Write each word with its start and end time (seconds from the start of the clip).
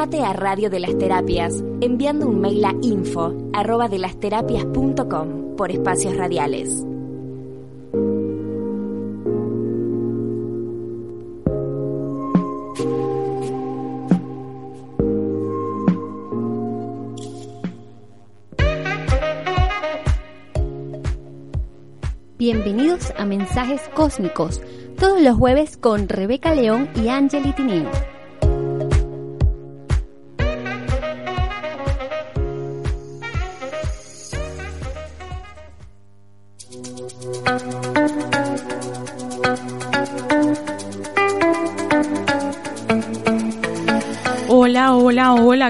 Sumate 0.00 0.24
a 0.24 0.32
Radio 0.32 0.70
de 0.70 0.80
las 0.80 0.96
Terapias 0.96 1.62
enviando 1.82 2.26
un 2.26 2.40
mail 2.40 2.64
a 2.64 2.74
info 2.80 3.36
arroba 3.52 3.86
de 3.86 3.98
las 3.98 4.18
terapias.com 4.18 5.56
por 5.58 5.70
espacios 5.70 6.16
radiales. 6.16 6.86
Bienvenidos 22.38 23.12
a 23.18 23.26
Mensajes 23.26 23.82
Cósmicos, 23.94 24.62
todos 24.98 25.20
los 25.20 25.36
jueves 25.36 25.76
con 25.76 26.08
Rebeca 26.08 26.54
León 26.54 26.88
y 26.96 27.08
Angeli. 27.08 27.52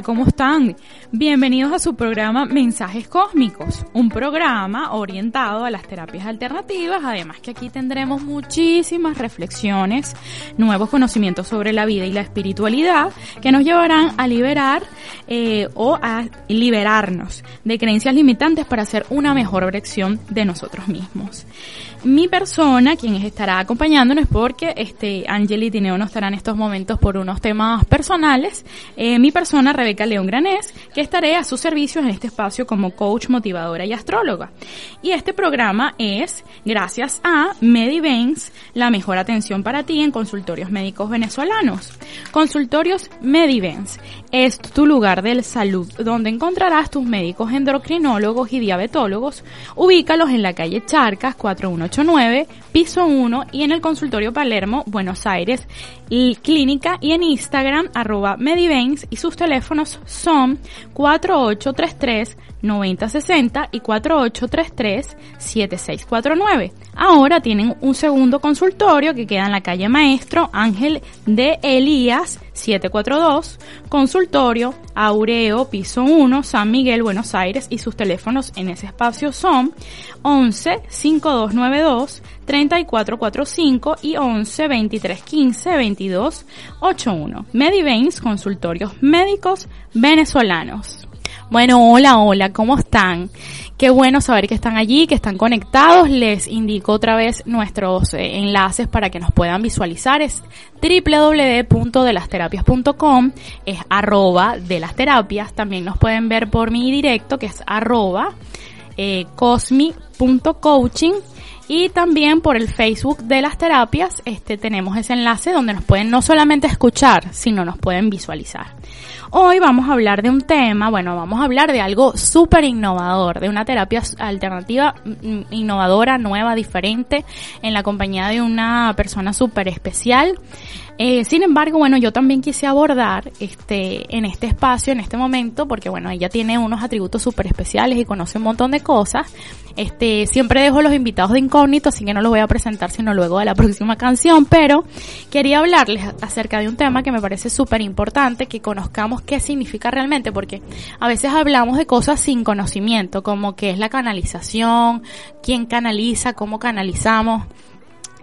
¿Cómo 0.02 0.26
están? 0.26 0.76
Bienvenidos 1.12 1.72
a 1.72 1.80
su 1.80 1.96
programa 1.96 2.44
Mensajes 2.44 3.08
Cósmicos, 3.08 3.84
un 3.94 4.10
programa 4.10 4.92
orientado 4.92 5.64
a 5.64 5.70
las 5.70 5.82
terapias 5.82 6.24
alternativas, 6.24 7.02
además 7.04 7.40
que 7.40 7.50
aquí 7.50 7.68
tendremos 7.68 8.22
muchísimas 8.22 9.18
reflexiones, 9.18 10.14
nuevos 10.56 10.88
conocimientos 10.88 11.48
sobre 11.48 11.72
la 11.72 11.84
vida 11.84 12.06
y 12.06 12.12
la 12.12 12.20
espiritualidad 12.20 13.10
que 13.42 13.50
nos 13.50 13.64
llevarán 13.64 14.12
a 14.18 14.28
liberar 14.28 14.84
eh, 15.26 15.66
o 15.74 15.98
a 16.00 16.26
liberarnos 16.46 17.42
de 17.64 17.76
creencias 17.76 18.14
limitantes 18.14 18.64
para 18.64 18.82
hacer 18.82 19.04
una 19.10 19.34
mejor 19.34 19.68
versión 19.72 20.20
de 20.28 20.44
nosotros 20.44 20.86
mismos. 20.86 21.44
Mi 22.02 22.28
persona, 22.28 22.96
quien 22.96 23.16
estará 23.16 23.58
acompañándonos 23.58 24.26
porque 24.26 24.72
este 24.74 25.26
Angeli 25.28 25.66
y 25.66 25.70
Tineo 25.70 25.98
no 25.98 26.06
estará 26.06 26.28
en 26.28 26.34
estos 26.34 26.56
momentos 26.56 26.98
por 26.98 27.18
unos 27.18 27.42
temas 27.42 27.84
personales, 27.84 28.64
eh, 28.96 29.18
mi 29.18 29.30
persona 29.30 29.74
Rebeca 29.74 30.06
León 30.06 30.26
Granés, 30.26 30.72
que 30.94 30.99
estaré 31.00 31.36
a 31.36 31.44
sus 31.44 31.60
servicios 31.60 32.04
en 32.04 32.10
este 32.10 32.28
espacio 32.28 32.66
como 32.66 32.92
coach, 32.92 33.28
motivadora 33.28 33.84
y 33.84 33.92
astróloga. 33.92 34.50
Y 35.02 35.12
este 35.12 35.32
programa 35.32 35.94
es 35.98 36.44
gracias 36.64 37.20
a 37.24 37.52
Medivens, 37.60 38.52
la 38.74 38.90
mejor 38.90 39.18
atención 39.18 39.62
para 39.62 39.82
ti 39.84 40.00
en 40.00 40.10
consultorios 40.10 40.70
médicos 40.70 41.10
venezolanos. 41.10 41.92
Consultorios 42.30 43.10
Medivens 43.20 43.98
es 44.32 44.58
tu 44.58 44.86
lugar 44.86 45.22
de 45.22 45.42
salud 45.42 45.90
donde 45.98 46.30
encontrarás 46.30 46.90
tus 46.90 47.04
médicos 47.04 47.52
endocrinólogos 47.52 48.52
y 48.52 48.60
diabetólogos. 48.60 49.44
Ubícalos 49.76 50.30
en 50.30 50.42
la 50.42 50.52
calle 50.52 50.84
Charcas 50.84 51.34
41 51.34 51.88
piso 52.72 53.04
1 53.06 53.46
y 53.52 53.62
en 53.62 53.72
el 53.72 53.80
consultorio 53.80 54.32
Palermo, 54.32 54.84
Buenos 54.86 55.26
Aires, 55.26 55.66
clínica 56.42 56.98
y 57.00 57.12
en 57.12 57.22
Instagram 57.22 57.88
arroba 57.94 58.36
Medivens 58.36 59.06
y 59.10 59.16
sus 59.16 59.36
teléfonos 59.36 60.00
son 60.06 60.58
4833 60.94 62.36
9060 62.62 63.68
y 63.72 63.80
4833 63.80 65.16
7649. 65.38 66.72
Ahora 66.94 67.40
tienen 67.40 67.76
un 67.80 67.94
segundo 67.94 68.40
consultorio 68.40 69.14
que 69.14 69.26
queda 69.26 69.46
en 69.46 69.52
la 69.52 69.62
calle 69.62 69.88
Maestro 69.88 70.50
Ángel 70.52 71.02
de 71.26 71.58
Elías 71.62 72.40
742, 72.60 73.58
consultorio 73.88 74.74
Aureo, 74.94 75.68
piso 75.68 76.04
1, 76.04 76.42
San 76.42 76.70
Miguel, 76.70 77.02
Buenos 77.02 77.34
Aires 77.34 77.66
y 77.70 77.78
sus 77.78 77.96
teléfonos 77.96 78.52
en 78.56 78.68
ese 78.68 78.86
espacio 78.86 79.32
son 79.32 79.72
11 80.22 80.82
5292 80.88 82.22
3445 82.44 83.96
y 84.02 84.16
11 84.16 84.62
2315 84.62 85.70
2281. 85.70 87.46
Medivains, 87.52 88.20
consultorios 88.20 88.92
médicos 89.02 89.68
venezolanos. 89.94 91.09
Bueno, 91.50 91.92
hola, 91.92 92.18
hola, 92.18 92.52
¿cómo 92.52 92.78
están? 92.78 93.28
Qué 93.76 93.90
bueno 93.90 94.20
saber 94.20 94.46
que 94.46 94.54
están 94.54 94.76
allí, 94.76 95.06
que 95.06 95.14
están 95.14 95.38
conectados. 95.38 96.10
Les 96.10 96.46
indico 96.46 96.92
otra 96.92 97.16
vez 97.16 97.42
nuestros 97.46 98.12
eh, 98.12 98.36
enlaces 98.36 98.88
para 98.88 99.08
que 99.08 99.20
nos 99.20 99.32
puedan 99.32 99.62
visualizar. 99.62 100.20
Es 100.20 100.42
www.delasterapias.com, 100.82 103.32
es 103.64 103.78
arroba 103.88 104.58
de 104.58 104.80
las 104.80 104.94
terapias. 104.94 105.54
También 105.54 105.86
nos 105.86 105.96
pueden 105.96 106.28
ver 106.28 106.50
por 106.50 106.70
mi 106.70 106.92
directo, 106.92 107.38
que 107.38 107.46
es 107.46 107.62
arroba 107.66 108.34
eh, 108.98 109.24
cosmi.coaching 109.34 111.14
y 111.72 111.88
también 111.88 112.40
por 112.40 112.56
el 112.56 112.68
Facebook 112.68 113.18
de 113.18 113.40
las 113.40 113.56
terapias 113.56 114.22
este 114.24 114.58
tenemos 114.58 114.96
ese 114.96 115.12
enlace 115.12 115.52
donde 115.52 115.72
nos 115.72 115.84
pueden 115.84 116.10
no 116.10 116.20
solamente 116.20 116.66
escuchar 116.66 117.32
sino 117.32 117.64
nos 117.64 117.78
pueden 117.78 118.10
visualizar 118.10 118.66
Hoy 119.32 119.60
vamos 119.60 119.88
a 119.88 119.92
hablar 119.92 120.22
de 120.22 120.28
un 120.28 120.40
tema, 120.40 120.90
bueno, 120.90 121.14
vamos 121.14 121.38
a 121.40 121.44
hablar 121.44 121.70
de 121.70 121.80
algo 121.80 122.16
súper 122.16 122.64
innovador, 122.64 123.38
de 123.38 123.48
una 123.48 123.64
terapia 123.64 124.02
alternativa 124.18 124.96
mm, 125.04 125.42
innovadora, 125.52 126.18
nueva, 126.18 126.56
diferente, 126.56 127.24
en 127.62 127.72
la 127.72 127.84
compañía 127.84 128.26
de 128.26 128.42
una 128.42 128.92
persona 128.96 129.32
súper 129.32 129.68
especial. 129.68 130.36
Eh, 131.02 131.24
sin 131.24 131.42
embargo, 131.42 131.78
bueno, 131.78 131.96
yo 131.96 132.12
también 132.12 132.42
quise 132.42 132.66
abordar 132.66 133.32
este, 133.40 134.14
en 134.14 134.26
este 134.26 134.46
espacio, 134.46 134.92
en 134.92 135.00
este 135.00 135.16
momento, 135.16 135.66
porque 135.66 135.88
bueno, 135.88 136.10
ella 136.10 136.28
tiene 136.28 136.58
unos 136.58 136.82
atributos 136.82 137.22
súper 137.22 137.46
especiales 137.46 137.98
y 137.98 138.04
conoce 138.04 138.36
un 138.36 138.44
montón 138.44 138.70
de 138.70 138.80
cosas. 138.80 139.32
Este, 139.76 140.26
siempre 140.26 140.60
dejo 140.60 140.82
los 140.82 140.92
invitados 140.92 141.32
de 141.32 141.38
incógnito, 141.38 141.88
así 141.88 142.04
que 142.04 142.12
no 142.12 142.20
los 142.20 142.28
voy 142.28 142.40
a 142.40 142.46
presentar 142.46 142.90
sino 142.90 143.14
luego 143.14 143.38
de 143.38 143.46
la 143.46 143.54
próxima 143.56 143.96
canción, 143.96 144.44
pero 144.44 144.84
quería 145.30 145.60
hablarles 145.60 146.04
acerca 146.20 146.60
de 146.60 146.68
un 146.68 146.76
tema 146.76 147.02
que 147.02 147.12
me 147.12 147.22
parece 147.22 147.48
súper 147.48 147.80
importante, 147.80 148.44
que 148.44 148.60
conozcamos 148.60 149.22
qué 149.22 149.40
significa 149.40 149.90
realmente, 149.90 150.32
porque 150.32 150.60
a 150.98 151.08
veces 151.08 151.32
hablamos 151.32 151.78
de 151.78 151.86
cosas 151.86 152.20
sin 152.20 152.44
conocimiento, 152.44 153.22
como 153.22 153.56
qué 153.56 153.70
es 153.70 153.78
la 153.78 153.88
canalización, 153.88 155.02
quién 155.42 155.64
canaliza, 155.64 156.34
cómo 156.34 156.58
canalizamos. 156.58 157.44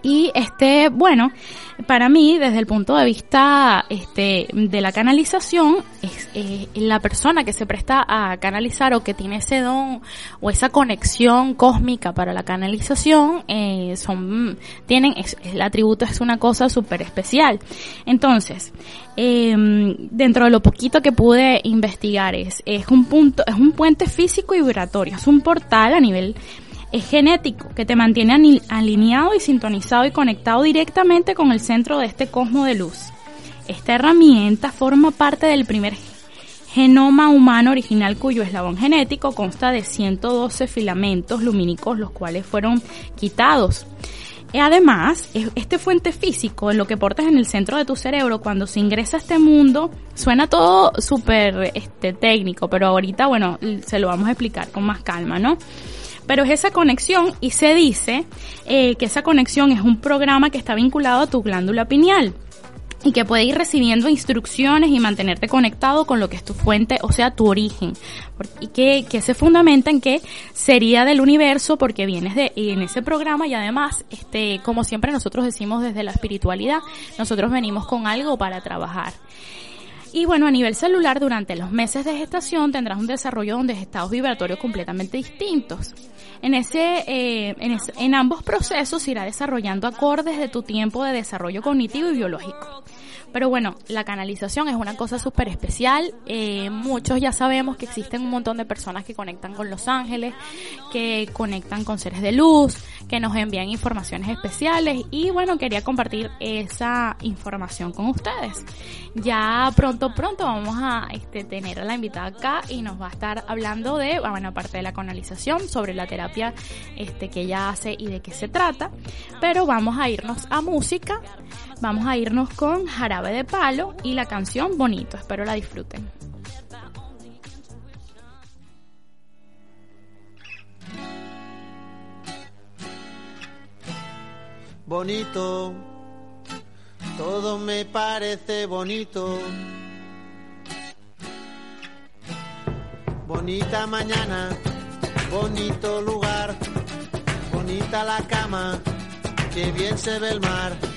Y 0.04 0.32
este, 0.34 0.90
bueno, 0.90 1.32
para 1.86 2.10
mí, 2.10 2.38
desde 2.38 2.60
el 2.60 2.66
punto 2.66 2.96
de 2.96 3.06
vista 3.06 3.86
este, 3.90 4.48
de 4.52 4.82
la 4.82 4.92
canalización, 4.92 5.78
es 6.02 6.30
eh, 6.34 6.68
la 6.76 7.00
persona 7.00 7.44
que 7.44 7.54
se 7.54 7.66
presta 7.66 8.06
a 8.08 8.38
canalizar 8.38 8.94
o 8.94 9.04
que 9.04 9.14
tiene 9.14 9.38
ese 9.38 9.62
don 9.62 10.02
o 10.40 10.50
esa 10.50 10.70
conexión 10.70 11.54
cósmica 11.54 12.14
para 12.14 12.34
la 12.34 12.44
canalización, 12.44 13.44
eh, 13.48 13.96
son, 13.98 14.58
tienen, 14.86 15.14
el 15.44 15.62
atributo 15.62 16.06
es 16.06 16.22
una 16.22 16.38
cosa 16.38 16.70
súper 16.70 17.02
especial. 17.02 17.60
Entonces, 18.06 18.74
eh, 19.16 19.56
dentro 19.58 20.46
de 20.46 20.52
lo 20.52 20.62
poquito 20.62 21.02
que 21.02 21.12
pude 21.12 21.62
investigar 21.64 22.36
es, 22.36 22.62
es 22.66 22.88
un 22.88 23.06
punto, 23.06 23.44
es 23.46 23.56
un 23.56 23.72
puente 23.72 24.08
físico 24.08 24.56
y 24.56 24.62
vibratorio, 24.62 25.16
es 25.16 25.28
un 25.28 25.42
portal 25.42 25.94
a 25.94 26.00
nivel 26.00 26.36
es 26.92 27.10
genético, 27.10 27.70
que 27.76 27.86
te 27.86 27.96
mantiene 27.96 28.62
alineado 28.70 29.36
y 29.36 29.40
sintonizado 29.40 30.06
y 30.06 30.12
conectado 30.12 30.64
directamente 30.64 31.36
con 31.36 31.52
el 31.52 31.60
centro 31.60 32.00
de 32.00 32.06
este 32.06 32.28
cosmo 32.28 32.66
de 32.66 32.76
luz. 32.76 33.10
Esta 33.68 33.96
herramienta 33.96 34.72
forma 34.72 35.12
parte 35.12 35.48
del 35.48 35.66
primer 35.66 35.96
genoma 36.70 37.30
humano 37.30 37.72
original 37.72 38.18
cuyo 38.18 38.44
eslabón 38.44 38.78
genético 38.78 39.34
consta 39.34 39.72
de 39.72 39.84
112 39.84 40.68
filamentos 40.68 41.42
lumínicos, 41.42 41.98
los 41.98 42.12
cuales 42.12 42.46
fueron 42.46 42.82
quitados. 43.16 43.86
Además, 44.54 45.30
este 45.56 45.78
fuente 45.78 46.14
físico, 46.14 46.72
lo 46.72 46.88
que 46.88 46.96
portas 46.96 47.26
en 47.26 47.38
el 47.38 47.46
centro 47.46 47.78
de 47.78 47.84
tu 47.84 47.96
cerebro, 47.96 48.40
cuando 48.40 48.66
se 48.66 48.80
ingresa 48.80 49.18
a 49.18 49.20
este 49.20 49.40
mundo, 49.40 49.92
suena 50.16 50.48
todo 50.48 50.94
súper 51.02 51.72
este, 51.74 52.14
técnico, 52.14 52.70
pero 52.70 52.88
ahorita, 52.88 53.28
bueno, 53.28 53.60
se 53.86 54.00
lo 54.00 54.08
vamos 54.08 54.28
a 54.28 54.32
explicar 54.32 54.70
con 54.70 54.84
más 54.84 55.02
calma, 55.02 55.38
¿no? 55.38 55.58
Pero 56.28 56.44
es 56.44 56.52
esa 56.52 56.72
conexión 56.72 57.34
y 57.42 57.52
se 57.52 57.74
dice 57.74 58.26
eh, 58.66 58.96
que 58.96 59.06
esa 59.06 59.24
conexión 59.24 59.72
es 59.72 59.82
un 59.82 60.00
programa 60.00 60.50
que 60.50 60.58
está 60.58 60.76
vinculado 60.76 61.22
a 61.22 61.28
tu 61.28 61.42
glándula 61.42 61.88
pineal 61.88 62.34
y 63.04 63.12
que 63.12 63.26
puede 63.26 63.44
ir 63.44 63.56
recibiendo 63.56 64.10
instrucciones 64.10 64.90
y 64.90 65.00
mantenerte 65.00 65.48
conectado 65.48 66.06
con 66.06 66.20
lo 66.20 66.30
que 66.30 66.36
es 66.36 66.44
tu 66.44 66.54
fuente, 66.54 66.98
o 67.02 67.12
sea, 67.12 67.32
tu 67.32 67.48
origen. 67.48 67.94
Y 68.60 68.68
que, 68.68 69.06
que 69.10 69.22
se 69.22 69.34
fundamenta 69.34 69.90
en 69.90 70.02
que 70.02 70.22
sería 70.54 71.06
del 71.06 71.22
universo 71.22 71.78
porque 71.78 72.06
vienes 72.06 72.36
de 72.36 72.52
en 72.56 72.82
ese 72.82 73.02
programa 73.02 73.48
y 73.48 73.54
además, 73.54 74.04
este, 74.10 74.60
como 74.64 74.84
siempre 74.84 75.12
nosotros 75.12 75.46
decimos 75.46 75.84
desde 75.84 76.04
la 76.04 76.12
espiritualidad, 76.12 76.80
nosotros 77.18 77.52
venimos 77.52 77.88
con 77.88 78.08
algo 78.08 78.38
para 78.38 78.62
trabajar. 78.62 79.14
Y 80.14 80.26
bueno, 80.26 80.48
a 80.48 80.52
nivel 80.52 80.74
celular, 80.74 81.20
durante 81.20 81.56
los 81.56 81.72
meses 81.72 82.06
de 82.06 82.18
gestación 82.18 82.72
tendrás 82.72 82.98
un 82.98 83.08
desarrollo 83.08 83.58
donde 83.58 83.74
estados 83.74 84.10
vibratorios 84.10 84.60
completamente 84.60 85.18
distintos. 85.18 85.94
En 86.42 86.54
ese, 86.54 87.04
eh, 87.08 87.56
en, 87.60 87.78
en 87.98 88.16
ambos 88.16 88.44
procesos 88.44 89.08
irá 89.08 89.24
desarrollando 89.24 89.88
acordes 89.88 90.38
de 90.38 90.48
tu 90.48 90.64
tiempo 90.64 91.04
de 91.04 91.14
desarrollo 91.14 91.62
cognitivo 91.62 92.10
y 92.10 92.18
biológico. 92.18 92.84
Pero 93.34 93.50
bueno, 93.50 93.76
la 93.88 94.04
canalización 94.04 94.68
es 94.68 94.76
una 94.76 94.96
cosa 94.96 95.20
súper 95.20 95.48
especial. 95.48 96.14
Eh, 96.26 96.70
muchos 96.70 97.20
ya 97.20 97.32
sabemos 97.32 97.78
que 97.78 97.86
existen 97.86 98.22
un 98.22 98.30
montón 98.30 98.58
de 98.58 98.66
personas 98.66 99.04
que 99.04 99.14
conectan 99.14 99.54
con 99.54 99.70
los 99.70 99.88
ángeles, 99.88 100.34
que 100.92 101.30
conectan 101.34 101.84
con 101.84 102.00
seres 102.00 102.22
de 102.22 102.32
luz, 102.32 102.78
que 103.08 103.20
nos 103.20 103.36
envían 103.36 103.70
informaciones 103.70 104.30
especiales 104.30 105.04
y 105.12 105.30
bueno, 105.30 105.58
quería 105.58 105.84
compartir 105.84 106.32
esa 106.40 107.18
información 107.22 107.92
con 107.92 108.08
ustedes. 108.08 108.66
Ya 109.16 109.72
pronto, 109.76 110.14
pronto 110.14 110.46
vamos 110.46 110.76
a 110.80 111.08
este, 111.12 111.44
tener 111.44 111.80
a 111.80 111.86
la 111.86 111.96
invitada 111.96 112.28
acá 112.28 112.62
y 112.70 112.82
nos 112.82 113.00
va 113.00 113.08
a 113.08 113.12
estar 113.12 113.46
hablando 113.48 113.98
de, 113.98 114.20
bueno, 114.20 114.50
aparte 114.50 114.78
de 114.78 114.84
la 114.84 114.94
canalización, 114.94 115.68
sobre 115.68 115.94
la 115.94 116.08
terapia 116.08 116.54
este, 116.96 117.30
que 117.30 117.42
ella 117.42 117.70
hace 117.70 117.96
y 117.98 118.08
de 118.08 118.22
qué 118.22 118.32
se 118.32 118.48
trata. 118.48 118.92
Pero 119.42 119.66
vamos 119.66 119.98
a 119.98 120.10
irnos 120.10 120.46
a 120.50 120.62
música. 120.62 121.22
Vamos 121.80 122.08
a 122.08 122.18
irnos 122.18 122.50
con 122.50 122.88
Jarabe 122.88 123.32
de 123.32 123.44
Palo 123.44 123.96
y 124.04 124.14
la 124.14 124.26
canción 124.26 124.78
Bonito. 124.78 125.18
Espero 125.18 125.46
la 125.46 125.54
disfruten. 125.54 126.10
Bonito, 134.88 135.74
todo 137.18 137.60
me 137.60 137.84
parece 137.84 138.66
bonito. 138.66 139.38
Bonita 143.28 143.86
mañana, 143.86 144.50
bonito 145.30 146.02
lugar, 146.02 146.56
bonita 147.52 148.06
la 148.06 148.26
cama, 148.28 148.80
que 149.54 149.72
bien 149.74 149.98
se 149.98 150.18
ve 150.20 150.30
el 150.30 150.40
mar. 150.40 150.97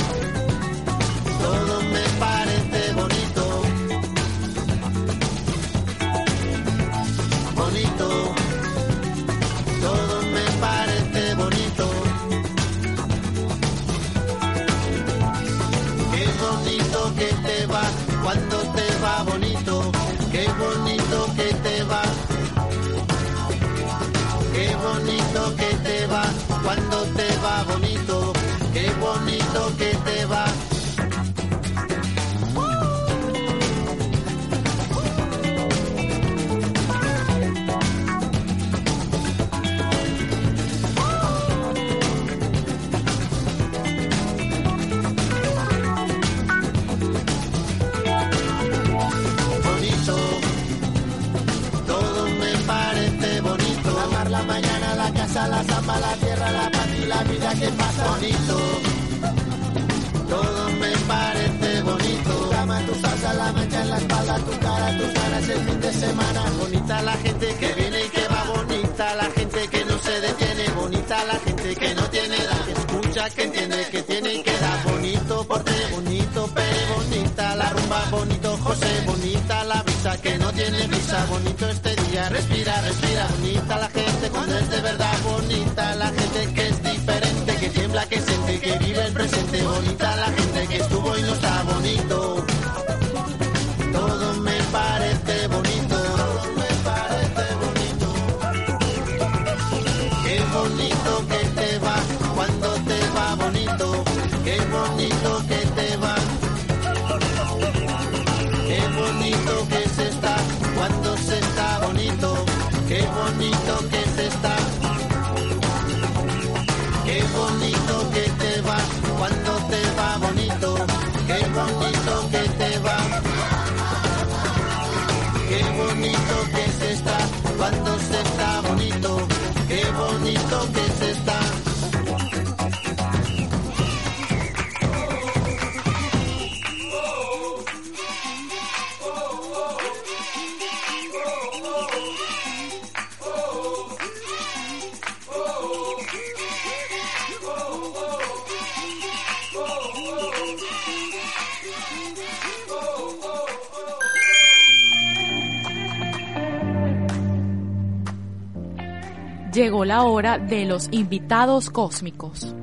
llegó 159.61 159.85
la 159.85 160.01
hora 160.01 160.39
de 160.39 160.65
los 160.65 160.89
invitados 160.91 161.69
cósmicos. 161.69 162.55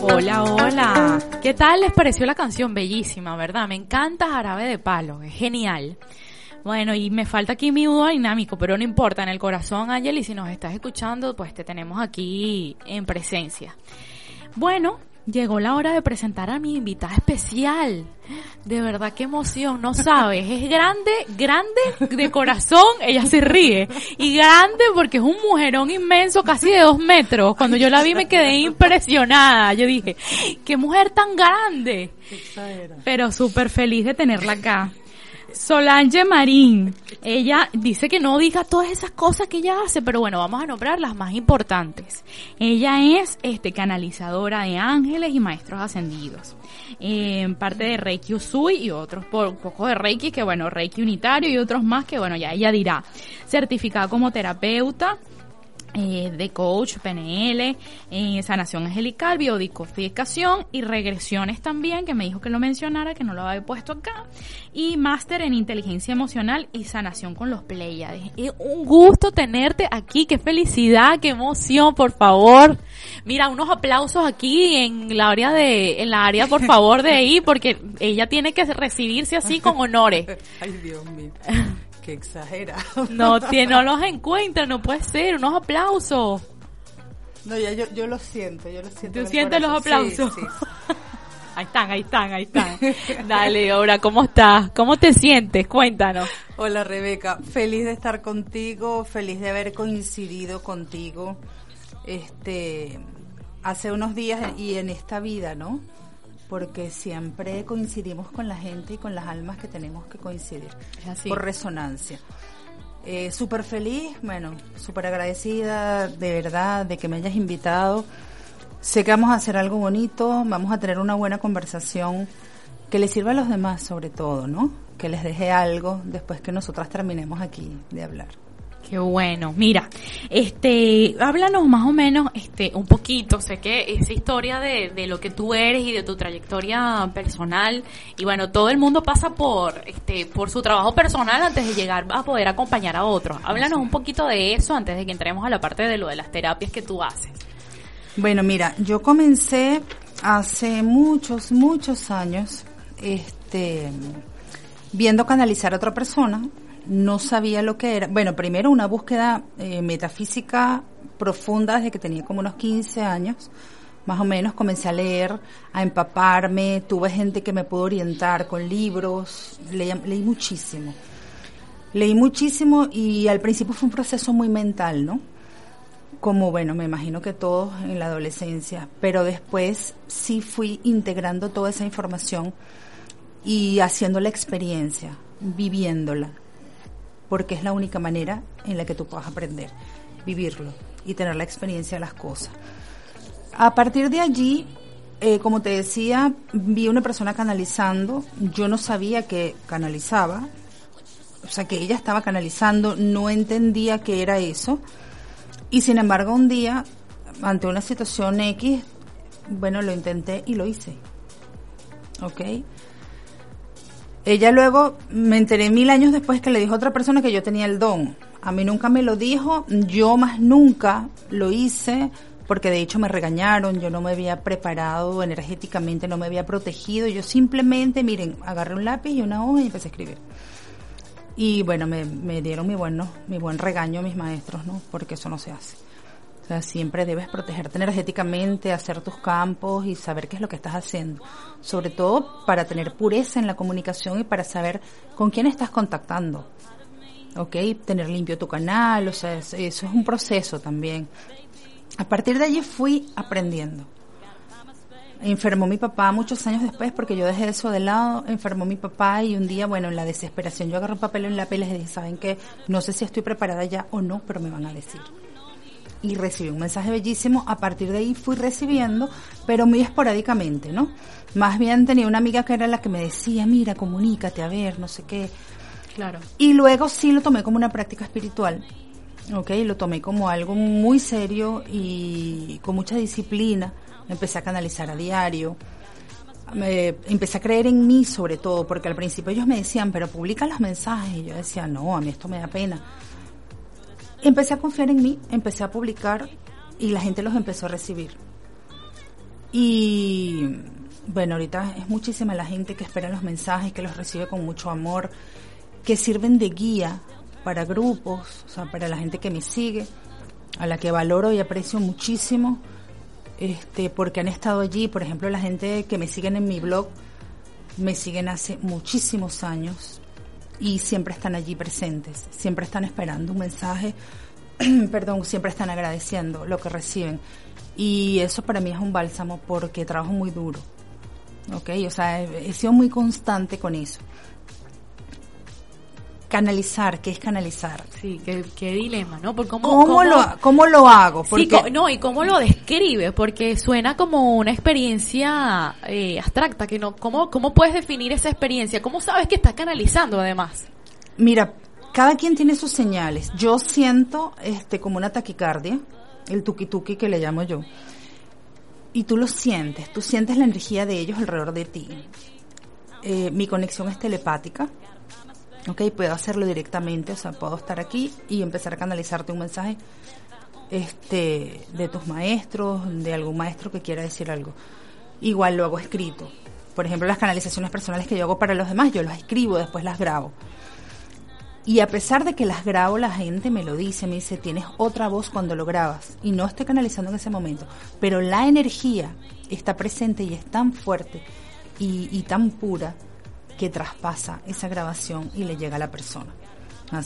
Hola, 0.00 0.44
hola. 0.44 1.18
¿Qué 1.42 1.52
tal 1.52 1.82
les 1.82 1.92
pareció 1.92 2.24
la 2.24 2.34
canción? 2.34 2.72
Bellísima, 2.72 3.36
¿verdad? 3.36 3.68
Me 3.68 3.74
encanta 3.74 4.28
Jarabe 4.28 4.64
de 4.64 4.78
Palo, 4.78 5.22
es 5.22 5.34
genial. 5.34 5.98
Bueno, 6.64 6.94
y 6.94 7.10
me 7.10 7.26
falta 7.26 7.52
aquí 7.52 7.70
mi 7.70 7.84
dúo 7.84 8.08
dinámico, 8.08 8.56
pero 8.56 8.78
no 8.78 8.82
importa, 8.82 9.22
en 9.22 9.28
el 9.28 9.38
corazón, 9.38 9.90
Ángel, 9.90 10.16
y 10.16 10.24
si 10.24 10.34
nos 10.34 10.48
estás 10.48 10.72
escuchando, 10.72 11.36
pues 11.36 11.52
te 11.52 11.64
tenemos 11.64 12.00
aquí 12.00 12.78
en 12.86 13.04
presencia. 13.04 13.76
Bueno, 14.56 14.98
llegó 15.30 15.60
la 15.60 15.74
hora 15.74 15.92
de 15.92 16.02
presentar 16.02 16.50
a 16.50 16.58
mi 16.58 16.76
invitada 16.76 17.14
especial. 17.14 18.04
De 18.64 18.80
verdad, 18.80 19.12
qué 19.14 19.24
emoción, 19.24 19.80
no 19.80 19.94
sabes. 19.94 20.48
Es 20.48 20.68
grande, 20.68 21.10
grande 21.36 21.80
de 22.10 22.30
corazón, 22.30 22.86
ella 23.00 23.24
se 23.26 23.40
ríe. 23.40 23.88
Y 24.16 24.36
grande 24.36 24.84
porque 24.94 25.18
es 25.18 25.22
un 25.22 25.36
mujerón 25.48 25.90
inmenso, 25.90 26.42
casi 26.42 26.70
de 26.70 26.80
dos 26.80 26.98
metros. 26.98 27.56
Cuando 27.56 27.76
yo 27.76 27.88
la 27.88 28.02
vi 28.02 28.14
me 28.14 28.28
quedé 28.28 28.58
impresionada. 28.58 29.72
Yo 29.74 29.86
dije, 29.86 30.16
qué 30.64 30.76
mujer 30.76 31.10
tan 31.10 31.36
grande. 31.36 32.10
Pero 33.04 33.32
súper 33.32 33.70
feliz 33.70 34.04
de 34.04 34.14
tenerla 34.14 34.52
acá. 34.52 34.90
Solange 35.52 36.24
Marín. 36.24 36.94
Ella 37.22 37.70
dice 37.72 38.08
que 38.08 38.20
no 38.20 38.38
diga 38.38 38.64
todas 38.64 38.90
esas 38.90 39.10
cosas 39.12 39.48
que 39.48 39.58
ella 39.58 39.76
hace, 39.84 40.02
pero 40.02 40.20
bueno, 40.20 40.38
vamos 40.38 40.62
a 40.62 40.66
nombrar 40.66 41.00
las 41.00 41.14
más 41.16 41.32
importantes. 41.32 42.24
Ella 42.58 43.02
es 43.20 43.38
este 43.42 43.72
canalizadora 43.72 44.64
de 44.64 44.76
ángeles 44.76 45.34
y 45.34 45.40
maestros 45.40 45.80
ascendidos. 45.80 46.54
En 47.00 47.54
parte 47.54 47.84
de 47.84 47.96
Reiki 47.96 48.34
Usui 48.34 48.76
y 48.76 48.90
otros 48.90 49.24
por 49.24 49.56
poco 49.56 49.86
de 49.86 49.94
Reiki, 49.94 50.30
que 50.30 50.42
bueno, 50.42 50.68
Reiki 50.68 51.02
unitario 51.02 51.48
y 51.48 51.58
otros 51.58 51.82
más 51.82 52.04
que 52.04 52.18
bueno, 52.18 52.36
ya 52.36 52.52
ella 52.52 52.70
dirá. 52.70 53.02
Certificada 53.46 54.08
como 54.08 54.30
terapeuta, 54.30 55.16
eh, 55.94 56.30
de 56.36 56.50
coach, 56.50 56.98
PNL, 56.98 57.76
eh, 58.10 58.42
sanación 58.42 58.86
angelical, 58.86 59.38
biodicodificación 59.38 60.66
y 60.70 60.82
regresiones 60.82 61.62
también, 61.62 62.04
que 62.04 62.14
me 62.14 62.24
dijo 62.24 62.40
que 62.40 62.50
lo 62.50 62.58
mencionara, 62.58 63.14
que 63.14 63.24
no 63.24 63.34
lo 63.34 63.42
había 63.42 63.64
puesto 63.64 63.92
acá, 63.92 64.26
y 64.72 64.96
máster 64.96 65.42
en 65.42 65.54
inteligencia 65.54 66.12
emocional 66.12 66.68
y 66.72 66.84
sanación 66.84 67.34
con 67.34 67.50
los 67.50 67.62
Pleiades. 67.62 68.30
Es 68.36 68.52
un 68.58 68.84
gusto 68.84 69.32
tenerte 69.32 69.88
aquí, 69.90 70.26
qué 70.26 70.38
felicidad, 70.38 71.18
qué 71.20 71.30
emoción, 71.30 71.94
por 71.94 72.12
favor. 72.12 72.76
Mira, 73.24 73.48
unos 73.48 73.70
aplausos 73.70 74.26
aquí 74.26 74.76
en 74.76 75.16
la 75.16 75.30
área 75.30 75.52
de, 75.52 76.02
en 76.02 76.10
la 76.10 76.26
área, 76.26 76.46
por 76.46 76.64
favor, 76.64 77.02
de 77.02 77.12
ahí, 77.12 77.40
porque 77.40 77.78
ella 77.98 78.26
tiene 78.26 78.52
que 78.52 78.64
recibirse 78.66 79.36
así 79.36 79.60
con 79.60 79.76
honores. 79.78 80.26
Ay, 80.60 80.72
Dios 80.82 81.04
mío. 81.06 81.32
Qué 82.08 82.14
exagerado. 82.14 83.06
No, 83.10 83.38
tiene, 83.38 83.74
no 83.74 83.82
los 83.82 84.02
encuentra, 84.02 84.64
no 84.64 84.80
puede 84.80 85.02
ser, 85.02 85.34
unos 85.34 85.54
aplausos. 85.56 86.40
No, 87.44 87.58
ya 87.58 87.74
yo, 87.74 87.84
yo 87.92 88.06
lo 88.06 88.18
siento, 88.18 88.70
yo 88.70 88.80
lo 88.80 88.88
siento. 88.88 89.20
¿Tú 89.20 89.26
sientes 89.26 89.60
los 89.60 89.78
aplausos? 89.78 90.34
Sí, 90.34 90.40
sí. 90.40 90.46
Ahí 91.54 91.64
están, 91.64 91.90
ahí 91.90 92.00
están, 92.00 92.32
ahí 92.32 92.42
están. 92.44 92.78
Dale, 93.28 93.70
ahora, 93.72 93.98
¿cómo 93.98 94.22
estás? 94.22 94.70
¿Cómo 94.70 94.96
te 94.96 95.12
sientes? 95.12 95.66
Cuéntanos. 95.66 96.28
Hola 96.56 96.84
Rebeca, 96.84 97.40
feliz 97.42 97.84
de 97.84 97.90
estar 97.90 98.22
contigo, 98.22 99.04
feliz 99.04 99.40
de 99.40 99.50
haber 99.50 99.72
coincidido 99.72 100.62
contigo 100.62 101.36
este 102.06 103.00
hace 103.64 103.90
unos 103.90 104.14
días 104.14 104.56
y 104.56 104.76
en 104.76 104.88
esta 104.88 105.18
vida, 105.18 105.56
¿no? 105.56 105.80
Porque 106.48 106.90
siempre 106.90 107.64
coincidimos 107.64 108.30
con 108.30 108.48
la 108.48 108.56
gente 108.56 108.94
y 108.94 108.98
con 108.98 109.14
las 109.14 109.26
almas 109.26 109.58
que 109.58 109.68
tenemos 109.68 110.06
que 110.06 110.18
coincidir 110.18 110.70
así. 111.06 111.28
por 111.28 111.42
resonancia. 111.44 112.18
Eh, 113.04 113.30
súper 113.30 113.64
feliz, 113.64 114.16
bueno, 114.22 114.52
súper 114.76 115.06
agradecida 115.06 116.08
de 116.08 116.42
verdad 116.42 116.84
de 116.84 116.96
que 116.98 117.08
me 117.08 117.16
hayas 117.16 117.34
invitado. 117.34 118.04
Sé 118.80 119.04
que 119.04 119.10
vamos 119.10 119.30
a 119.30 119.34
hacer 119.34 119.56
algo 119.56 119.78
bonito, 119.78 120.44
vamos 120.46 120.72
a 120.72 120.78
tener 120.78 120.98
una 120.98 121.14
buena 121.14 121.38
conversación 121.38 122.28
que 122.90 122.98
le 122.98 123.08
sirva 123.08 123.32
a 123.32 123.34
los 123.34 123.48
demás 123.48 123.82
sobre 123.82 124.10
todo, 124.10 124.46
¿no? 124.46 124.70
Que 124.96 125.08
les 125.08 125.22
deje 125.22 125.50
algo 125.50 126.00
después 126.04 126.40
que 126.40 126.52
nosotras 126.52 126.88
terminemos 126.88 127.40
aquí 127.40 127.76
de 127.90 128.02
hablar. 128.02 128.47
Qué 128.88 128.98
bueno. 128.98 129.52
Mira, 129.54 129.90
este, 130.30 131.14
háblanos 131.20 131.66
más 131.66 131.86
o 131.86 131.92
menos, 131.92 132.28
este, 132.32 132.72
un 132.74 132.86
poquito. 132.86 133.38
Sé 133.38 133.58
que 133.58 133.92
esa 133.92 134.14
historia 134.14 134.60
de, 134.60 134.90
de 134.94 135.06
lo 135.06 135.20
que 135.20 135.28
tú 135.28 135.52
eres 135.52 135.82
y 135.84 135.92
de 135.92 136.02
tu 136.02 136.16
trayectoria 136.16 137.10
personal, 137.12 137.84
y 138.16 138.24
bueno, 138.24 138.50
todo 138.50 138.70
el 138.70 138.78
mundo 138.78 139.02
pasa 139.02 139.34
por, 139.34 139.82
este, 139.86 140.24
por 140.24 140.48
su 140.48 140.62
trabajo 140.62 140.94
personal 140.94 141.42
antes 141.42 141.66
de 141.66 141.74
llegar 141.74 142.06
a 142.08 142.22
poder 142.22 142.48
acompañar 142.48 142.96
a 142.96 143.04
otros. 143.04 143.38
Háblanos 143.44 143.78
un 143.78 143.90
poquito 143.90 144.26
de 144.26 144.54
eso 144.54 144.74
antes 144.74 144.96
de 144.96 145.04
que 145.04 145.12
entremos 145.12 145.44
a 145.44 145.50
la 145.50 145.60
parte 145.60 145.82
de 145.82 145.98
lo 145.98 146.08
de 146.08 146.16
las 146.16 146.32
terapias 146.32 146.72
que 146.72 146.80
tú 146.80 147.02
haces. 147.02 147.32
Bueno, 148.16 148.42
mira, 148.42 148.74
yo 148.78 149.02
comencé 149.02 149.82
hace 150.22 150.82
muchos, 150.82 151.52
muchos 151.52 152.10
años, 152.10 152.64
este, 153.02 153.90
viendo 154.92 155.26
canalizar 155.26 155.74
a 155.74 155.76
otra 155.76 155.92
persona. 155.92 156.42
No 156.88 157.18
sabía 157.18 157.62
lo 157.62 157.76
que 157.76 157.96
era. 157.96 158.06
Bueno, 158.06 158.34
primero 158.34 158.70
una 158.70 158.86
búsqueda 158.86 159.42
eh, 159.58 159.82
metafísica 159.82 160.82
profunda 161.18 161.76
desde 161.76 161.90
que 161.90 161.98
tenía 161.98 162.24
como 162.24 162.40
unos 162.40 162.54
15 162.54 163.02
años. 163.02 163.50
Más 164.06 164.20
o 164.20 164.24
menos 164.24 164.54
comencé 164.54 164.88
a 164.88 164.92
leer, 164.92 165.38
a 165.72 165.82
empaparme, 165.82 166.82
tuve 166.88 167.10
gente 167.10 167.42
que 167.42 167.52
me 167.52 167.64
pudo 167.64 167.82
orientar 167.82 168.48
con 168.48 168.66
libros, 168.66 169.60
leí, 169.70 169.92
leí 170.06 170.22
muchísimo. 170.22 170.94
Leí 171.92 172.14
muchísimo 172.14 172.88
y 172.90 173.28
al 173.28 173.40
principio 173.40 173.74
fue 173.74 173.86
un 173.86 173.94
proceso 173.94 174.32
muy 174.32 174.48
mental, 174.48 175.04
¿no? 175.04 175.20
como 176.20 176.50
bueno, 176.50 176.74
me 176.74 176.84
imagino 176.84 177.22
que 177.22 177.32
todos 177.32 177.72
en 177.82 177.98
la 177.98 178.06
adolescencia, 178.06 178.88
pero 179.00 179.24
después 179.24 179.94
sí 180.06 180.40
fui 180.40 180.80
integrando 180.82 181.50
toda 181.50 181.70
esa 181.70 181.84
información 181.84 182.52
y 183.44 183.80
haciendo 183.80 184.20
la 184.20 184.28
experiencia, 184.28 185.16
viviéndola, 185.40 186.30
porque 187.28 187.54
es 187.54 187.64
la 187.64 187.72
única 187.72 187.98
manera 187.98 188.42
en 188.64 188.76
la 188.76 188.84
que 188.84 188.94
tú 188.94 189.06
puedas 189.06 189.26
aprender, 189.26 189.70
vivirlo 190.24 190.72
y 191.04 191.14
tener 191.14 191.36
la 191.36 191.44
experiencia 191.44 191.96
de 191.96 192.00
las 192.00 192.14
cosas. 192.14 192.50
A 193.52 193.74
partir 193.74 194.10
de 194.10 194.20
allí, 194.20 194.66
eh, 195.20 195.38
como 195.40 195.62
te 195.62 195.70
decía, 195.70 196.32
vi 196.52 196.88
una 196.88 197.00
persona 197.00 197.34
canalizando, 197.34 198.24
yo 198.40 198.68
no 198.68 198.78
sabía 198.78 199.26
que 199.26 199.56
canalizaba, 199.66 200.48
o 201.44 201.48
sea, 201.48 201.66
que 201.66 201.76
ella 201.76 201.96
estaba 201.96 202.22
canalizando, 202.22 202.96
no 202.96 203.30
entendía 203.30 203.98
qué 203.98 204.22
era 204.22 204.38
eso. 204.38 204.80
Y 205.70 205.80
sin 205.80 205.98
embargo, 205.98 206.32
un 206.32 206.48
día, 206.48 206.84
ante 207.42 207.66
una 207.66 207.80
situación 207.80 208.40
X, 208.40 208.82
bueno, 209.48 209.82
lo 209.82 209.92
intenté 209.92 210.42
y 210.46 210.54
lo 210.54 210.66
hice. 210.66 210.96
¿Ok? 212.22 212.40
Ella 214.28 214.50
luego, 214.50 214.98
me 215.08 215.38
enteré 215.38 215.70
mil 215.70 215.88
años 215.88 216.12
después 216.12 216.42
que 216.42 216.50
le 216.50 216.60
dijo 216.60 216.74
a 216.74 216.76
otra 216.76 216.92
persona 216.92 217.22
que 217.22 217.32
yo 217.32 217.42
tenía 217.42 217.64
el 217.64 217.78
don. 217.78 218.14
A 218.42 218.52
mí 218.52 218.62
nunca 218.62 218.90
me 218.90 219.00
lo 219.00 219.16
dijo, 219.16 219.64
yo 219.68 220.18
más 220.18 220.38
nunca 220.38 221.08
lo 221.30 221.50
hice, 221.50 222.10
porque 222.46 222.68
de 222.68 222.78
hecho 222.78 222.98
me 222.98 223.08
regañaron, 223.08 223.80
yo 223.80 223.88
no 223.88 224.02
me 224.02 224.10
había 224.10 224.42
preparado 224.44 225.22
energéticamente, 225.22 226.08
no 226.08 226.18
me 226.18 226.26
había 226.26 226.44
protegido, 226.44 227.08
yo 227.08 227.22
simplemente, 227.22 228.02
miren, 228.04 228.36
agarré 228.44 228.74
un 228.74 228.84
lápiz 228.84 229.12
y 229.12 229.22
una 229.22 229.42
hoja 229.46 229.62
y 229.62 229.66
empecé 229.68 229.88
a 229.88 229.92
escribir. 229.92 230.18
Y 231.34 231.62
bueno, 231.62 231.86
me, 231.86 232.04
me 232.04 232.42
dieron 232.42 232.66
mi 232.66 232.74
buen, 232.74 232.98
¿no? 232.98 233.08
mi 233.28 233.38
buen 233.38 233.56
regaño 233.56 234.02
mis 234.02 234.14
maestros, 234.14 234.66
¿no? 234.66 234.82
Porque 234.90 235.14
eso 235.14 235.30
no 235.30 235.38
se 235.38 235.52
hace. 235.52 235.87
O 236.48 236.50
sea, 236.50 236.62
siempre 236.62 237.04
debes 237.04 237.28
protegerte 237.28 237.76
energéticamente, 237.76 238.72
hacer 238.72 239.02
tus 239.02 239.16
campos 239.18 239.84
y 239.84 239.94
saber 239.94 240.28
qué 240.28 240.36
es 240.36 240.40
lo 240.40 240.48
que 240.48 240.56
estás 240.56 240.74
haciendo. 240.74 241.22
Sobre 241.60 241.90
todo 241.90 242.46
para 242.46 242.64
tener 242.64 242.94
pureza 242.94 243.38
en 243.38 243.46
la 243.46 243.54
comunicación 243.54 244.18
y 244.20 244.24
para 244.24 244.44
saber 244.44 244.80
con 245.14 245.28
quién 245.30 245.46
estás 245.46 245.68
contactando. 245.68 246.46
¿Ok? 247.36 247.54
Tener 247.84 248.08
limpio 248.08 248.38
tu 248.38 248.48
canal, 248.48 249.08
o 249.08 249.12
sea, 249.12 249.34
es- 249.34 249.52
eso 249.52 249.84
es 249.84 249.92
un 249.92 250.02
proceso 250.04 250.58
también. 250.58 251.06
A 251.98 252.04
partir 252.08 252.38
de 252.38 252.46
allí 252.46 252.62
fui 252.62 253.10
aprendiendo. 253.14 253.84
Enfermó 255.20 255.66
mi 255.66 255.76
papá 255.76 256.12
muchos 256.12 256.46
años 256.46 256.62
después 256.62 256.92
porque 256.92 257.14
yo 257.14 257.26
dejé 257.26 257.48
eso 257.50 257.70
de 257.70 257.80
lado. 257.80 258.24
Enfermó 258.26 258.64
mi 258.64 258.76
papá 258.76 259.22
y 259.22 259.36
un 259.36 259.46
día, 259.46 259.66
bueno, 259.66 259.88
en 259.88 259.96
la 259.96 260.06
desesperación, 260.06 260.70
yo 260.70 260.78
agarré 260.78 260.94
un 260.94 260.98
papel 261.00 261.26
en 261.26 261.36
lápiz 261.36 261.56
y 261.56 261.58
les 261.58 261.72
dije, 261.74 261.86
¿saben 261.88 262.16
qué? 262.16 262.38
No 262.68 262.80
sé 262.80 262.94
si 262.94 263.04
estoy 263.04 263.22
preparada 263.22 263.64
ya 263.66 263.86
o 263.90 264.00
no, 264.00 264.22
pero 264.26 264.40
me 264.40 264.48
van 264.48 264.64
a 264.64 264.72
decir. 264.72 265.00
Y 266.02 266.14
recibí 266.14 266.50
un 266.50 266.58
mensaje 266.60 266.90
bellísimo. 266.90 267.44
A 267.46 267.56
partir 267.58 267.90
de 267.90 267.98
ahí 267.98 268.14
fui 268.14 268.36
recibiendo, 268.36 269.08
pero 269.46 269.66
muy 269.66 269.80
esporádicamente, 269.80 270.72
¿no? 270.72 270.90
Más 271.34 271.58
bien 271.58 271.86
tenía 271.86 272.06
una 272.06 272.18
amiga 272.18 272.44
que 272.44 272.54
era 272.54 272.66
la 272.66 272.80
que 272.80 272.88
me 272.88 273.00
decía, 273.00 273.46
mira, 273.46 273.74
comunícate, 273.74 274.42
a 274.42 274.48
ver, 274.48 274.78
no 274.78 274.86
sé 274.88 275.02
qué. 275.02 275.28
Claro. 275.96 276.20
Y 276.38 276.52
luego 276.52 276.88
sí 276.88 277.10
lo 277.10 277.20
tomé 277.20 277.42
como 277.42 277.56
una 277.56 277.68
práctica 277.70 278.04
espiritual. 278.04 278.64
Ok, 279.34 279.50
lo 279.64 279.76
tomé 279.76 280.00
como 280.00 280.28
algo 280.28 280.54
muy 280.54 281.00
serio 281.00 281.64
y 281.70 282.60
con 282.62 282.76
mucha 282.76 282.94
disciplina. 282.96 283.72
Empecé 284.08 284.38
a 284.38 284.42
canalizar 284.42 284.88
a 284.90 284.96
diario. 284.96 285.56
me- 286.54 286.94
empecé 287.08 287.36
a 287.36 287.40
creer 287.42 287.66
en 287.66 287.86
mí 287.86 288.06
sobre 288.06 288.38
todo, 288.38 288.66
porque 288.66 288.88
al 288.88 288.94
principio 288.96 289.32
ellos 289.32 289.46
me 289.46 289.56
decían, 289.56 289.92
pero 289.92 290.08
publica 290.08 290.46
los 290.46 290.60
mensajes, 290.60 291.18
y 291.18 291.24
yo 291.24 291.34
decía, 291.34 291.66
no, 291.66 291.94
a 291.94 292.00
mí 292.00 292.08
esto 292.08 292.26
me 292.26 292.38
da 292.38 292.46
pena. 292.46 292.80
Empecé 294.22 294.54
a 294.54 294.58
confiar 294.58 294.90
en 294.90 295.02
mí, 295.02 295.18
empecé 295.30 295.64
a 295.64 295.70
publicar 295.70 296.28
y 296.78 296.90
la 296.90 297.00
gente 297.00 297.22
los 297.22 297.34
empezó 297.34 297.66
a 297.66 297.68
recibir. 297.68 298.10
Y 299.52 300.56
bueno, 301.06 301.34
ahorita 301.34 301.74
es 301.78 301.88
muchísima 301.88 302.34
la 302.34 302.44
gente 302.44 302.74
que 302.74 302.84
espera 302.84 303.08
los 303.08 303.22
mensajes, 303.22 303.72
que 303.72 303.82
los 303.82 303.96
recibe 303.96 304.26
con 304.26 304.44
mucho 304.44 304.70
amor, 304.70 305.10
que 305.84 305.96
sirven 305.96 306.38
de 306.38 306.50
guía 306.50 307.00
para 307.44 307.64
grupos, 307.64 308.44
o 308.46 308.48
sea, 308.48 308.70
para 308.70 308.88
la 308.88 308.98
gente 308.98 309.18
que 309.18 309.30
me 309.30 309.40
sigue, 309.40 309.86
a 310.58 310.66
la 310.66 310.78
que 310.78 310.90
valoro 310.90 311.32
y 311.32 311.38
aprecio 311.38 311.80
muchísimo, 311.80 312.58
este, 313.38 313.88
porque 313.88 314.20
han 314.20 314.28
estado 314.28 314.60
allí, 314.60 314.88
por 314.88 315.02
ejemplo, 315.02 315.30
la 315.30 315.38
gente 315.38 315.84
que 315.84 315.96
me 315.96 316.08
siguen 316.08 316.36
en 316.36 316.46
mi 316.46 316.60
blog, 316.60 316.88
me 317.76 317.94
siguen 317.94 318.28
hace 318.28 318.58
muchísimos 318.60 319.44
años 319.44 320.00
y 320.60 320.78
siempre 320.78 321.14
están 321.14 321.34
allí 321.34 321.54
presentes, 321.54 322.26
siempre 322.30 322.64
están 322.64 322.84
esperando 322.84 323.32
un 323.32 323.38
mensaje, 323.38 323.94
perdón, 324.90 325.24
siempre 325.24 325.50
están 325.50 325.70
agradeciendo 325.70 326.44
lo 326.44 326.58
que 326.58 326.68
reciben. 326.68 327.20
Y 327.76 328.18
eso 328.18 328.42
para 328.42 328.60
mí 328.60 328.70
es 328.70 328.78
un 328.78 328.92
bálsamo 328.92 329.38
porque 329.46 329.84
trabajo 329.84 330.12
muy 330.12 330.30
duro. 330.30 330.58
¿Ok? 331.54 331.70
O 331.86 331.90
sea, 331.90 332.20
he, 332.20 332.48
he 332.48 332.52
sido 332.52 332.72
muy 332.72 332.88
constante 332.88 333.58
con 333.58 333.74
eso. 333.74 334.00
Canalizar, 336.28 337.00
¿qué 337.00 337.10
es 337.10 337.18
canalizar? 337.18 337.82
Sí, 338.00 338.20
qué, 338.22 338.44
qué 338.54 338.72
dilema, 338.72 339.18
¿no? 339.22 339.34
Por 339.34 339.48
cómo, 339.48 339.66
¿Cómo, 339.66 339.86
cómo- 339.86 340.04
lo, 340.04 340.22
¿Cómo 340.40 340.66
lo 340.66 340.86
hago? 340.86 341.24
Porque, 341.24 341.46
Sí, 341.46 341.70
no, 341.72 341.88
y 341.88 341.96
cómo 341.98 342.22
lo 342.22 342.38
describe, 342.38 343.12
porque 343.12 343.56
suena 343.56 343.96
como 343.96 344.36
una 344.36 344.50
experiencia 344.52 345.76
eh, 345.86 346.18
abstracta, 346.20 346.66
que 346.66 346.78
no, 346.78 346.94
¿cómo, 346.96 347.30
¿cómo 347.30 347.54
puedes 347.54 347.72
definir 347.72 348.12
esa 348.12 348.28
experiencia? 348.28 348.82
¿Cómo 348.82 349.00
sabes 349.00 349.26
que 349.26 349.36
estás 349.36 349.54
canalizando 349.54 350.20
además? 350.20 350.66
Mira, 351.16 351.54
cada 351.94 352.14
quien 352.16 352.34
tiene 352.36 352.54
sus 352.54 352.72
señales. 352.72 353.30
Yo 353.36 353.58
siento 353.58 354.34
este 354.42 354.78
como 354.80 354.98
una 354.98 355.10
taquicardia, 355.10 355.78
el 356.28 356.42
tuki 356.44 356.66
tuki 356.66 356.96
que 356.96 357.08
le 357.08 357.18
llamo 357.20 357.42
yo. 357.44 357.62
Y 358.92 359.04
tú 359.04 359.16
lo 359.16 359.26
sientes, 359.26 359.90
tú 359.94 360.02
sientes 360.02 360.36
la 360.36 360.44
energía 360.44 360.84
de 360.84 360.98
ellos 360.98 361.18
alrededor 361.18 361.52
de 361.54 361.64
ti. 361.64 361.88
Eh, 363.02 363.30
mi 363.30 363.46
conexión 363.46 363.88
es 363.88 363.98
telepática. 363.98 364.68
Ok, 365.68 365.82
puedo 365.94 366.12
hacerlo 366.14 366.46
directamente, 366.46 367.12
o 367.12 367.16
sea, 367.16 367.32
puedo 367.32 367.56
estar 367.56 367.78
aquí 367.78 368.10
y 368.28 368.40
empezar 368.40 368.72
a 368.72 368.76
canalizarte 368.78 369.32
un 369.32 369.40
mensaje 369.40 369.76
este, 370.70 371.60
de 371.74 371.88
tus 371.88 372.06
maestros, 372.06 372.82
de 373.02 373.12
algún 373.12 373.36
maestro 373.36 373.70
que 373.70 373.82
quiera 373.82 374.02
decir 374.02 374.30
algo. 374.30 374.54
Igual 375.20 375.56
lo 375.56 375.64
hago 375.64 375.78
escrito. 375.78 376.30
Por 376.74 376.86
ejemplo, 376.86 377.06
las 377.06 377.18
canalizaciones 377.18 377.70
personales 377.70 378.06
que 378.06 378.16
yo 378.16 378.24
hago 378.24 378.38
para 378.38 378.54
los 378.54 378.68
demás, 378.68 378.92
yo 378.92 379.02
las 379.02 379.18
escribo, 379.18 379.58
después 379.58 379.84
las 379.84 379.98
grabo. 379.98 380.32
Y 381.66 381.80
a 381.80 381.88
pesar 381.88 382.24
de 382.24 382.34
que 382.34 382.46
las 382.46 382.64
grabo, 382.64 382.96
la 382.96 383.10
gente 383.10 383.50
me 383.50 383.62
lo 383.62 383.76
dice, 383.76 384.06
me 384.06 384.14
dice, 384.14 384.38
tienes 384.38 384.64
otra 384.78 385.08
voz 385.08 385.28
cuando 385.28 385.54
lo 385.54 385.66
grabas. 385.66 386.16
Y 386.22 386.32
no 386.32 386.46
estoy 386.46 386.64
canalizando 386.64 387.10
en 387.10 387.16
ese 387.16 387.28
momento. 387.28 387.66
Pero 388.00 388.22
la 388.22 388.48
energía 388.48 389.10
está 389.50 389.76
presente 389.76 390.22
y 390.22 390.32
es 390.32 390.46
tan 390.46 390.72
fuerte 390.72 391.22
y, 391.78 392.08
y 392.10 392.22
tan 392.22 392.50
pura 392.52 392.94
que 393.58 393.68
traspasa 393.68 394.40
esa 394.46 394.68
grabación 394.68 395.30
y 395.34 395.44
le 395.44 395.56
llega 395.56 395.76
a 395.76 395.80
la 395.80 395.90
persona. 395.90 396.32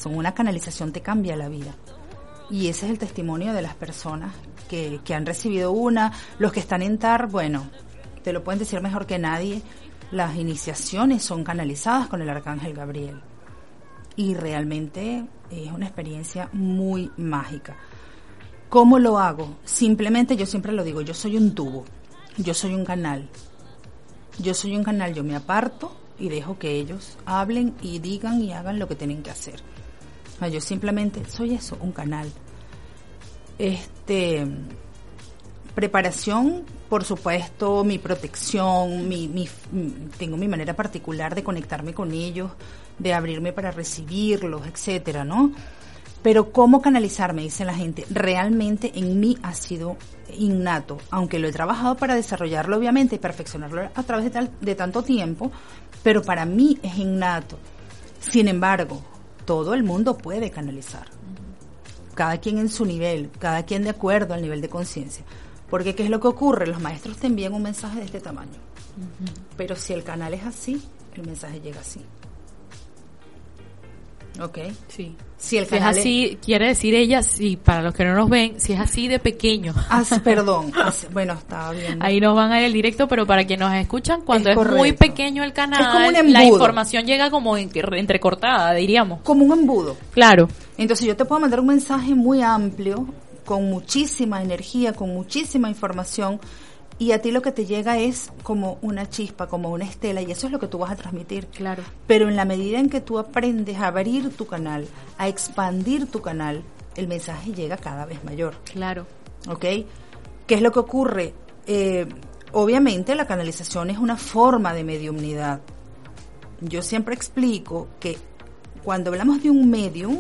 Una 0.05 0.33
canalización 0.33 0.93
te 0.93 1.01
cambia 1.01 1.35
la 1.35 1.49
vida. 1.49 1.75
Y 2.51 2.69
ese 2.69 2.87
es 2.87 2.93
el 2.93 2.99
testimonio 2.99 3.53
de 3.53 3.63
las 3.63 3.75
personas 3.75 4.33
que, 4.69 5.01
que 5.05 5.15
han 5.15 5.27
recibido 5.27 5.73
una. 5.73 6.13
Los 6.39 6.53
que 6.53 6.61
están 6.61 6.83
en 6.83 6.99
TAR, 6.99 7.27
bueno, 7.27 7.69
te 8.23 8.33
lo 8.33 8.45
pueden 8.45 8.61
decir 8.61 8.81
mejor 8.81 9.07
que 9.07 9.19
nadie. 9.19 9.63
Las 10.13 10.37
iniciaciones 10.37 11.25
son 11.25 11.43
canalizadas 11.43 12.07
con 12.07 12.21
el 12.21 12.29
Arcángel 12.29 12.75
Gabriel 12.75 13.23
y 14.15 14.35
realmente 14.35 15.25
es 15.51 15.73
una 15.73 15.87
experiencia 15.87 16.51
muy 16.53 17.11
mágica. 17.17 17.77
¿Cómo 18.69 18.99
lo 18.99 19.19
hago? 19.19 19.57
Simplemente 19.65 20.37
yo 20.37 20.45
siempre 20.45 20.73
lo 20.73 20.85
digo, 20.85 21.01
yo 21.01 21.15
soy 21.15 21.39
un 21.39 21.55
tubo, 21.55 21.85
yo 22.37 22.53
soy 22.53 22.75
un 22.75 22.85
canal. 22.85 23.29
Yo 24.39 24.55
soy 24.55 24.77
un 24.77 24.85
canal, 24.85 25.13
yo 25.13 25.25
me 25.25 25.37
aparto 25.37 26.02
y 26.23 26.29
dejo 26.31 26.59
que 26.59 26.71
ellos 26.77 27.19
hablen 27.27 27.75
y 27.83 27.99
digan 27.99 28.41
y 28.41 28.53
hagan 28.53 28.79
lo 28.79 28.87
que 28.89 28.95
tienen 28.95 29.23
que 29.23 29.31
hacer. 29.31 29.61
Yo 30.51 30.61
simplemente 30.61 31.23
soy 31.29 31.55
eso, 31.55 31.77
un 31.81 31.93
canal. 31.93 32.31
Este 33.59 34.47
preparación, 35.75 36.65
por 36.89 37.03
supuesto, 37.05 37.83
mi 37.85 37.99
protección, 37.99 39.09
mi- 39.09 39.27
mi- 39.29 39.49
tengo 40.19 40.37
mi 40.37 40.47
manera 40.49 40.75
particular 40.77 41.35
de 41.35 41.43
conectarme 41.43 41.95
con 41.95 42.13
ellos, 42.13 42.51
de 42.99 43.15
abrirme 43.15 43.53
para 43.55 43.71
recibirlos, 43.71 44.67
etcétera, 44.67 45.25
¿no? 45.25 45.53
Pero 46.23 46.53
cómo 46.53 46.81
canalizarme, 46.81 47.43
dice 47.43 47.65
la 47.65 47.75
gente, 47.75 48.07
realmente 48.11 48.93
en 48.95 49.19
mí 49.19 49.37
ha 49.43 49.55
sido 49.55 49.97
innato, 50.39 50.99
aunque 51.11 51.39
lo 51.39 51.49
he 51.49 51.53
trabajado 51.53 51.97
para 51.97 52.15
desarrollarlo 52.15 52.77
obviamente 52.77 53.17
y 53.17 53.19
perfeccionarlo 53.19 53.91
a 53.95 54.03
través 54.05 54.27
de, 54.27 54.31
tal- 54.31 54.51
de 54.61 54.75
tanto 54.75 55.03
tiempo, 55.03 55.51
pero 56.03 56.23
para 56.23 56.45
mí 56.45 56.79
es 56.83 56.97
innato. 56.97 57.59
Sin 58.21 58.47
embargo, 58.49 59.03
todo 59.45 59.75
el 59.75 59.83
mundo 59.83 60.17
puede 60.17 60.51
canalizar 60.51 61.09
cada 62.15 62.39
quien 62.39 62.59
en 62.59 62.69
su 62.69 62.85
nivel, 62.85 63.31
cada 63.39 63.65
quien 63.65 63.83
de 63.83 63.91
acuerdo 63.91 64.35
al 64.35 64.43
nivel 64.43 64.61
de 64.61 64.69
conciencia. 64.69 65.25
Porque 65.69 65.95
¿qué 65.95 66.05
es 66.05 66.11
lo 66.11 66.21
que 66.21 66.29
ocurre? 66.29 66.67
Los 66.67 66.81
maestros 66.81 67.17
te 67.17 67.27
envían 67.27 67.55
un 67.55 67.63
mensaje 67.63 67.99
de 67.99 68.05
este 68.05 68.21
tamaño. 68.21 68.53
Pero 69.57 69.75
si 69.75 69.93
el 69.95 70.05
canal 70.05 70.35
es 70.35 70.45
así, 70.45 70.83
el 71.17 71.27
mensaje 71.27 71.61
llega 71.61 71.81
así. 71.81 72.01
¿Ok? 74.41 74.59
Sí. 74.89 75.15
Si 75.37 75.59
el 75.59 75.67
Si 75.67 75.75
es 75.75 75.83
así, 75.83 76.39
quiere 76.45 76.69
decir 76.69 76.95
ella, 76.95 77.23
sí, 77.23 77.57
para 77.57 77.83
los 77.83 77.93
que 77.95 78.05
no 78.05 78.15
nos 78.15 78.31
ven, 78.31 78.61
si 78.61 78.73
es 78.75 78.81
así 78.81 79.09
de 79.09 79.19
pequeño. 79.19 79.75
así- 79.91 80.21
perdón. 80.25 80.73
bueno, 81.13 81.33
estaba 81.35 81.73
bien. 81.73 82.01
Ahí 82.01 82.21
nos 82.21 82.35
van 82.37 82.53
a 82.53 82.61
ir 82.61 82.67
el 82.67 82.73
directo, 82.73 83.09
pero 83.09 83.27
para 83.27 83.45
quienes 83.45 83.69
nos 83.69 83.77
escuchan, 83.77 84.21
cuando 84.23 84.51
Es 84.51 84.57
es, 84.57 84.71
muy 84.71 84.93
pequeño 84.93 85.43
el 85.43 85.53
canal, 85.53 85.81
Es 85.83 85.89
como 85.89 86.07
un 86.09 86.33
la 86.33 86.45
información 86.45 87.05
llega 87.07 87.31
como 87.31 87.57
entre- 87.57 87.99
entrecortada, 87.99 88.73
diríamos. 88.75 89.21
Como 89.23 89.45
un 89.45 89.59
embudo. 89.59 89.97
Claro. 90.13 90.49
Entonces 90.79 91.07
yo 91.07 91.17
te 91.17 91.25
puedo 91.25 91.41
mandar 91.41 91.59
un 91.61 91.67
mensaje 91.67 92.15
muy 92.15 92.41
amplio, 92.41 93.07
con 93.45 93.65
muchísima 93.69 94.41
energía, 94.43 94.93
con 94.93 95.11
muchísima 95.13 95.69
información, 95.69 96.41
y 96.99 97.13
a 97.13 97.21
ti 97.21 97.31
lo 97.31 97.43
que 97.43 97.53
te 97.53 97.67
llega 97.67 97.99
es 97.99 98.31
como 98.43 98.79
una 98.83 99.09
chispa, 99.09 99.49
como 99.49 99.71
una 99.71 99.85
estela, 99.85 100.23
y 100.23 100.31
eso 100.31 100.47
es 100.47 100.53
lo 100.53 100.59
que 100.59 100.69
tú 100.69 100.79
vas 100.79 100.93
a 100.93 100.97
transmitir. 100.97 101.47
Claro. 101.49 101.83
Pero 102.07 102.29
en 102.29 102.37
la 102.37 102.45
medida 102.45 102.79
en 102.79 102.89
que 102.89 103.01
tú 103.01 103.19
aprendes 103.19 103.79
a 103.79 103.89
abrir 103.89 104.35
tu 104.37 104.47
canal, 104.47 104.87
a 105.19 105.29
expandir 105.29 106.07
tu 106.07 106.21
canal, 106.21 106.63
el 106.97 107.09
mensaje 107.09 107.53
llega 107.53 107.77
cada 107.77 108.07
vez 108.07 108.23
mayor. 108.25 108.55
Claro. 108.73 109.07
¿Ok? 109.49 109.65
¿Qué 110.47 110.55
es 110.55 110.63
lo 110.63 110.71
que 110.71 110.79
ocurre? 110.79 111.35
Eh, 111.67 112.07
obviamente 112.53 113.15
la 113.15 113.27
canalización 113.27 113.91
es 113.91 113.99
una 113.99 114.17
forma 114.17 114.75
de 114.75 114.85
mediumnidad. 114.85 115.61
Yo 116.61 116.83
siempre 116.83 117.15
explico 117.15 117.89
que 117.99 118.19
cuando 118.85 119.11
hablamos 119.11 119.43
de 119.43 119.51
un 119.51 119.69
medium, 119.69 120.19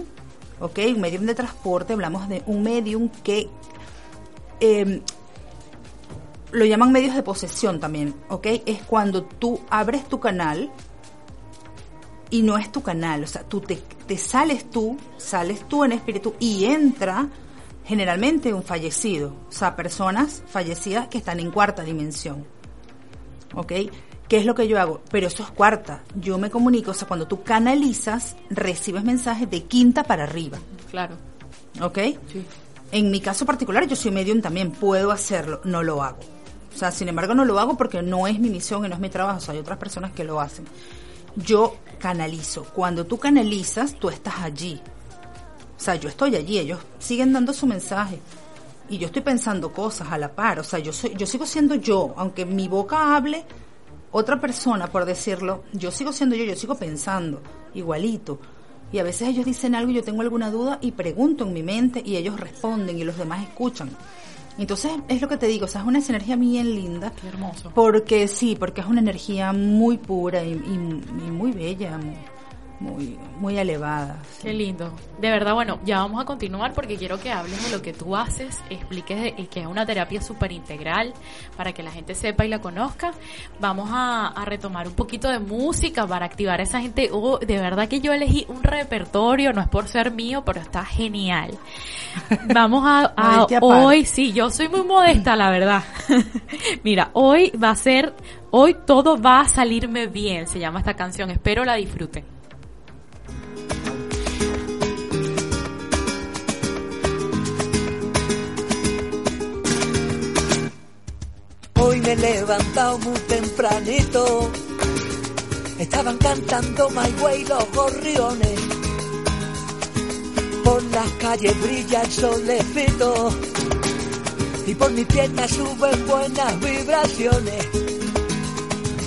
¿ok? 0.60 0.78
Un 0.94 1.00
medium 1.00 1.26
de 1.26 1.34
transporte, 1.34 1.92
hablamos 1.92 2.28
de 2.28 2.42
un 2.46 2.62
medium 2.62 3.08
que 3.22 3.48
eh, 4.60 5.02
lo 6.52 6.64
llaman 6.64 6.92
medios 6.92 7.14
de 7.14 7.22
posesión 7.22 7.80
también, 7.80 8.14
¿ok? 8.28 8.46
Es 8.66 8.82
cuando 8.82 9.24
tú 9.24 9.60
abres 9.70 10.08
tu 10.08 10.20
canal 10.20 10.70
y 12.30 12.42
no 12.42 12.56
es 12.56 12.70
tu 12.72 12.82
canal, 12.82 13.24
o 13.24 13.26
sea, 13.26 13.42
tú 13.42 13.60
te, 13.60 13.76
te 14.06 14.16
sales 14.16 14.70
tú, 14.70 14.96
sales 15.18 15.66
tú 15.68 15.84
en 15.84 15.92
espíritu 15.92 16.34
y 16.38 16.64
entra 16.64 17.28
generalmente 17.84 18.54
un 18.54 18.62
fallecido, 18.62 19.34
o 19.48 19.52
sea, 19.52 19.76
personas 19.76 20.42
fallecidas 20.46 21.08
que 21.08 21.18
están 21.18 21.40
en 21.40 21.50
cuarta 21.50 21.82
dimensión, 21.82 22.46
¿ok? 23.54 23.72
¿Qué 24.28 24.38
es 24.38 24.46
lo 24.46 24.54
que 24.54 24.66
yo 24.66 24.80
hago? 24.80 25.02
Pero 25.10 25.26
eso 25.26 25.42
es 25.42 25.50
cuarta, 25.50 26.02
yo 26.14 26.38
me 26.38 26.48
comunico, 26.50 26.92
o 26.92 26.94
sea, 26.94 27.06
cuando 27.08 27.26
tú 27.26 27.42
canalizas, 27.42 28.36
recibes 28.48 29.04
mensajes 29.04 29.50
de 29.50 29.64
quinta 29.64 30.04
para 30.04 30.24
arriba, 30.24 30.58
Claro. 30.90 31.16
¿ok? 31.82 31.98
En 32.92 33.10
mi 33.10 33.20
caso 33.20 33.44
particular, 33.44 33.86
yo 33.86 33.96
soy 33.96 34.10
medium 34.10 34.40
también, 34.40 34.70
puedo 34.70 35.10
hacerlo, 35.10 35.60
no 35.64 35.82
lo 35.82 36.02
hago. 36.02 36.18
O 36.74 36.78
sea, 36.78 36.90
sin 36.90 37.08
embargo, 37.08 37.34
no 37.34 37.44
lo 37.44 37.58
hago 37.58 37.76
porque 37.76 38.02
no 38.02 38.26
es 38.26 38.38
mi 38.38 38.50
misión 38.50 38.84
y 38.84 38.88
no 38.88 38.94
es 38.94 39.00
mi 39.00 39.10
trabajo, 39.10 39.38
o 39.38 39.40
sea, 39.40 39.54
hay 39.54 39.60
otras 39.60 39.78
personas 39.78 40.12
que 40.12 40.24
lo 40.24 40.40
hacen. 40.40 40.64
Yo 41.36 41.76
canalizo. 41.98 42.64
Cuando 42.64 43.06
tú 43.06 43.18
canalizas, 43.18 43.94
tú 43.94 44.08
estás 44.08 44.40
allí. 44.40 44.80
O 45.76 45.80
sea, 45.80 45.96
yo 45.96 46.08
estoy 46.08 46.36
allí, 46.36 46.58
ellos 46.58 46.80
siguen 46.98 47.32
dando 47.32 47.52
su 47.52 47.66
mensaje. 47.66 48.18
Y 48.88 48.98
yo 48.98 49.06
estoy 49.06 49.22
pensando 49.22 49.72
cosas 49.72 50.10
a 50.10 50.18
la 50.18 50.32
par. 50.32 50.58
O 50.58 50.64
sea, 50.64 50.78
yo, 50.78 50.92
soy, 50.92 51.14
yo 51.16 51.26
sigo 51.26 51.46
siendo 51.46 51.74
yo, 51.74 52.14
aunque 52.16 52.44
mi 52.44 52.68
boca 52.68 53.16
hable 53.16 53.44
otra 54.10 54.40
persona, 54.40 54.86
por 54.88 55.04
decirlo, 55.04 55.64
yo 55.72 55.90
sigo 55.90 56.12
siendo 56.12 56.36
yo, 56.36 56.44
yo 56.44 56.54
sigo 56.56 56.74
pensando 56.74 57.40
igualito. 57.74 58.38
Y 58.92 58.98
a 58.98 59.02
veces 59.02 59.28
ellos 59.28 59.46
dicen 59.46 59.74
algo 59.74 59.90
yo 59.90 60.04
tengo 60.04 60.20
alguna 60.20 60.50
duda 60.50 60.78
y 60.82 60.92
pregunto 60.92 61.44
en 61.44 61.54
mi 61.54 61.62
mente 61.62 62.02
y 62.04 62.16
ellos 62.16 62.38
responden 62.38 62.98
y 62.98 63.04
los 63.04 63.16
demás 63.16 63.42
escuchan. 63.42 63.90
Entonces, 64.58 64.92
es 65.08 65.20
lo 65.22 65.28
que 65.28 65.36
te 65.38 65.46
digo, 65.46 65.64
o 65.64 65.68
sea, 65.68 65.80
es 65.80 65.86
una 65.86 66.00
sinergia 66.00 66.36
bien 66.36 66.74
linda. 66.74 67.12
Qué 67.20 67.28
hermoso. 67.28 67.70
Porque 67.74 68.28
sí, 68.28 68.54
porque 68.58 68.80
es 68.82 68.86
una 68.86 69.00
energía 69.00 69.52
muy 69.52 69.96
pura 69.98 70.44
y, 70.44 70.52
y- 70.52 71.24
y 71.26 71.30
muy 71.30 71.52
bella, 71.52 71.96
muy, 71.98 72.14
muy, 72.82 73.18
muy 73.38 73.56
elevada. 73.58 74.18
sí. 74.36 74.42
Qué 74.42 74.52
lindo. 74.52 74.92
De 75.18 75.30
verdad, 75.30 75.54
bueno, 75.54 75.78
ya 75.84 75.98
vamos 75.98 76.20
a 76.20 76.24
continuar 76.24 76.72
porque 76.74 76.96
quiero 76.96 77.18
que 77.20 77.30
hables 77.30 77.64
de 77.64 77.70
lo 77.70 77.80
que 77.80 77.92
tú 77.92 78.16
haces, 78.16 78.58
expliques 78.70 79.32
que 79.48 79.60
es 79.60 79.66
una 79.66 79.86
terapia 79.86 80.20
súper 80.20 80.52
integral 80.52 81.14
para 81.56 81.72
que 81.72 81.82
la 81.82 81.90
gente 81.92 82.14
sepa 82.14 82.44
y 82.44 82.48
la 82.48 82.60
conozca. 82.60 83.12
Vamos 83.60 83.88
a, 83.92 84.28
a 84.28 84.44
retomar 84.44 84.88
un 84.88 84.94
poquito 84.94 85.28
de 85.28 85.38
música 85.38 86.06
para 86.06 86.26
activar 86.26 86.60
a 86.60 86.64
esa 86.64 86.80
gente. 86.80 87.10
Oh, 87.12 87.38
de 87.38 87.58
verdad 87.58 87.88
que 87.88 88.00
yo 88.00 88.12
elegí 88.12 88.46
un 88.48 88.62
repertorio, 88.62 89.52
no 89.52 89.60
es 89.60 89.68
por 89.68 89.86
ser 89.86 90.10
mío, 90.10 90.42
pero 90.44 90.60
está 90.60 90.84
genial. 90.84 91.56
Vamos 92.52 92.82
a, 92.84 93.12
a 93.16 93.46
hoy, 93.60 94.04
sí, 94.04 94.32
yo 94.32 94.50
soy 94.50 94.68
muy 94.68 94.82
modesta, 94.82 95.36
la 95.36 95.50
verdad. 95.50 95.82
Mira, 96.82 97.10
hoy 97.12 97.50
va 97.50 97.70
a 97.70 97.76
ser, 97.76 98.14
hoy 98.50 98.76
todo 98.86 99.20
va 99.20 99.40
a 99.40 99.48
salirme 99.48 100.06
bien, 100.06 100.46
se 100.46 100.58
llama 100.58 100.80
esta 100.80 100.94
canción. 100.94 101.30
Espero 101.30 101.64
la 101.64 101.74
disfruten. 101.74 102.41
Hoy 111.84 112.00
me 112.00 112.12
he 112.12 112.16
levantado 112.16 112.96
muy 112.98 113.18
tempranito. 113.20 114.50
Estaban 115.80 116.16
cantando 116.18 116.88
My 116.90 117.10
Way 117.20 117.44
los 117.44 117.72
gorriones. 117.72 118.60
Por 120.62 120.80
las 120.84 121.10
calles 121.18 121.60
brilla 121.60 122.02
el 122.02 122.12
solecito. 122.12 123.30
Y 124.64 124.74
por 124.76 124.92
mis 124.92 125.06
piernas 125.06 125.50
suben 125.50 126.06
buenas 126.06 126.60
vibraciones. 126.60 127.66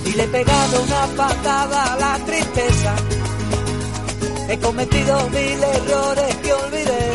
Y 0.05 0.11
le 0.11 0.23
he 0.23 0.27
pegado 0.27 0.83
una 0.83 1.05
patada 1.15 1.93
a 1.93 1.97
la 1.97 2.25
tristeza. 2.25 2.93
He 4.49 4.59
cometido 4.59 5.29
mil 5.29 5.63
errores 5.63 6.35
que 6.43 6.53
olvidé. 6.53 7.14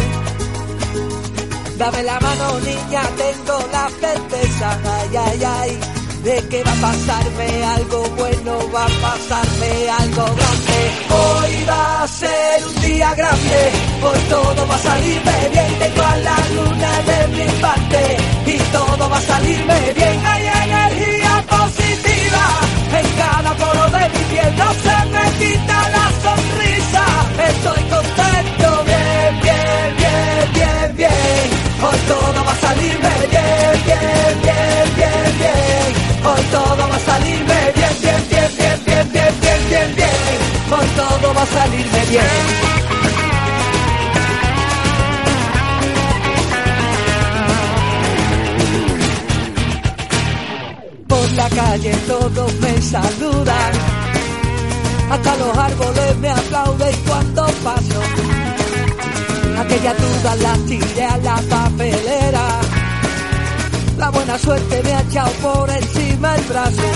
Dame 1.80 2.02
la 2.02 2.20
mano, 2.20 2.60
niña, 2.60 3.00
tengo 3.16 3.58
la 3.72 3.88
certeza, 3.88 4.78
ay, 4.84 5.16
ay, 5.16 5.44
ay, 5.44 5.78
de 6.22 6.48
que 6.48 6.62
va 6.62 6.72
a 6.72 6.74
pasarme 6.74 7.64
algo 7.64 8.02
bueno, 8.18 8.70
va 8.70 8.84
a 8.84 8.88
pasarme 9.00 9.88
algo 9.88 10.24
grande. 10.24 10.80
Hoy 11.08 11.64
va 11.66 12.02
a 12.02 12.06
ser 12.06 12.66
un 12.68 12.82
día 12.82 13.14
grande, 13.14 13.60
hoy 14.02 14.18
todo 14.28 14.68
va 14.68 14.74
a 14.74 14.78
salirme 14.78 15.48
bien, 15.52 15.78
tengo 15.78 16.02
a 16.02 16.16
la 16.18 16.36
luna 16.54 16.92
de 17.08 17.28
mi 17.28 17.48
parte. 17.62 18.02
Y 18.44 18.58
todo 18.76 19.08
va 19.08 19.16
a 19.16 19.20
salirme 19.22 19.92
bien. 19.96 20.26
Hay 20.26 20.46
energía 20.46 21.44
positiva 21.48 22.44
en 22.92 23.06
cada 23.16 23.54
poro 23.56 23.84
de 23.96 24.04
mi 24.10 24.24
piel, 24.30 24.52
no 24.58 24.70
se 24.84 24.96
me 25.14 25.24
quita 25.40 25.88
la 25.96 26.06
sonrisa, 26.24 27.04
estoy 27.48 27.82
contento, 27.88 28.84
bien, 28.84 29.40
bien, 29.40 29.96
bien, 29.96 30.52
bien, 30.52 30.96
bien. 30.98 31.69
Hoy 31.82 31.98
todo 32.08 32.44
va 32.44 32.52
a 32.52 32.56
salirme 32.56 33.08
bien, 33.30 33.84
bien, 33.86 34.42
bien, 34.42 34.84
bien, 34.96 35.38
bien. 35.38 35.88
Hoy 36.26 36.42
todo 36.52 36.88
va 36.88 36.96
a 36.96 36.98
salirme 36.98 37.72
bien, 37.74 37.94
bien, 38.02 38.22
bien, 38.30 38.50
bien, 38.58 38.78
bien, 38.84 39.12
bien, 39.12 39.34
bien, 39.40 39.60
bien, 39.70 39.96
bien. 39.96 40.38
Hoy 40.72 40.86
todo 40.94 41.34
va 41.34 41.42
a 41.42 41.46
salirme 41.46 42.04
bien. 42.10 42.70
Por 51.08 51.32
la 51.32 51.48
calle 51.48 51.92
todos 52.06 52.54
me 52.60 52.82
saludan. 52.82 53.72
Hasta 55.10 55.36
los 55.36 55.56
árboles 55.56 56.16
me 56.18 56.28
aplauden 56.28 56.94
cuando 57.06 57.46
paso. 57.64 58.39
Aquella 59.70 59.94
duda 59.94 60.34
la 60.34 60.54
tiré 60.66 61.04
a 61.04 61.16
la 61.18 61.36
papelera. 61.48 62.60
La 63.98 64.10
buena 64.10 64.36
suerte 64.36 64.82
me 64.82 64.92
ha 64.92 65.00
echado 65.00 65.30
por 65.42 65.70
encima 65.70 66.34
el 66.34 66.42
brazo. 66.42 66.88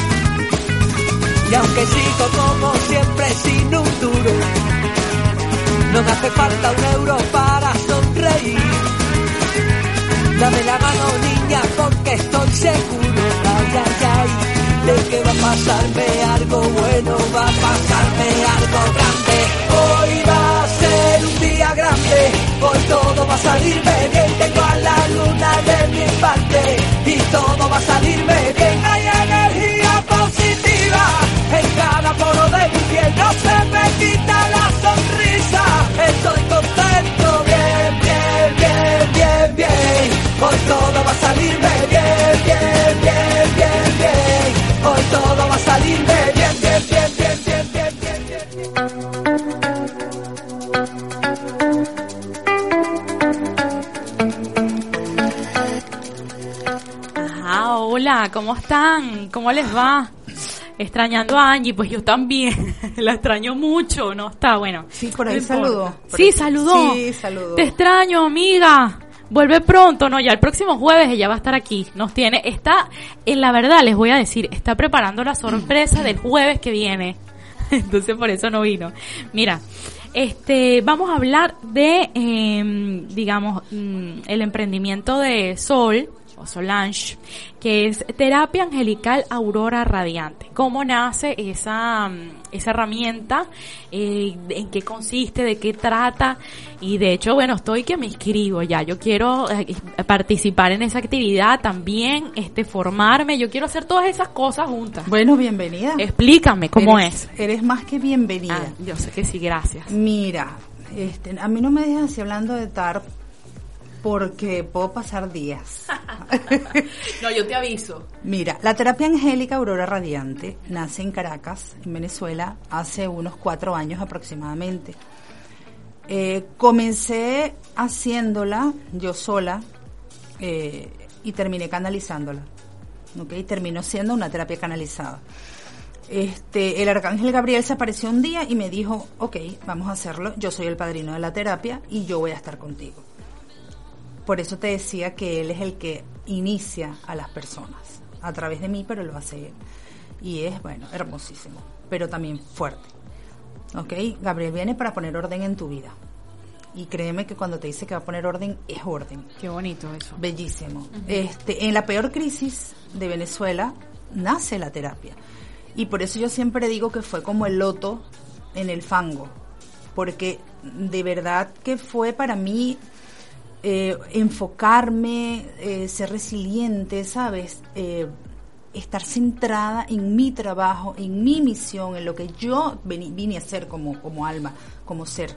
Y 1.53 1.55
aunque 1.55 1.87
sigo 1.87 2.27
como 2.35 2.75
siempre 2.89 3.27
sin 3.45 3.67
un 3.67 4.01
duro, 4.01 4.33
no 5.93 6.03
me 6.03 6.11
hace 6.11 6.31
falta 6.33 6.73
un 6.73 6.85
euro 6.99 7.17
para 7.31 7.73
sonreír. 7.87 8.59
Dame 10.41 10.65
la 10.65 10.79
mano 10.79 11.05
niña 11.29 11.61
porque 11.77 12.15
estoy 12.15 12.51
seguro, 12.55 13.23
ay, 13.55 13.83
ay, 13.85 14.07
ay, 14.19 14.31
de 14.87 15.09
que 15.11 15.23
va 15.23 15.31
a 15.31 15.35
pasarme 15.35 16.07
algo 16.35 16.61
bueno, 16.61 17.17
va 17.37 17.43
a 17.43 17.55
pasarme 17.67 18.29
algo 18.57 18.81
grande. 18.97 19.39
Hoy 19.71 20.23
va 20.29 20.54
grande, 21.75 22.33
hoy 22.61 22.79
todo 22.89 23.04
están? 58.65 59.29
¿Cómo 59.29 59.53
les 59.53 59.75
va? 59.75 60.11
Extrañando 60.79 61.39
a 61.39 61.53
Angie, 61.53 61.75
pues 61.75 61.91
yo 61.91 62.03
también. 62.03 62.75
La 62.97 63.13
extraño 63.13 63.55
mucho, 63.55 64.15
¿no? 64.15 64.31
Está 64.31 64.57
bueno. 64.57 64.87
Sí, 64.89 65.09
por 65.15 65.29
ahí 65.29 65.41
saludó. 65.41 65.95
Sí, 66.09 66.33
saludó. 66.33 66.95
Sí, 66.95 67.13
saludó. 67.13 67.55
Te 67.57 67.63
extraño, 67.63 68.25
amiga. 68.25 68.99
Vuelve 69.29 69.61
pronto, 69.61 70.09
no, 70.09 70.21
ya 70.21 70.33
el 70.33 70.39
próximo 70.39 70.79
jueves 70.79 71.09
ella 71.09 71.29
va 71.29 71.35
a 71.35 71.37
estar 71.39 71.55
aquí. 71.55 71.87
Nos 71.95 72.15
tiene, 72.15 72.43
está, 72.45 72.89
en 73.25 73.41
la 73.41 73.53
verdad 73.53 73.81
les 73.83 73.97
voy 73.97 74.11
a 74.11 74.17
decir, 74.17 74.49
está 74.53 74.75
preparando 74.77 75.25
la 75.25 75.35
sorpresa 75.35 76.03
del 76.03 76.19
jueves 76.19 76.61
que 76.61 76.71
viene. 76.71 77.17
Entonces 77.71 78.17
por 78.17 78.31
eso 78.31 78.51
no 78.51 78.61
vino. 78.61 78.93
Mira, 79.33 79.61
este, 80.13 80.83
vamos 80.83 81.11
a 81.11 81.17
hablar 81.17 81.57
de, 81.63 82.11
em, 82.15 83.09
digamos, 83.09 83.63
mm, 83.71 84.21
el 84.27 84.43
emprendimiento 84.43 85.19
de 85.19 85.57
Sol 85.57 86.09
o 86.37 86.47
Solange, 86.47 87.17
que 87.61 87.87
es 87.87 88.05
terapia 88.17 88.65
angelical 88.65 89.25
aurora 89.31 89.85
radiante. 89.85 90.51
¿Cómo 90.55 90.85
nace 90.85 91.35
esa, 91.39 92.09
mm, 92.09 92.31
esa 92.53 92.71
herramienta? 92.71 93.47
Eh, 93.91 94.37
¿En 94.51 94.69
qué 94.71 94.83
consiste? 94.83 95.43
¿De 95.45 95.57
qué 95.59 95.73
trata? 95.73 96.39
Y 96.81 96.99
de 96.99 97.13
hecho, 97.13 97.35
bueno, 97.35 97.55
estoy 97.55 97.85
que 97.85 97.97
me 97.97 98.07
inscribo 98.07 98.63
ya. 98.63 98.83
Yo 98.83 98.99
quiero 98.99 99.51
eh, 99.51 99.75
participar 100.07 100.73
en 100.73 100.83
esa 100.83 100.99
actividad 100.99 101.61
también, 101.61 102.31
este, 102.37 102.65
formarme. 102.65 103.39
Yo 103.39 103.49
quiero 103.51 103.67
hacer 103.67 103.85
todas 103.85 104.07
esas 104.07 104.29
cosas 104.29 104.69
juntas. 104.69 105.09
Bueno, 105.09 105.37
bienvenida. 105.37 105.95
Explícame 105.99 106.69
cómo 106.69 106.99
Eres- 106.99 107.29
es. 107.35 107.41
Eres 107.41 107.63
más 107.63 107.85
que 107.85 107.99
bienvenida. 107.99 108.61
Ah, 108.69 108.73
yo 108.85 108.97
sé 108.97 109.11
que 109.11 109.25
sí, 109.25 109.39
gracias. 109.39 109.91
Mira, 109.91 110.57
este, 110.97 111.39
a 111.41 111.49
mí 111.49 111.61
no 111.61 111.71
me 111.71 111.83
dejas 111.87 112.11
así 112.13 112.21
hablando 112.21 112.55
de 112.55 112.67
TAR 112.67 113.03
porque 114.05 114.65
puedo 114.65 114.93
pasar 114.93 115.33
días. 115.33 115.87
No, 117.23 117.31
yo 117.31 117.47
te 117.47 117.55
aviso. 117.55 118.07
Mira, 118.23 118.59
la 118.63 118.75
terapia 118.75 119.07
angélica 119.07 119.57
Aurora 119.57 119.87
Radiante 119.87 120.59
nace 120.69 121.01
en 121.01 121.11
Caracas, 121.11 121.75
en 121.83 121.95
Venezuela, 121.95 122.57
hace 122.69 123.09
unos 123.09 123.37
cuatro 123.37 123.75
años 123.75 124.03
aproximadamente. 124.03 124.95
Eh, 126.07 126.45
comencé 126.59 127.55
haciéndola 127.77 128.75
yo 128.93 129.15
sola 129.15 129.63
eh, 130.39 130.91
y 131.23 131.33
terminé 131.33 131.71
canalizándola. 131.71 132.43
¿ok? 133.19 133.33
Terminó 133.47 133.83
siendo 133.83 134.13
una 134.13 134.29
terapia 134.29 134.59
canalizada. 134.59 135.21
Este, 136.11 136.83
el 136.83 136.91
arcángel 136.91 137.33
Gabriel 137.33 137.65
se 137.65 137.73
apareció 137.73 138.11
un 138.11 138.21
día 138.21 138.45
y 138.47 138.55
me 138.55 138.69
dijo, 138.69 139.09
ok, 139.19 139.37
vamos 139.67 139.89
a 139.89 139.93
hacerlo, 139.93 140.35
yo 140.37 140.51
soy 140.51 140.67
el 140.67 140.77
padrino 140.77 141.15
de 141.15 141.21
la 141.21 141.33
terapia 141.33 141.81
y 141.89 142.05
yo 142.05 142.19
voy 142.19 142.33
a 142.33 142.35
estar 142.35 142.59
contigo. 142.59 143.14
Por 144.27 144.41
eso 144.41 144.59
te 144.59 144.69
decía 144.69 145.15
que 145.15 145.41
él 145.41 145.51
es 145.51 145.61
el 145.61 145.75
que 145.75 146.05
inicia 146.27 146.97
a 147.07 147.15
las 147.15 147.29
personas 147.31 148.01
a 148.23 148.33
través 148.33 148.61
de 148.61 148.69
mí, 148.69 148.85
pero 148.87 149.03
lo 149.03 149.17
hace 149.17 149.49
él. 149.49 149.53
Y 150.23 150.45
es, 150.45 150.63
bueno, 150.63 150.87
hermosísimo, 150.93 151.61
pero 151.91 152.09
también 152.09 152.39
fuerte. 152.39 152.89
¿Ok? 153.77 153.93
Gabriel 154.23 154.53
viene 154.53 154.75
para 154.75 154.95
poner 154.95 155.17
orden 155.17 155.43
en 155.43 155.57
tu 155.57 155.69
vida. 155.69 155.91
Y 156.75 156.87
créeme 156.87 157.27
que 157.27 157.37
cuando 157.37 157.59
te 157.59 157.67
dice 157.67 157.87
que 157.87 157.95
va 157.95 158.01
a 158.01 158.05
poner 158.05 158.27
orden, 158.27 158.59
es 158.67 158.81
orden. 158.85 159.27
Qué 159.41 159.49
bonito 159.49 159.93
eso. 159.95 160.17
Bellísimo. 160.19 160.89
Este, 161.07 161.67
en 161.67 161.75
la 161.75 161.87
peor 161.87 162.11
crisis 162.11 162.75
de 162.95 163.09
Venezuela 163.09 163.75
nace 164.15 164.59
la 164.59 164.71
terapia. 164.71 165.15
Y 165.77 165.87
por 165.87 166.03
eso 166.03 166.19
yo 166.19 166.29
siempre 166.29 166.69
digo 166.69 166.91
que 166.91 167.03
fue 167.03 167.23
como 167.23 167.47
el 167.47 167.59
loto 167.59 168.03
en 168.55 168.71
el 168.71 168.83
fango. 168.83 169.29
Porque 169.95 170.41
de 170.63 171.03
verdad 171.03 171.53
que 171.63 171.77
fue 171.77 172.13
para 172.13 172.35
mí 172.35 172.79
eh, 173.67 173.97
enfocarme, 174.11 175.47
eh, 175.59 175.89
ser 175.89 176.11
resiliente, 176.11 177.03
¿sabes? 177.05 177.63
Eh, 177.75 178.07
estar 178.75 179.03
centrada 179.03 179.87
en 179.89 180.15
mi 180.15 180.33
trabajo, 180.33 180.95
en 180.99 181.25
mi 181.25 181.41
misión, 181.41 181.97
en 181.97 182.05
lo 182.05 182.15
que 182.15 182.29
yo 182.29 182.79
vine 182.85 183.37
a 183.37 183.39
hacer 183.39 183.67
como, 183.67 184.03
como 184.03 184.27
alma, 184.27 184.53
como 184.85 185.07
ser, 185.07 185.35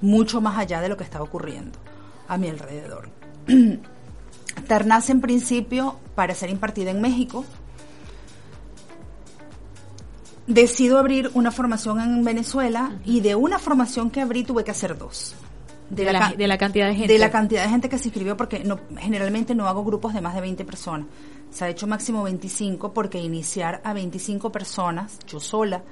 mucho 0.00 0.40
más 0.40 0.58
allá 0.58 0.80
de 0.80 0.88
lo 0.88 0.96
que 0.96 1.04
estaba 1.04 1.24
ocurriendo 1.24 1.78
a 2.26 2.36
mi 2.36 2.48
alrededor. 2.48 3.10
TAR 4.66 4.84
nace 4.84 5.12
en 5.12 5.20
principio 5.20 6.00
para 6.16 6.34
ser 6.34 6.50
impartida 6.50 6.90
en 6.90 7.00
México. 7.00 7.44
Decido 10.48 10.98
abrir 10.98 11.30
una 11.34 11.52
formación 11.52 12.00
en 12.00 12.24
Venezuela 12.24 12.98
y 13.04 13.20
de 13.20 13.36
una 13.36 13.60
formación 13.60 14.10
que 14.10 14.20
abrí 14.20 14.42
tuve 14.42 14.64
que 14.64 14.72
hacer 14.72 14.98
dos. 14.98 15.36
De 15.94 16.10
la- 16.12 16.32
de 16.36 16.46
la 16.46 16.58
cantidad 16.58 16.86
de 16.88 16.94
gente. 16.94 17.12
De 17.12 17.18
la 17.18 17.30
cantidad 17.30 17.62
de 17.64 17.68
gente 17.68 17.88
que 17.88 17.98
se 17.98 18.08
inscribió 18.08 18.36
porque 18.36 18.60
no, 18.64 18.80
generalmente 18.98 19.54
no 19.54 19.66
hago 19.68 19.84
grupos 19.84 20.14
de 20.14 20.20
más 20.20 20.34
de 20.34 20.40
20 20.40 20.64
personas. 20.64 21.06
Se 21.50 21.64
ha 21.64 21.68
hecho 21.68 21.86
máximo 21.86 22.22
25 22.22 22.92
porque 22.94 23.18
iniciar 23.18 23.80
a 23.84 23.92
25 23.92 24.50
personas, 24.50 25.18
yo 25.26 25.38
sola, 25.38 25.82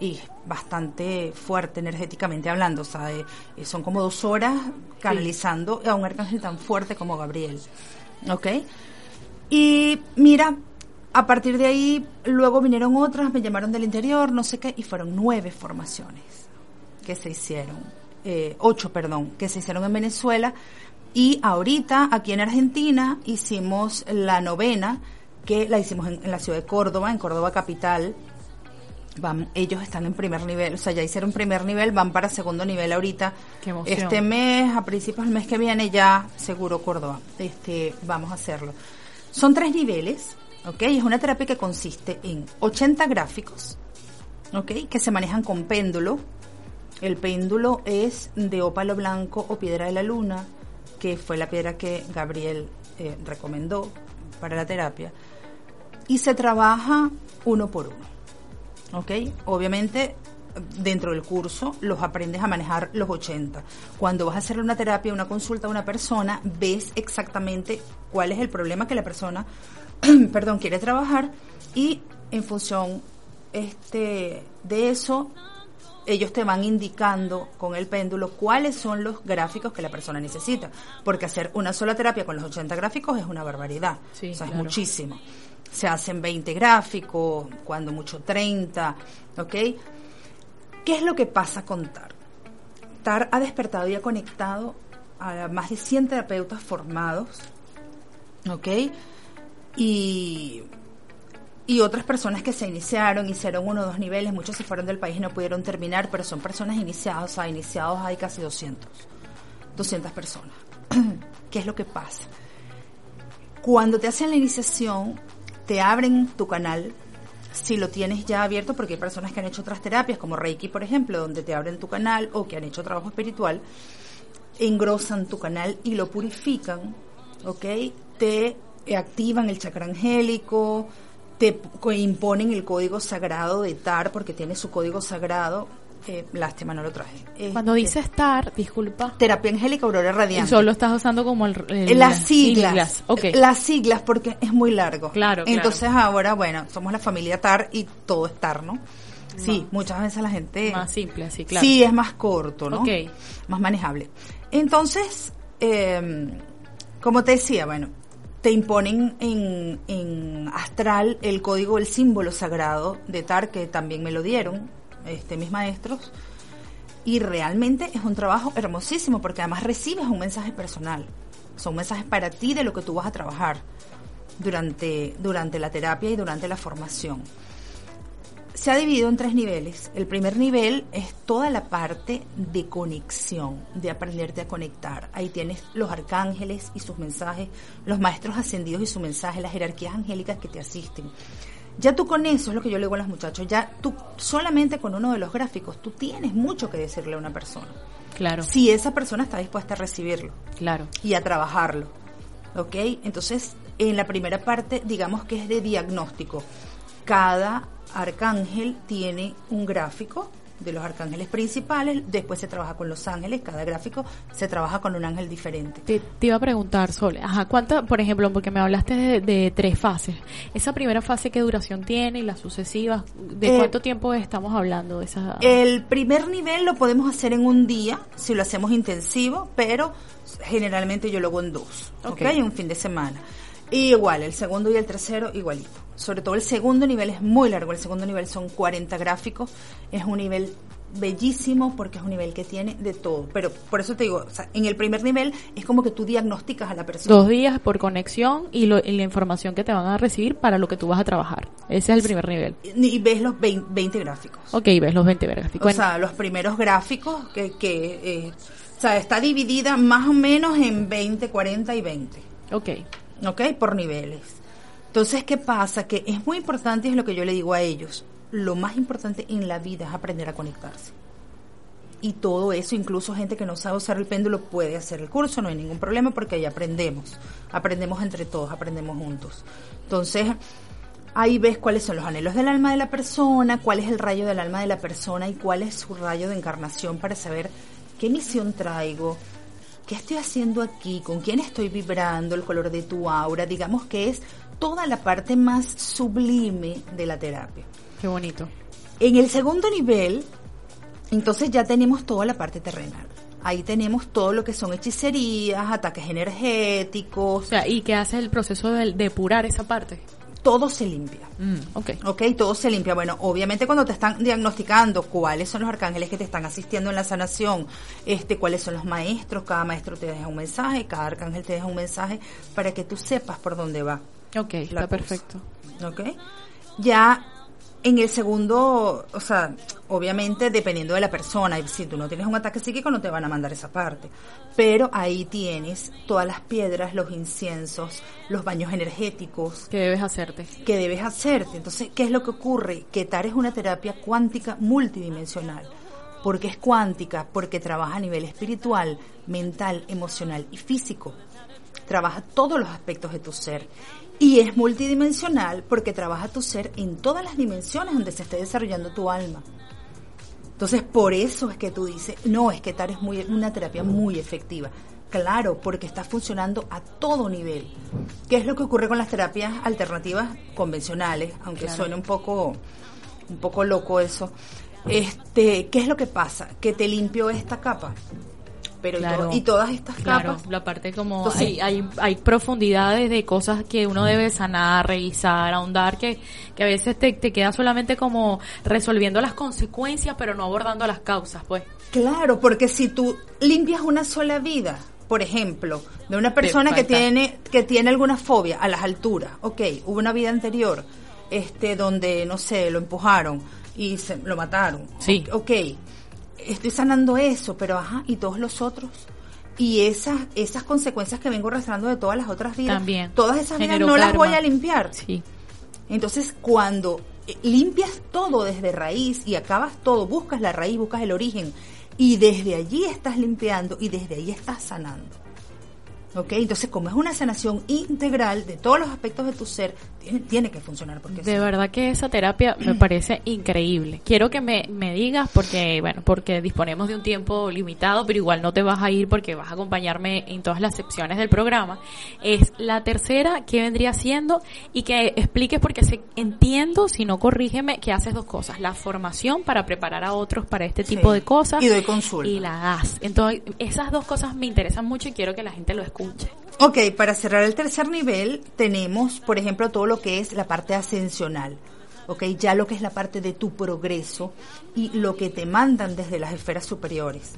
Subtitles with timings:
[0.00, 2.82] y bastante fuerte energéticamente hablando.
[2.82, 3.24] O sea, eh,
[3.56, 4.54] eh, son como dos horas
[5.00, 7.60] canalizando a un arcángel tan fuerte como Gabriel.
[8.30, 8.46] ¿Ok?
[9.50, 10.56] Y mira,
[11.12, 14.82] a partir de ahí, luego vinieron otras, me llamaron del interior, no sé qué, y
[14.82, 16.22] fueron nueve formaciones
[17.06, 17.76] que se hicieron,
[18.30, 20.52] eh, ocho, perdón, que se hicieron en Venezuela.
[21.14, 25.00] Y ahorita, aquí en Argentina, hicimos la novena,
[25.46, 28.14] que la hicimos en, en la ciudad de Córdoba, en Córdoba capital.
[29.18, 32.66] Van, ellos están en primer nivel, o sea, ya hicieron primer nivel, van para segundo
[32.66, 33.32] nivel ahorita.
[33.62, 33.74] Qué.
[33.86, 37.20] Este mes, a principios del mes que viene, ya seguro Córdoba.
[37.38, 38.74] Este, vamos a hacerlo.
[39.30, 40.36] Son tres niveles,
[40.66, 40.82] ¿ok?
[40.82, 43.78] Es una terapia que consiste en 80 gráficos,
[44.52, 44.86] ¿ok?
[44.90, 46.18] Que se manejan con péndulo.
[47.00, 50.44] El péndulo es de ópalo blanco o piedra de la luna,
[50.98, 53.90] que fue la piedra que Gabriel eh, recomendó
[54.40, 55.12] para la terapia.
[56.08, 57.10] Y se trabaja
[57.44, 58.18] uno por uno.
[58.92, 59.10] ¿ok?
[59.46, 60.16] Obviamente,
[60.78, 63.62] dentro del curso los aprendes a manejar los 80.
[63.98, 67.80] Cuando vas a hacer una terapia, una consulta a una persona, ves exactamente
[68.12, 69.46] cuál es el problema que la persona,
[70.32, 71.30] perdón, quiere trabajar
[71.74, 73.02] y en función
[73.52, 75.30] este, de eso,
[76.08, 80.70] ellos te van indicando con el péndulo cuáles son los gráficos que la persona necesita.
[81.04, 83.98] Porque hacer una sola terapia con los 80 gráficos es una barbaridad.
[84.12, 84.62] Sí, o sea, claro.
[84.62, 85.18] es muchísimo.
[85.70, 88.96] Se hacen 20 gráficos, cuando mucho 30,
[89.36, 89.54] ¿ok?
[90.84, 92.14] ¿Qué es lo que pasa con TAR?
[93.02, 94.74] TAR ha despertado y ha conectado
[95.20, 97.40] a más de 100 terapeutas formados,
[98.50, 98.68] ¿ok?
[99.76, 100.62] Y,
[101.68, 104.98] y otras personas que se iniciaron, hicieron uno o dos niveles, muchos se fueron del
[104.98, 108.90] país y no pudieron terminar, pero son personas iniciadas, iniciados hay casi 200,
[109.76, 110.54] 200 personas.
[111.50, 112.22] ¿Qué es lo que pasa?
[113.60, 115.20] Cuando te hacen la iniciación,
[115.66, 116.94] te abren tu canal,
[117.52, 120.68] si lo tienes ya abierto, porque hay personas que han hecho otras terapias, como Reiki,
[120.68, 123.60] por ejemplo, donde te abren tu canal o que han hecho trabajo espiritual,
[124.58, 126.94] engrosan tu canal y lo purifican,
[127.44, 127.66] ¿ok?
[128.18, 128.56] Te
[128.96, 130.88] activan el chakra angélico,
[131.38, 131.60] te
[131.94, 135.68] imponen el código sagrado de TAR, porque tiene su código sagrado.
[136.06, 137.18] Eh, lástima, no lo traje.
[137.52, 139.14] Cuando Este, dices TAR, disculpa.
[139.18, 140.48] Terapia angélica aurora Y radiante.
[140.50, 143.24] solo estás usando como el, el- las siglas, Ok.
[143.34, 145.10] las siglas porque es muy largo.
[145.10, 145.56] Claro, claro.
[145.58, 148.78] Entonces ahora, bueno, somos la familia TAR y todo es TAR, ¿no?
[149.36, 150.72] Sí, muchas veces la gente...
[150.72, 151.64] Más simple, así, claro.
[151.64, 152.78] Sí, es más corto, ¿no?
[152.80, 152.88] Ok.
[153.48, 154.08] Más manejable.
[154.50, 156.30] Entonces, eh,
[157.02, 157.88] como te decía, bueno,
[158.40, 164.12] te imponen en, en astral el código, el símbolo sagrado de TAR, que también me
[164.12, 164.70] lo dieron
[165.06, 166.12] este, mis maestros.
[167.04, 171.06] Y realmente es un trabajo hermosísimo porque además recibes un mensaje personal.
[171.56, 173.58] Son mensajes para ti de lo que tú vas a trabajar
[174.38, 177.22] durante, durante la terapia y durante la formación.
[178.58, 179.92] Se ha dividido en tres niveles.
[179.94, 185.08] El primer nivel es toda la parte de conexión, de aprenderte a conectar.
[185.12, 187.48] Ahí tienes los arcángeles y sus mensajes,
[187.86, 191.08] los maestros ascendidos y su mensaje, las jerarquías angélicas que te asisten.
[191.78, 193.94] Ya tú con eso, es lo que yo le digo a los muchachos, ya tú
[194.16, 197.68] solamente con uno de los gráficos, tú tienes mucho que decirle a una persona.
[198.16, 200.88] Claro, Si esa persona está dispuesta a recibirlo claro.
[201.04, 201.86] y a trabajarlo.
[202.56, 202.74] ¿Ok?
[203.04, 206.42] Entonces, en la primera parte, digamos que es de diagnóstico.
[207.04, 213.42] Cada arcángel tiene un gráfico de los arcángeles principales, después se trabaja con los ángeles,
[213.44, 215.80] cada gráfico se trabaja con un ángel diferente.
[215.82, 219.52] Te, te iba a preguntar, Sole, ajá, ¿cuánto, por ejemplo, porque me hablaste de, de
[219.54, 220.16] tres fases,
[220.54, 224.98] esa primera fase qué duración tiene y las sucesivas, ¿de Eh, cuánto tiempo estamos hablando
[224.98, 225.38] de esa?
[225.42, 229.92] El primer nivel lo podemos hacer en un día, si lo hacemos intensivo, pero
[230.42, 232.10] generalmente yo lo hago en dos, ¿ok?
[232.12, 232.20] Ok.
[232.22, 233.20] En un fin de semana.
[233.70, 235.68] Y igual, el segundo y el tercero igualito.
[235.96, 239.50] Sobre todo el segundo nivel es muy largo, el segundo nivel son 40 gráficos,
[239.90, 240.52] es un nivel
[240.98, 243.28] bellísimo porque es un nivel que tiene de todo.
[243.32, 246.04] Pero por eso te digo, o sea, en el primer nivel es como que tú
[246.04, 247.14] diagnosticas a la persona.
[247.14, 250.56] Dos días por conexión y, lo- y la información que te van a recibir para
[250.58, 251.48] lo que tú vas a trabajar.
[251.68, 252.54] Ese es el primer nivel.
[252.62, 254.40] Y ves los 20, 20 gráficos.
[254.54, 255.72] Ok, ves los 20 gráficos.
[255.72, 258.32] O sea, los primeros gráficos que, que eh,
[258.78, 262.18] o sea, está dividida más o menos en 20, 40 y 20.
[262.52, 262.68] ok.
[263.26, 263.42] ¿Ok?
[263.58, 264.20] Por niveles.
[264.88, 265.86] Entonces, ¿qué pasa?
[265.86, 269.26] Que es muy importante, es lo que yo le digo a ellos, lo más importante
[269.28, 270.92] en la vida es aprender a conectarse.
[272.00, 275.42] Y todo eso, incluso gente que no sabe usar el péndulo puede hacer el curso,
[275.42, 277.18] no hay ningún problema porque ahí aprendemos.
[277.50, 279.44] Aprendemos entre todos, aprendemos juntos.
[279.82, 280.28] Entonces,
[281.14, 284.26] ahí ves cuáles son los anhelos del alma de la persona, cuál es el rayo
[284.26, 287.50] del alma de la persona y cuál es su rayo de encarnación para saber
[287.98, 289.16] qué misión traigo,
[289.88, 291.00] ¿Qué estoy haciendo aquí?
[291.00, 292.34] ¿Con quién estoy vibrando?
[292.34, 293.46] El color de tu aura.
[293.46, 294.20] Digamos que es
[294.58, 297.64] toda la parte más sublime de la terapia.
[297.98, 298.46] Qué bonito.
[299.00, 300.22] En el segundo nivel,
[301.10, 303.06] entonces ya tenemos toda la parte terrenal.
[303.42, 307.46] Ahí tenemos todo lo que son hechicerías, ataques energéticos.
[307.46, 310.00] O sea, ¿y qué hace el proceso de depurar esa parte?
[310.42, 311.28] Todo se limpia.
[311.38, 311.90] Mm, ok.
[312.04, 312.94] Ok, todo se limpia.
[312.94, 316.96] Bueno, obviamente cuando te están diagnosticando cuáles son los arcángeles que te están asistiendo en
[316.96, 317.66] la sanación,
[318.06, 321.66] este, cuáles son los maestros, cada maestro te deja un mensaje, cada arcángel te deja
[321.66, 322.20] un mensaje
[322.54, 324.00] para que tú sepas por dónde va.
[324.36, 324.88] Ok, está cosa.
[324.88, 325.40] perfecto.
[325.84, 326.00] ¿ok?
[326.78, 327.24] Ya
[327.82, 329.54] en el segundo, o sea,
[329.88, 333.24] obviamente dependiendo de la persona, si tú no tienes un ataque psíquico no te van
[333.24, 334.08] a mandar esa parte,
[334.56, 340.46] pero ahí tienes todas las piedras, los inciensos, los baños energéticos ¿Qué debes hacerte?
[340.66, 341.56] que debes hacerte.
[341.56, 342.84] Entonces, ¿qué es lo que ocurre?
[342.90, 345.68] Que TAR es una terapia cuántica multidimensional.
[346.22, 347.28] ¿Por qué es cuántica?
[347.32, 351.14] Porque trabaja a nivel espiritual, mental, emocional y físico.
[351.86, 353.66] Trabaja todos los aspectos de tu ser.
[354.18, 358.90] Y es multidimensional porque trabaja tu ser en todas las dimensiones donde se esté desarrollando
[358.92, 359.42] tu alma.
[360.52, 363.84] Entonces, por eso es que tú dices, no, es que TAR es muy, una terapia
[363.84, 364.70] muy efectiva.
[365.08, 367.66] Claro, porque está funcionando a todo nivel.
[368.28, 371.32] ¿Qué es lo que ocurre con las terapias alternativas convencionales?
[371.44, 371.76] Aunque Claro.
[371.76, 372.54] suene un poco,
[373.28, 374.32] un poco loco eso.
[374.86, 376.48] Este, ¿qué es lo que pasa?
[376.60, 377.94] Que te limpio esta capa.
[378.80, 379.30] Pero y Claro.
[379.30, 380.46] to- y, todas estas Claro, capas.
[380.46, 385.52] la parte como Entonces- hay, hay, hay profundidades de cosas que uno debe sanar, revisar,
[385.52, 386.20] ahondar, que,
[386.54, 391.00] que a veces te, te queda solamente como resolviendo las consecuencias, pero no abordando las
[391.00, 391.62] causas, pues.
[391.90, 397.38] Claro, porque si tú limpias una sola vida, por ejemplo, de una persona que tiene
[397.50, 400.84] que tiene alguna fobia a las alturas, ok, hubo una vida anterior,
[401.30, 403.42] este, donde no sé, lo empujaron
[403.76, 405.24] y se lo mataron, Sí.
[405.32, 405.50] ok,
[406.46, 408.90] estoy sanando eso, pero ajá, y todos los otros.
[409.56, 413.10] Y esas, esas consecuencias que vengo arrastrando de todas las otras vidas, También.
[413.12, 414.24] todas esas vidas Generó no las karma.
[414.26, 414.94] voy a limpiar.
[414.94, 415.22] Sí.
[415.88, 421.10] Entonces, cuando eh, limpias todo desde raíz y acabas todo, buscas la raíz, buscas el
[421.12, 421.52] origen,
[421.96, 425.16] y desde allí estás limpiando y desde ahí estás sanando.
[426.18, 426.32] ¿Ok?
[426.32, 430.50] Entonces, como es una sanación integral de todos los aspectos de tu ser, tiene, tiene
[430.50, 431.00] que funcionar.
[431.00, 431.38] Porque De sí.
[431.38, 434.00] verdad que esa terapia me parece increíble.
[434.04, 438.42] Quiero que me, me digas, porque, bueno, porque disponemos de un tiempo limitado, pero igual
[438.42, 441.78] no te vas a ir porque vas a acompañarme en todas las secciones del programa.
[442.22, 447.78] Es la tercera que vendría siendo y que expliques porque sé, entiendo, si no corrígeme,
[447.78, 448.60] que haces dos cosas.
[448.60, 450.96] La formación para preparar a otros para este Sí.
[450.96, 451.62] tipo de cosas.
[451.62, 452.28] Y doy consulta.
[452.30, 452.98] Y la das.
[453.00, 456.07] Entonces, esas dos cosas me interesan mucho y quiero que la gente lo escuche.
[456.60, 460.74] Ok, para cerrar el tercer nivel tenemos, por ejemplo, todo lo que es la parte
[460.74, 461.56] ascensional.
[462.08, 464.32] Ok, ya lo que es la parte de tu progreso
[464.74, 467.32] y lo que te mandan desde las esferas superiores.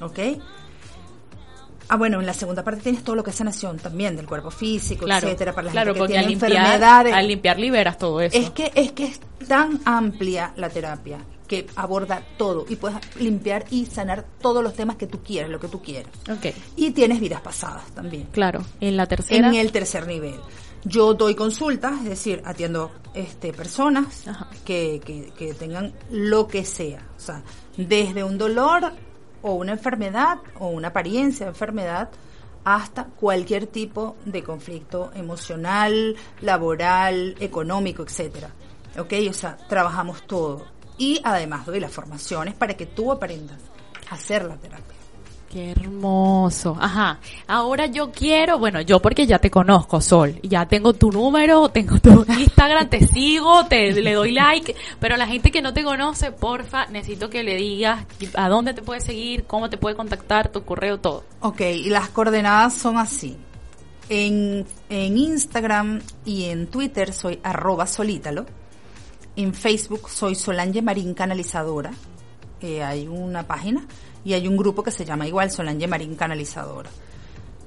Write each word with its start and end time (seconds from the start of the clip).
Ok. 0.00 0.18
Ah, 1.90 1.96
bueno, 1.96 2.20
en 2.20 2.26
la 2.26 2.34
segunda 2.34 2.62
parte 2.64 2.82
tienes 2.82 3.02
todo 3.02 3.16
lo 3.16 3.22
que 3.24 3.30
es 3.30 3.36
sanación 3.36 3.78
también 3.78 4.14
del 4.16 4.26
cuerpo 4.26 4.50
físico, 4.50 5.06
Claro, 5.06 5.26
etcétera, 5.26 5.54
para 5.54 5.66
la 5.66 5.72
claro, 5.72 5.94
gente 5.94 6.00
que 6.00 6.06
tiene 6.08 6.24
al 6.24 6.30
limpiar, 6.30 6.52
enfermedades. 6.52 7.14
al 7.14 7.28
limpiar 7.28 7.58
liberas 7.58 7.96
todo 7.96 8.20
eso. 8.20 8.36
Es 8.36 8.50
que, 8.50 8.70
es 8.74 8.92
que 8.92 9.04
es 9.04 9.20
tan 9.46 9.80
amplia 9.86 10.52
la 10.56 10.68
terapia 10.68 11.18
que 11.48 11.66
aborda 11.74 12.22
todo 12.36 12.66
y 12.68 12.76
puedes 12.76 12.98
limpiar 13.16 13.64
y 13.70 13.86
sanar 13.86 14.24
todos 14.40 14.62
los 14.62 14.74
temas 14.74 14.96
que 14.96 15.06
tú 15.06 15.22
quieras, 15.22 15.50
lo 15.50 15.58
que 15.58 15.68
tú 15.68 15.82
quieras. 15.82 16.12
Y 16.76 16.92
tienes 16.92 17.20
vidas 17.20 17.40
pasadas 17.40 17.90
también 17.94 18.28
claro. 18.30 18.64
En 18.80 18.96
la 18.96 19.06
tercera. 19.06 19.48
en 19.48 19.54
el 19.54 19.72
tercer 19.72 20.06
nivel. 20.06 20.36
Yo 20.84 21.14
doy 21.14 21.34
consultas, 21.34 21.94
es 22.02 22.08
decir, 22.08 22.40
atiendo 22.44 22.92
este, 23.14 23.52
personas 23.52 24.24
que, 24.64 25.00
que, 25.04 25.32
que 25.36 25.54
tengan 25.54 25.92
lo 26.10 26.46
que 26.46 26.64
sea, 26.64 27.02
o 27.16 27.20
sea, 27.20 27.42
desde 27.76 28.22
un 28.22 28.38
dolor 28.38 28.92
o 29.42 29.54
una 29.54 29.72
enfermedad 29.72 30.38
o 30.58 30.68
una 30.68 30.88
apariencia 30.88 31.46
de 31.46 31.50
enfermedad 31.50 32.10
hasta 32.64 33.04
cualquier 33.04 33.66
tipo 33.66 34.16
de 34.24 34.42
conflicto 34.42 35.10
emocional, 35.14 36.14
laboral, 36.42 37.34
económico, 37.40 38.02
etcétera. 38.02 38.50
¿Ok? 38.98 39.14
O 39.30 39.32
sea, 39.32 39.56
trabajamos 39.68 40.22
todo. 40.26 40.66
Y 40.98 41.20
además 41.24 41.64
doy 41.64 41.80
las 41.80 41.92
formaciones 41.92 42.54
para 42.54 42.74
que 42.74 42.86
tú 42.86 43.10
aprendas 43.12 43.58
a 44.10 44.14
hacer 44.16 44.44
la 44.44 44.56
terapia. 44.56 44.98
Qué 45.50 45.70
hermoso. 45.70 46.76
Ajá. 46.78 47.20
Ahora 47.46 47.86
yo 47.86 48.10
quiero, 48.10 48.58
bueno, 48.58 48.82
yo 48.82 49.00
porque 49.00 49.26
ya 49.26 49.38
te 49.38 49.50
conozco, 49.50 50.02
Sol. 50.02 50.38
Ya 50.42 50.66
tengo 50.66 50.92
tu 50.92 51.10
número, 51.10 51.70
tengo 51.70 51.98
tu 51.98 52.26
Instagram, 52.38 52.90
te 52.90 53.06
sigo, 53.06 53.64
te 53.64 53.92
le 53.92 54.12
doy 54.12 54.32
like. 54.32 54.76
Pero 55.00 55.16
la 55.16 55.26
gente 55.26 55.50
que 55.50 55.62
no 55.62 55.72
te 55.72 55.84
conoce, 55.84 56.32
porfa, 56.32 56.86
necesito 56.86 57.30
que 57.30 57.42
le 57.42 57.56
digas 57.56 58.04
a 58.34 58.50
dónde 58.50 58.74
te 58.74 58.82
puede 58.82 59.00
seguir, 59.00 59.44
cómo 59.44 59.70
te 59.70 59.78
puede 59.78 59.96
contactar, 59.96 60.52
tu 60.52 60.64
correo, 60.64 60.98
todo. 60.98 61.24
Ok, 61.40 61.62
y 61.62 61.88
las 61.88 62.10
coordenadas 62.10 62.74
son 62.74 62.98
así. 62.98 63.38
En, 64.10 64.66
en 64.90 65.16
Instagram 65.16 66.02
y 66.26 66.44
en 66.44 66.66
Twitter 66.66 67.14
soy 67.14 67.40
arroba 67.42 67.86
solítalo. 67.86 68.44
En 69.38 69.54
Facebook 69.54 70.10
soy 70.10 70.34
Solange 70.34 70.82
Marín 70.82 71.14
Canalizadora. 71.14 71.92
eh, 72.60 72.82
hay 72.82 73.06
una 73.06 73.46
página 73.46 73.86
y 74.24 74.32
hay 74.32 74.48
un 74.48 74.56
grupo 74.56 74.82
que 74.82 74.90
se 74.90 75.04
llama 75.04 75.28
igual 75.28 75.48
Solange 75.50 75.86
Marín 75.86 76.16
Canalizadora. 76.16 76.90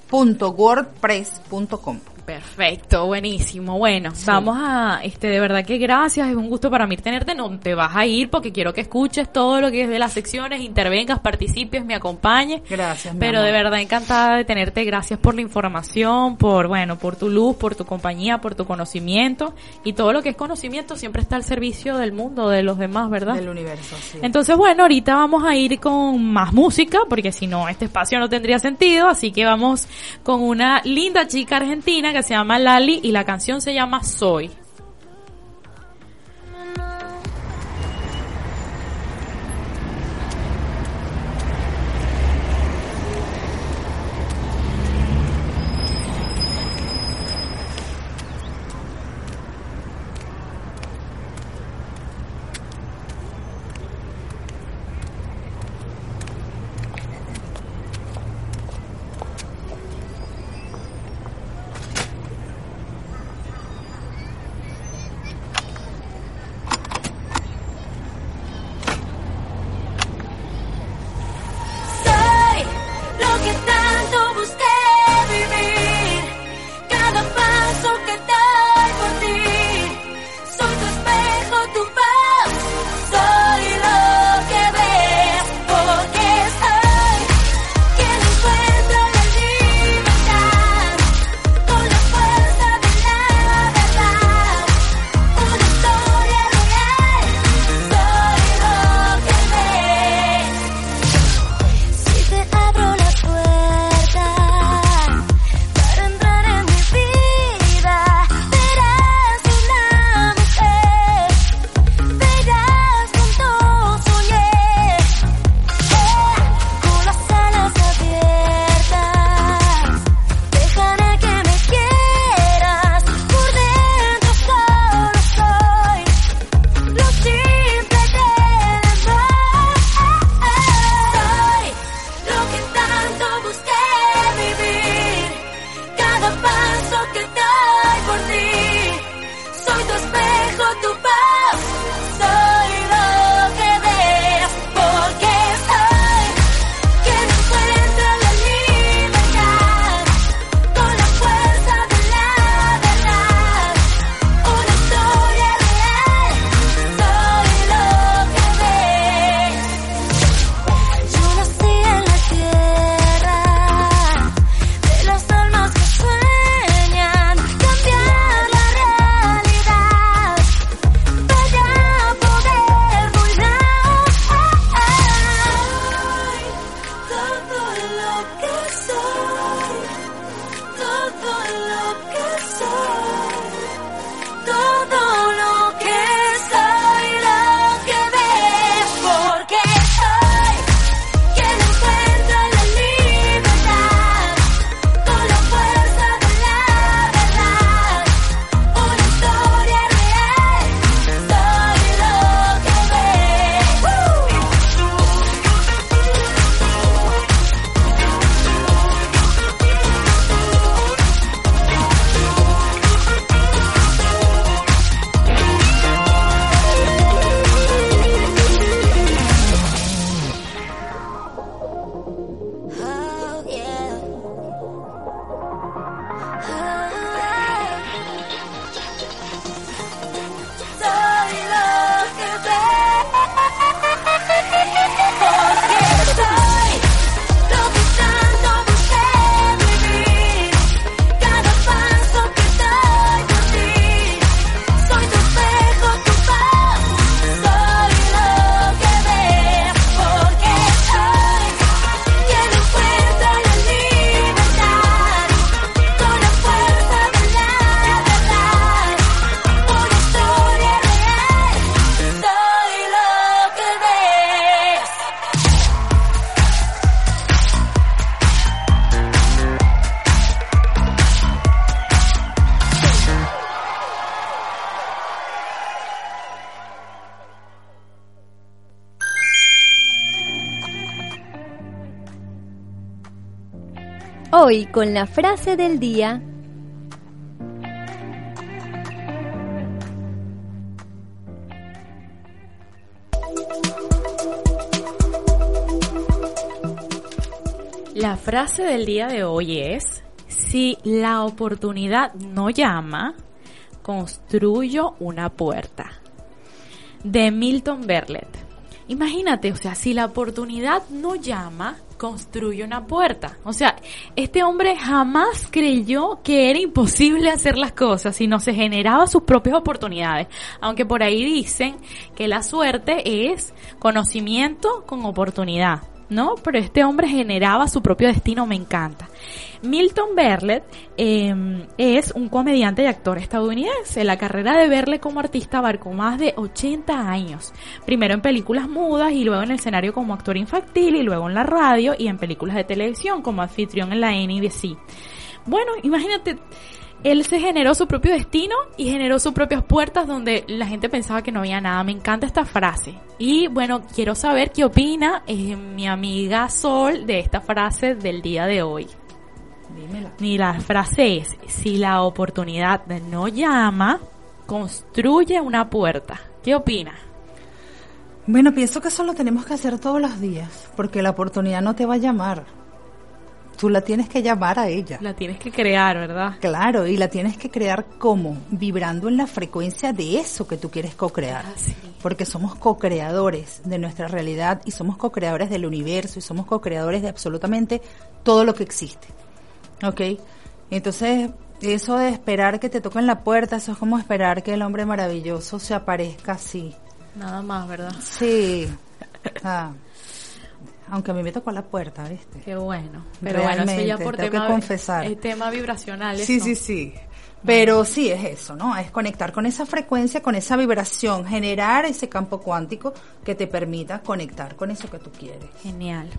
punto 0.08 0.50
wordpress.com. 0.50 2.00
Perfecto, 2.24 3.06
buenísimo. 3.06 3.78
Bueno, 3.78 4.12
vamos 4.26 4.56
a, 4.60 5.00
este, 5.02 5.28
de 5.28 5.40
verdad 5.40 5.64
que 5.64 5.78
gracias, 5.78 6.28
es 6.28 6.36
un 6.36 6.48
gusto 6.48 6.70
para 6.70 6.86
mí 6.86 6.96
tenerte. 6.96 7.34
No 7.34 7.58
te 7.58 7.74
vas 7.74 7.94
a 7.94 8.06
ir 8.06 8.30
porque 8.30 8.52
quiero 8.52 8.72
que 8.72 8.82
escuches 8.82 9.32
todo 9.32 9.60
lo 9.60 9.70
que 9.70 9.82
es 9.82 9.88
de 9.88 9.98
las 9.98 10.12
secciones, 10.12 10.60
intervengas, 10.60 11.20
participes, 11.20 11.84
me 11.84 11.94
acompañes. 11.94 12.62
Gracias, 12.68 13.14
mi 13.14 13.20
Pero 13.20 13.38
amor. 13.38 13.46
de 13.46 13.52
verdad 13.52 13.80
encantada 13.80 14.36
de 14.36 14.44
tenerte. 14.44 14.84
Gracias 14.84 15.18
por 15.18 15.34
la 15.34 15.40
información, 15.40 16.36
por, 16.36 16.68
bueno, 16.68 16.98
por 16.98 17.16
tu 17.16 17.28
luz, 17.30 17.56
por 17.56 17.74
tu 17.74 17.84
compañía, 17.84 18.40
por 18.40 18.54
tu 18.54 18.64
conocimiento. 18.66 19.54
Y 19.84 19.94
todo 19.94 20.12
lo 20.12 20.22
que 20.22 20.30
es 20.30 20.36
conocimiento 20.36 20.96
siempre 20.96 21.22
está 21.22 21.36
al 21.36 21.44
servicio 21.44 21.96
del 21.96 22.12
mundo, 22.12 22.48
de 22.48 22.62
los 22.62 22.78
demás, 22.78 23.10
¿verdad? 23.10 23.34
Del 23.34 23.48
universo, 23.48 23.96
sí. 24.00 24.18
Entonces, 24.22 24.56
bueno, 24.56 24.82
ahorita 24.82 25.14
vamos 25.14 25.44
a 25.44 25.54
ir 25.56 25.78
con 25.80 26.22
más 26.24 26.52
música, 26.52 27.00
porque 27.08 27.32
si 27.32 27.46
no, 27.46 27.68
este 27.68 27.86
espacio 27.86 28.18
no 28.18 28.28
tendría 28.28 28.58
sentido. 28.58 29.08
Así 29.08 29.32
que 29.32 29.44
vamos 29.44 29.86
con 30.22 30.42
una 30.42 30.80
linda 30.84 31.26
chica 31.26 31.56
argentina 31.56 32.09
que 32.12 32.22
se 32.22 32.34
llama 32.34 32.58
Lali 32.58 33.00
y 33.02 33.12
la 33.12 33.24
canción 33.24 33.60
se 33.60 33.74
llama 33.74 34.02
Soy. 34.02 34.50
Hoy 284.52 284.66
con 284.66 284.92
la 284.92 285.06
frase 285.06 285.56
del 285.56 285.78
día. 285.78 286.20
La 297.94 298.16
frase 298.16 298.64
del 298.64 298.86
día 298.86 299.06
de 299.06 299.22
hoy 299.22 299.60
es, 299.60 300.02
si 300.26 300.78
la 300.82 301.22
oportunidad 301.22 302.12
no 302.14 302.50
llama, 302.50 303.14
construyo 303.82 304.96
una 304.98 305.28
puerta. 305.28 305.92
De 307.04 307.30
Milton 307.30 307.86
Berlet. 307.86 308.39
Imagínate, 308.90 309.52
o 309.52 309.56
sea, 309.56 309.76
si 309.76 309.94
la 309.94 310.04
oportunidad 310.04 310.82
no 310.90 311.14
llama, 311.14 311.76
construye 311.96 312.64
una 312.64 312.88
puerta. 312.88 313.36
O 313.44 313.52
sea, 313.52 313.76
este 314.16 314.42
hombre 314.42 314.74
jamás 314.74 315.46
creyó 315.48 316.18
que 316.24 316.50
era 316.50 316.58
imposible 316.58 317.30
hacer 317.30 317.56
las 317.56 317.70
cosas, 317.70 318.16
sino 318.16 318.40
se 318.40 318.52
generaba 318.52 319.06
sus 319.06 319.22
propias 319.22 319.54
oportunidades. 319.54 320.26
Aunque 320.60 320.84
por 320.84 321.04
ahí 321.04 321.24
dicen 321.24 321.76
que 322.16 322.26
la 322.26 322.42
suerte 322.42 323.30
es 323.30 323.54
conocimiento 323.78 324.82
con 324.86 325.04
oportunidad. 325.04 325.82
¿No? 326.10 326.34
Pero 326.42 326.58
este 326.58 326.84
hombre 326.84 327.08
generaba 327.08 327.68
su 327.68 327.80
propio 327.80 328.08
destino, 328.08 328.46
me 328.46 328.56
encanta. 328.56 329.08
Milton 329.62 330.14
Berlet 330.14 330.64
eh, 330.96 331.66
es 331.78 332.12
un 332.12 332.28
comediante 332.28 332.82
y 332.82 332.86
actor 332.86 333.18
estadounidense. 333.18 334.04
La 334.04 334.18
carrera 334.18 334.58
de 334.58 334.68
Berlet 334.68 335.00
como 335.00 335.20
artista 335.20 335.58
abarcó 335.58 335.92
más 335.92 336.18
de 336.18 336.34
80 336.36 337.10
años. 337.10 337.52
Primero 337.84 338.14
en 338.14 338.22
películas 338.22 338.68
mudas 338.68 339.12
y 339.12 339.24
luego 339.24 339.42
en 339.42 339.50
el 339.50 339.56
escenario 339.58 339.92
como 339.92 340.14
actor 340.14 340.36
infantil 340.36 340.96
y 340.96 341.02
luego 341.02 341.28
en 341.28 341.34
la 341.34 341.44
radio 341.44 341.94
y 341.98 342.08
en 342.08 342.18
películas 342.18 342.56
de 342.56 342.64
televisión 342.64 343.22
como 343.22 343.42
anfitrión 343.42 343.92
en 343.92 344.00
la 344.00 344.12
NBC. 344.12 344.76
Bueno, 345.46 345.72
imagínate, 345.82 346.38
él 347.02 347.24
se 347.24 347.40
generó 347.40 347.74
su 347.74 347.86
propio 347.86 348.12
destino 348.12 348.54
y 348.76 348.90
generó 348.90 349.18
sus 349.18 349.32
propias 349.32 349.62
puertas 349.64 350.06
donde 350.06 350.44
la 350.48 350.66
gente 350.66 350.88
pensaba 350.88 351.22
que 351.22 351.32
no 351.32 351.40
había 351.40 351.60
nada. 351.60 351.82
Me 351.84 351.92
encanta 351.92 352.26
esta 352.26 352.44
frase. 352.44 352.94
Y 353.18 353.48
bueno, 353.48 353.82
quiero 353.94 354.14
saber 354.14 354.52
qué 354.52 354.64
opina 354.64 355.22
eh, 355.26 355.56
mi 355.56 355.86
amiga 355.86 356.48
Sol 356.48 357.06
de 357.06 357.20
esta 357.20 357.40
frase 357.40 357.94
del 357.94 358.22
día 358.22 358.46
de 358.46 358.62
hoy. 358.62 358.86
Dímela. 359.74 360.12
Y 360.20 360.36
la 360.36 360.60
frase 360.60 361.18
es, 361.18 361.36
si 361.46 361.78
la 361.78 362.02
oportunidad 362.02 362.86
no 362.86 363.28
llama, 363.28 364.00
construye 364.46 365.40
una 365.40 365.70
puerta. 365.70 366.20
¿Qué 366.42 366.54
opina? 366.54 366.94
Bueno, 368.26 368.52
pienso 368.52 368.80
que 368.80 368.88
eso 368.88 369.04
lo 369.04 369.14
tenemos 369.14 369.46
que 369.46 369.54
hacer 369.54 369.78
todos 369.78 370.00
los 370.00 370.20
días, 370.20 370.70
porque 370.76 371.02
la 371.02 371.10
oportunidad 371.10 371.62
no 371.62 371.74
te 371.74 371.86
va 371.86 371.94
a 371.94 371.98
llamar. 371.98 372.59
Tú 373.60 373.68
la 373.68 373.82
tienes 373.82 374.08
que 374.08 374.22
llamar 374.22 374.58
a 374.58 374.68
ella. 374.68 374.96
La 375.02 375.12
tienes 375.12 375.38
que 375.38 375.52
crear, 375.52 375.94
¿verdad? 375.98 376.38
Claro, 376.40 376.86
y 376.86 376.96
la 376.96 377.08
tienes 377.08 377.36
que 377.36 377.50
crear 377.50 377.84
como 377.98 378.38
vibrando 378.50 379.06
en 379.06 379.18
la 379.18 379.26
frecuencia 379.26 379.92
de 379.92 380.18
eso 380.18 380.48
que 380.48 380.56
tú 380.56 380.70
quieres 380.70 380.94
co-crear. 380.94 381.44
Ah, 381.46 381.52
sí. 381.56 381.74
Porque 382.00 382.24
somos 382.24 382.54
co-creadores 382.54 383.60
de 383.66 383.78
nuestra 383.78 384.08
realidad 384.08 384.62
y 384.64 384.70
somos 384.70 384.96
co-creadores 384.96 385.50
del 385.50 385.66
universo 385.66 386.18
y 386.18 386.22
somos 386.22 386.46
co-creadores 386.46 387.02
de 387.02 387.10
absolutamente 387.10 387.82
todo 388.22 388.46
lo 388.46 388.54
que 388.54 388.62
existe. 388.62 389.08
¿Ok? 389.84 390.18
Entonces, 390.70 391.28
eso 391.60 391.98
de 391.98 392.08
esperar 392.08 392.60
que 392.60 392.70
te 392.70 392.80
toquen 392.80 393.06
la 393.06 393.20
puerta, 393.20 393.56
eso 393.56 393.72
es 393.72 393.78
como 393.78 393.98
esperar 393.98 394.42
que 394.42 394.54
el 394.54 394.62
hombre 394.62 394.86
maravilloso 394.86 395.58
se 395.58 395.74
aparezca 395.74 396.32
así. 396.32 396.74
Nada 397.14 397.42
más, 397.42 397.68
¿verdad? 397.68 397.92
Sí. 398.00 398.68
Ah. 399.44 399.72
Aunque 400.90 401.10
a 401.10 401.14
mí 401.14 401.22
me 401.22 401.32
tocó 401.32 401.50
la 401.52 401.62
puerta, 401.62 402.08
¿viste? 402.08 402.40
Qué 402.40 402.56
bueno. 402.56 403.04
Pero 403.22 403.42
bueno, 403.42 403.62
eso 403.62 403.80
ya 403.80 403.98
por 403.98 404.16
tema, 404.16 404.46
confesar. 404.46 405.04
el 405.04 405.16
tema 405.16 405.50
vibracional. 405.50 406.18
Sí, 406.18 406.36
eso. 406.36 406.44
sí, 406.46 406.56
sí. 406.56 406.94
Pero 407.44 407.84
sí 407.86 408.10
es 408.10 408.22
eso, 408.24 408.54
¿no? 408.54 408.76
Es 408.76 408.90
conectar 408.90 409.32
con 409.32 409.46
esa 409.46 409.64
frecuencia, 409.64 410.22
con 410.22 410.34
esa 410.34 410.56
vibración, 410.56 411.24
generar 411.24 411.86
ese 411.86 412.08
campo 412.08 412.40
cuántico 412.40 412.92
que 413.24 413.34
te 413.34 413.46
permita 413.46 414.00
conectar 414.00 414.56
con 414.56 414.70
eso 414.70 414.90
que 414.90 414.98
tú 414.98 415.10
quieres. 415.10 415.48
Genial. 415.62 416.10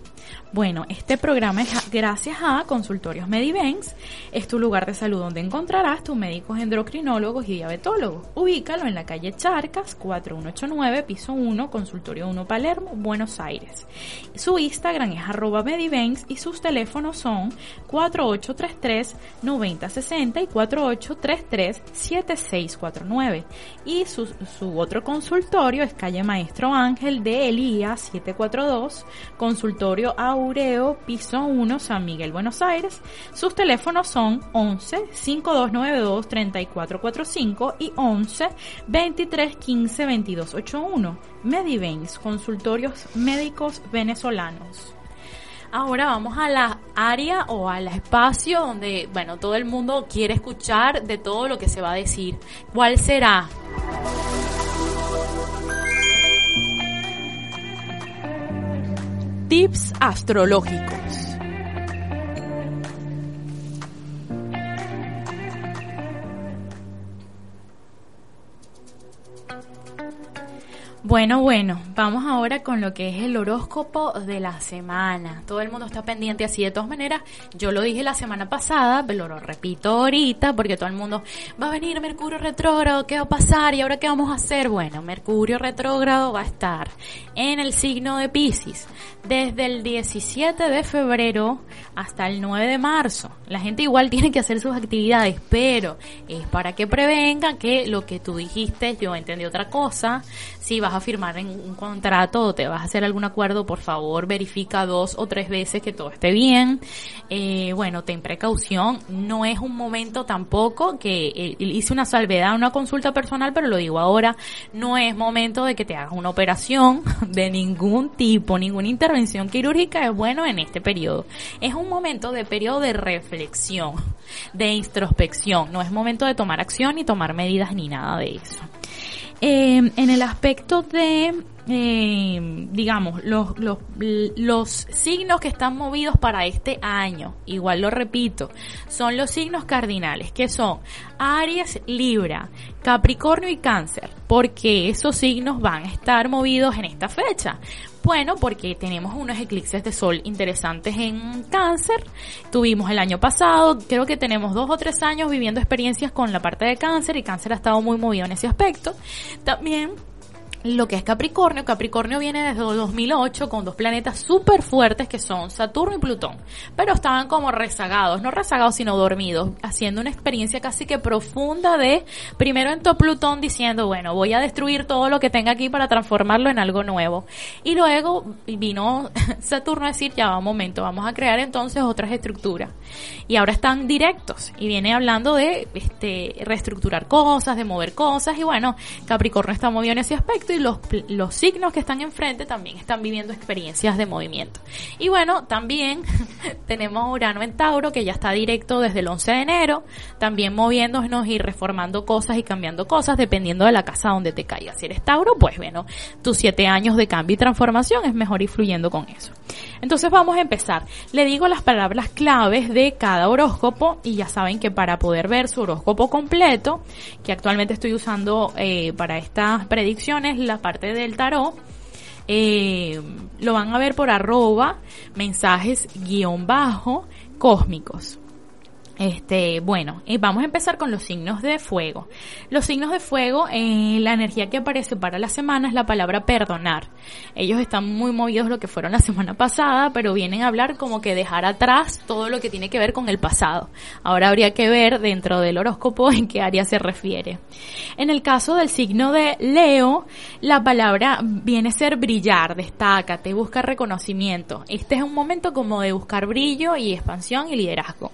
Bueno, 0.52 0.84
este 0.88 1.18
programa 1.18 1.62
es 1.62 1.90
gracias 1.90 2.38
a 2.42 2.64
Consultorios 2.66 3.28
Medivenz. 3.28 3.94
Es 4.32 4.48
tu 4.48 4.58
lugar 4.58 4.84
de 4.84 4.94
salud 4.94 5.20
donde 5.20 5.40
encontrarás 5.40 6.02
tus 6.02 6.16
médicos 6.16 6.58
endocrinólogos 6.58 7.48
y 7.48 7.54
diabetólogos. 7.54 8.26
Ubícalo 8.34 8.86
en 8.86 8.94
la 8.94 9.06
calle 9.06 9.32
Charcas, 9.32 9.94
4189, 9.94 11.04
piso 11.04 11.32
1, 11.32 11.70
Consultorio 11.70 12.28
1 12.28 12.48
Palermo, 12.48 12.90
Buenos 12.94 13.38
Aires. 13.38 13.86
Su 14.34 14.58
Instagram 14.58 15.12
es 15.12 15.22
arroba 15.22 15.62
Medivenz 15.62 16.24
y 16.28 16.36
sus 16.36 16.60
teléfonos 16.60 17.18
son 17.18 17.54
4833-9060 17.88 20.42
y 20.42 20.46
4833-7649. 21.20 23.44
Y 23.84 24.06
su, 24.06 24.26
su 24.26 24.78
otro 24.78 25.04
consultorio 25.04 25.82
es 25.82 25.92
calle 25.94 26.22
Maestro 26.22 26.72
Ángel 26.74 27.22
de 27.22 27.48
Elías 27.48 28.00
742, 28.12 29.06
consultorio 29.36 30.14
Aureo, 30.18 30.98
piso 31.06 31.44
1, 31.44 31.78
San 31.78 32.04
Miguel, 32.04 32.32
Buenos 32.32 32.60
Aires. 32.62 33.00
Sus 33.32 33.54
teléfonos 33.54 34.08
son 34.08 34.40
11 34.52 35.06
5292 35.12 36.28
3445 36.28 37.76
y 37.78 37.92
11 37.96 38.48
2315 38.86 40.04
2281. 40.04 41.18
Mediveins, 41.44 42.18
consultorios 42.18 43.06
médicos 43.14 43.80
venezolanos. 43.92 44.94
Ahora 45.74 46.04
vamos 46.04 46.36
a 46.36 46.50
la 46.50 46.78
área 46.94 47.44
o 47.48 47.70
al 47.70 47.88
espacio 47.88 48.60
donde, 48.60 49.08
bueno, 49.10 49.38
todo 49.38 49.54
el 49.54 49.64
mundo 49.64 50.06
quiere 50.06 50.34
escuchar 50.34 51.04
de 51.04 51.16
todo 51.16 51.48
lo 51.48 51.58
que 51.58 51.66
se 51.66 51.80
va 51.80 51.92
a 51.92 51.94
decir. 51.94 52.36
¿Cuál 52.74 52.98
será? 52.98 53.48
Tips 59.48 59.94
astrológicos. 59.98 61.31
Bueno, 71.04 71.40
bueno, 71.40 71.82
vamos 71.96 72.24
ahora 72.26 72.62
con 72.62 72.80
lo 72.80 72.94
que 72.94 73.08
es 73.08 73.24
el 73.24 73.36
horóscopo 73.36 74.12
de 74.20 74.38
la 74.38 74.60
semana. 74.60 75.42
Todo 75.48 75.60
el 75.60 75.68
mundo 75.68 75.86
está 75.86 76.04
pendiente 76.04 76.44
así. 76.44 76.62
De 76.62 76.70
todas 76.70 76.88
maneras, 76.88 77.22
yo 77.58 77.72
lo 77.72 77.82
dije 77.82 78.04
la 78.04 78.14
semana 78.14 78.48
pasada, 78.48 79.04
pero 79.04 79.26
lo 79.26 79.40
repito 79.40 79.90
ahorita 79.90 80.54
porque 80.54 80.76
todo 80.76 80.88
el 80.88 80.94
mundo 80.94 81.24
va 81.60 81.66
a 81.66 81.70
venir 81.72 82.00
Mercurio 82.00 82.38
retrógrado, 82.38 83.04
¿qué 83.04 83.16
va 83.16 83.22
a 83.22 83.28
pasar? 83.28 83.74
¿Y 83.74 83.80
ahora 83.80 83.96
qué 83.96 84.06
vamos 84.06 84.30
a 84.30 84.34
hacer? 84.34 84.68
Bueno, 84.68 85.02
Mercurio 85.02 85.58
retrógrado 85.58 86.32
va 86.32 86.42
a 86.42 86.44
estar 86.44 86.88
en 87.34 87.58
el 87.58 87.72
signo 87.72 88.18
de 88.18 88.28
Pisces 88.28 88.86
desde 89.28 89.66
el 89.66 89.82
17 89.82 90.68
de 90.68 90.84
febrero 90.84 91.60
hasta 91.94 92.28
el 92.28 92.40
9 92.40 92.66
de 92.66 92.78
marzo. 92.78 93.30
La 93.46 93.60
gente 93.60 93.82
igual 93.82 94.10
tiene 94.10 94.30
que 94.30 94.40
hacer 94.40 94.60
sus 94.60 94.74
actividades, 94.74 95.40
pero 95.48 95.98
es 96.28 96.46
para 96.46 96.74
que 96.74 96.86
prevengan 96.86 97.58
que 97.58 97.86
lo 97.86 98.06
que 98.06 98.20
tú 98.20 98.36
dijiste, 98.36 98.96
yo 99.00 99.14
entendí 99.14 99.44
otra 99.44 99.68
cosa. 99.68 100.22
Si 100.62 100.78
vas 100.78 100.94
a 100.94 101.00
firmar 101.00 101.36
en 101.38 101.48
un 101.48 101.74
contrato 101.74 102.40
o 102.40 102.54
te 102.54 102.68
vas 102.68 102.82
a 102.82 102.84
hacer 102.84 103.02
algún 103.02 103.24
acuerdo, 103.24 103.66
por 103.66 103.80
favor 103.80 104.28
verifica 104.28 104.86
dos 104.86 105.16
o 105.18 105.26
tres 105.26 105.48
veces 105.48 105.82
que 105.82 105.92
todo 105.92 106.10
esté 106.10 106.30
bien. 106.30 106.80
Eh, 107.28 107.72
bueno, 107.74 108.04
ten 108.04 108.22
precaución. 108.22 109.00
No 109.08 109.44
es 109.44 109.58
un 109.58 109.74
momento 109.74 110.24
tampoco 110.24 111.00
que 111.00 111.32
eh, 111.34 111.56
hice 111.58 111.92
una 111.92 112.04
salvedad, 112.04 112.54
una 112.54 112.70
consulta 112.70 113.12
personal, 113.12 113.52
pero 113.52 113.66
lo 113.66 113.76
digo 113.76 113.98
ahora. 113.98 114.36
No 114.72 114.96
es 114.96 115.16
momento 115.16 115.64
de 115.64 115.74
que 115.74 115.84
te 115.84 115.96
hagas 115.96 116.12
una 116.12 116.28
operación 116.28 117.02
de 117.26 117.50
ningún 117.50 118.10
tipo, 118.10 118.56
ninguna 118.56 118.86
intervención 118.86 119.48
quirúrgica 119.48 120.06
es 120.06 120.14
bueno 120.14 120.46
en 120.46 120.60
este 120.60 120.80
periodo. 120.80 121.26
Es 121.60 121.74
un 121.74 121.88
momento 121.88 122.30
de 122.30 122.44
periodo 122.44 122.78
de 122.78 122.92
reflexión, 122.92 123.94
de 124.52 124.74
introspección. 124.74 125.72
No 125.72 125.82
es 125.82 125.90
momento 125.90 126.24
de 126.24 126.36
tomar 126.36 126.60
acción 126.60 126.94
ni 126.94 127.04
tomar 127.04 127.34
medidas 127.34 127.74
ni 127.74 127.88
nada 127.88 128.18
de 128.18 128.36
eso. 128.36 128.60
Eh, 129.44 129.90
en 129.96 130.08
el 130.08 130.22
aspecto 130.22 130.82
de, 130.82 131.34
eh, 131.66 132.68
digamos, 132.70 133.24
los, 133.24 133.58
los, 133.58 133.78
los 134.36 134.70
signos 134.70 135.40
que 135.40 135.48
están 135.48 135.76
movidos 135.76 136.16
para 136.16 136.46
este 136.46 136.78
año, 136.80 137.34
igual 137.44 137.80
lo 137.80 137.90
repito, 137.90 138.50
son 138.86 139.16
los 139.16 139.32
signos 139.32 139.64
cardinales, 139.64 140.30
que 140.30 140.48
son 140.48 140.78
Aries, 141.18 141.80
Libra, 141.88 142.50
Capricornio 142.84 143.48
y 143.48 143.56
Cáncer, 143.56 144.10
porque 144.28 144.88
esos 144.88 145.16
signos 145.16 145.60
van 145.60 145.86
a 145.86 145.92
estar 145.92 146.28
movidos 146.28 146.76
en 146.76 146.84
esta 146.84 147.08
fecha. 147.08 147.58
Bueno, 148.02 148.34
porque 148.36 148.74
tenemos 148.74 149.14
unos 149.14 149.38
eclipses 149.38 149.84
de 149.84 149.92
sol 149.92 150.20
interesantes 150.24 150.96
en 150.96 151.44
cáncer. 151.44 152.04
Tuvimos 152.50 152.90
el 152.90 152.98
año 152.98 153.20
pasado, 153.20 153.78
creo 153.78 154.06
que 154.06 154.16
tenemos 154.16 154.54
dos 154.54 154.68
o 154.68 154.76
tres 154.76 155.02
años 155.02 155.30
viviendo 155.30 155.60
experiencias 155.60 156.10
con 156.10 156.32
la 156.32 156.40
parte 156.40 156.64
de 156.64 156.76
cáncer 156.76 157.16
y 157.16 157.22
cáncer 157.22 157.52
ha 157.52 157.56
estado 157.56 157.80
muy 157.80 157.98
movido 157.98 158.26
en 158.26 158.32
ese 158.32 158.48
aspecto. 158.48 158.94
También 159.44 159.92
lo 160.64 160.88
que 160.88 160.96
es 160.96 161.02
Capricornio. 161.02 161.64
Capricornio 161.64 162.18
viene 162.18 162.42
desde 162.42 162.60
2008 162.60 163.48
con 163.48 163.64
dos 163.64 163.74
planetas 163.74 164.18
súper 164.18 164.62
fuertes 164.62 165.08
que 165.08 165.18
son 165.18 165.50
Saturno 165.50 165.96
y 165.96 165.98
Plutón. 165.98 166.36
Pero 166.76 166.92
estaban 166.92 167.28
como 167.28 167.50
rezagados, 167.50 168.22
no 168.22 168.30
rezagados 168.30 168.76
sino 168.76 168.96
dormidos, 168.96 169.50
haciendo 169.62 170.00
una 170.00 170.10
experiencia 170.10 170.60
casi 170.60 170.86
que 170.86 170.98
profunda 170.98 171.76
de, 171.76 172.04
primero 172.36 172.70
entró 172.70 172.96
Plutón 172.96 173.40
diciendo, 173.40 173.86
bueno, 173.86 174.14
voy 174.14 174.32
a 174.32 174.40
destruir 174.40 174.84
todo 174.84 175.08
lo 175.08 175.20
que 175.20 175.30
tenga 175.30 175.52
aquí 175.52 175.68
para 175.68 175.88
transformarlo 175.88 176.50
en 176.50 176.58
algo 176.58 176.84
nuevo. 176.84 177.26
Y 177.64 177.74
luego 177.74 178.24
vino 178.46 179.10
Saturno 179.40 179.86
a 179.86 179.88
decir, 179.88 180.12
ya 180.16 180.30
va 180.30 180.38
un 180.38 180.44
momento, 180.44 180.82
vamos 180.82 181.06
a 181.06 181.12
crear 181.12 181.38
entonces 181.38 181.82
otras 181.82 182.12
estructuras. 182.12 182.70
Y 183.28 183.36
ahora 183.36 183.52
están 183.52 183.88
directos 183.88 184.52
y 184.58 184.68
viene 184.68 184.94
hablando 184.94 185.34
de 185.34 185.68
este, 185.74 186.36
reestructurar 186.44 187.08
cosas, 187.08 187.56
de 187.56 187.64
mover 187.64 187.94
cosas 187.94 188.38
y 188.38 188.42
bueno, 188.42 188.76
Capricornio 189.06 189.52
está 189.52 189.70
moviendo 189.70 189.92
en 189.92 189.98
ese 189.98 190.14
aspecto 190.14 190.51
y 190.54 190.58
los, 190.58 190.78
los 191.08 191.34
signos 191.34 191.72
que 191.72 191.80
están 191.80 192.00
enfrente 192.00 192.46
también 192.46 192.78
están 192.78 193.02
viviendo 193.02 193.32
experiencias 193.32 193.96
de 193.96 194.06
movimiento. 194.06 194.60
Y 194.98 195.08
bueno, 195.08 195.44
también 195.44 196.02
tenemos 196.66 197.12
Urano 197.12 197.42
en 197.42 197.56
Tauro 197.56 197.92
que 197.92 198.04
ya 198.04 198.12
está 198.12 198.32
directo 198.32 198.80
desde 198.80 199.00
el 199.00 199.08
11 199.08 199.32
de 199.32 199.42
enero, 199.42 199.84
también 200.18 200.54
moviéndonos 200.54 201.26
y 201.26 201.38
reformando 201.38 202.04
cosas 202.04 202.36
y 202.36 202.42
cambiando 202.42 202.86
cosas 202.86 203.16
dependiendo 203.16 203.64
de 203.64 203.72
la 203.72 203.84
casa 203.84 204.10
donde 204.10 204.32
te 204.32 204.44
caiga. 204.44 204.74
Si 204.74 204.86
eres 204.86 205.04
Tauro, 205.04 205.34
pues 205.38 205.56
bueno, 205.56 205.86
tus 206.22 206.36
siete 206.36 206.66
años 206.66 206.96
de 206.96 207.06
cambio 207.06 207.34
y 207.34 207.38
transformación 207.38 208.04
es 208.04 208.14
mejor 208.14 208.42
ir 208.42 208.48
fluyendo 208.48 208.90
con 208.90 209.08
eso. 209.08 209.32
Entonces 209.80 210.10
vamos 210.10 210.36
a 210.36 210.40
empezar. 210.40 210.84
Le 211.12 211.24
digo 211.24 211.48
las 211.48 211.62
palabras 211.62 212.08
claves 212.08 212.68
de 212.68 212.92
cada 212.92 213.28
horóscopo 213.28 213.98
y 214.02 214.14
ya 214.14 214.28
saben 214.28 214.58
que 214.58 214.70
para 214.70 214.98
poder 214.98 215.28
ver 215.28 215.48
su 215.48 215.62
horóscopo 215.62 216.08
completo, 216.08 216.82
que 217.24 217.32
actualmente 217.32 217.74
estoy 217.74 217.92
usando 217.92 218.52
eh, 218.56 218.92
para 218.92 219.18
estas 219.18 219.66
predicciones, 219.66 220.38
la 220.46 220.58
parte 220.58 220.94
del 220.94 221.16
tarot, 221.16 221.54
eh, 222.28 223.00
lo 223.40 223.52
van 223.52 223.74
a 223.74 223.78
ver 223.78 223.94
por 223.94 224.10
arroba 224.10 224.78
mensajes 225.14 225.88
guion 225.94 226.46
bajo 226.46 227.06
cósmicos. 227.38 228.18
Este, 228.98 229.60
bueno, 229.60 230.02
eh, 230.06 230.18
vamos 230.18 230.42
a 230.42 230.46
empezar 230.46 230.78
con 230.78 230.90
los 230.90 231.02
signos 231.02 231.42
de 231.42 231.58
fuego. 231.58 232.08
Los 232.50 232.66
signos 232.66 232.90
de 232.90 233.00
fuego, 233.00 233.46
eh, 233.50 233.98
la 234.00 234.12
energía 234.12 234.50
que 234.50 234.58
aparece 234.58 234.96
para 234.96 235.18
la 235.18 235.28
semana 235.28 235.68
es 235.68 235.74
la 235.74 235.86
palabra 235.86 236.26
perdonar. 236.26 236.88
Ellos 237.34 237.60
están 237.60 237.86
muy 237.86 238.12
movidos 238.12 238.48
lo 238.48 238.58
que 238.58 238.68
fueron 238.68 238.92
la 238.92 238.98
semana 238.98 239.34
pasada, 239.34 239.90
pero 239.92 240.12
vienen 240.12 240.42
a 240.42 240.48
hablar 240.48 240.76
como 240.76 241.00
que 241.00 241.14
dejar 241.14 241.44
atrás 241.44 242.00
todo 242.06 242.28
lo 242.28 242.40
que 242.40 242.50
tiene 242.50 242.68
que 242.68 242.78
ver 242.78 242.92
con 242.92 243.08
el 243.08 243.18
pasado. 243.18 243.70
Ahora 244.02 244.28
habría 244.28 244.52
que 244.52 244.68
ver 244.68 245.00
dentro 245.00 245.40
del 245.40 245.58
horóscopo 245.58 246.12
en 246.12 246.28
qué 246.28 246.42
área 246.42 246.64
se 246.64 246.78
refiere. 246.78 247.38
En 247.96 248.10
el 248.10 248.22
caso 248.22 248.56
del 248.56 248.68
signo 248.68 249.12
de 249.12 249.36
Leo, 249.40 250.06
la 250.40 250.62
palabra 250.62 251.20
viene 251.22 251.70
a 251.70 251.72
ser 251.72 251.96
brillar, 251.96 252.56
te 253.22 253.34
busca 253.34 253.62
reconocimiento. 253.62 254.64
Este 254.68 254.96
es 254.96 255.02
un 255.02 255.14
momento 255.14 255.52
como 255.52 255.80
de 255.80 255.92
buscar 255.92 256.26
brillo 256.26 256.76
y 256.76 256.92
expansión 256.92 257.48
y 257.48 257.56
liderazgo. 257.56 258.12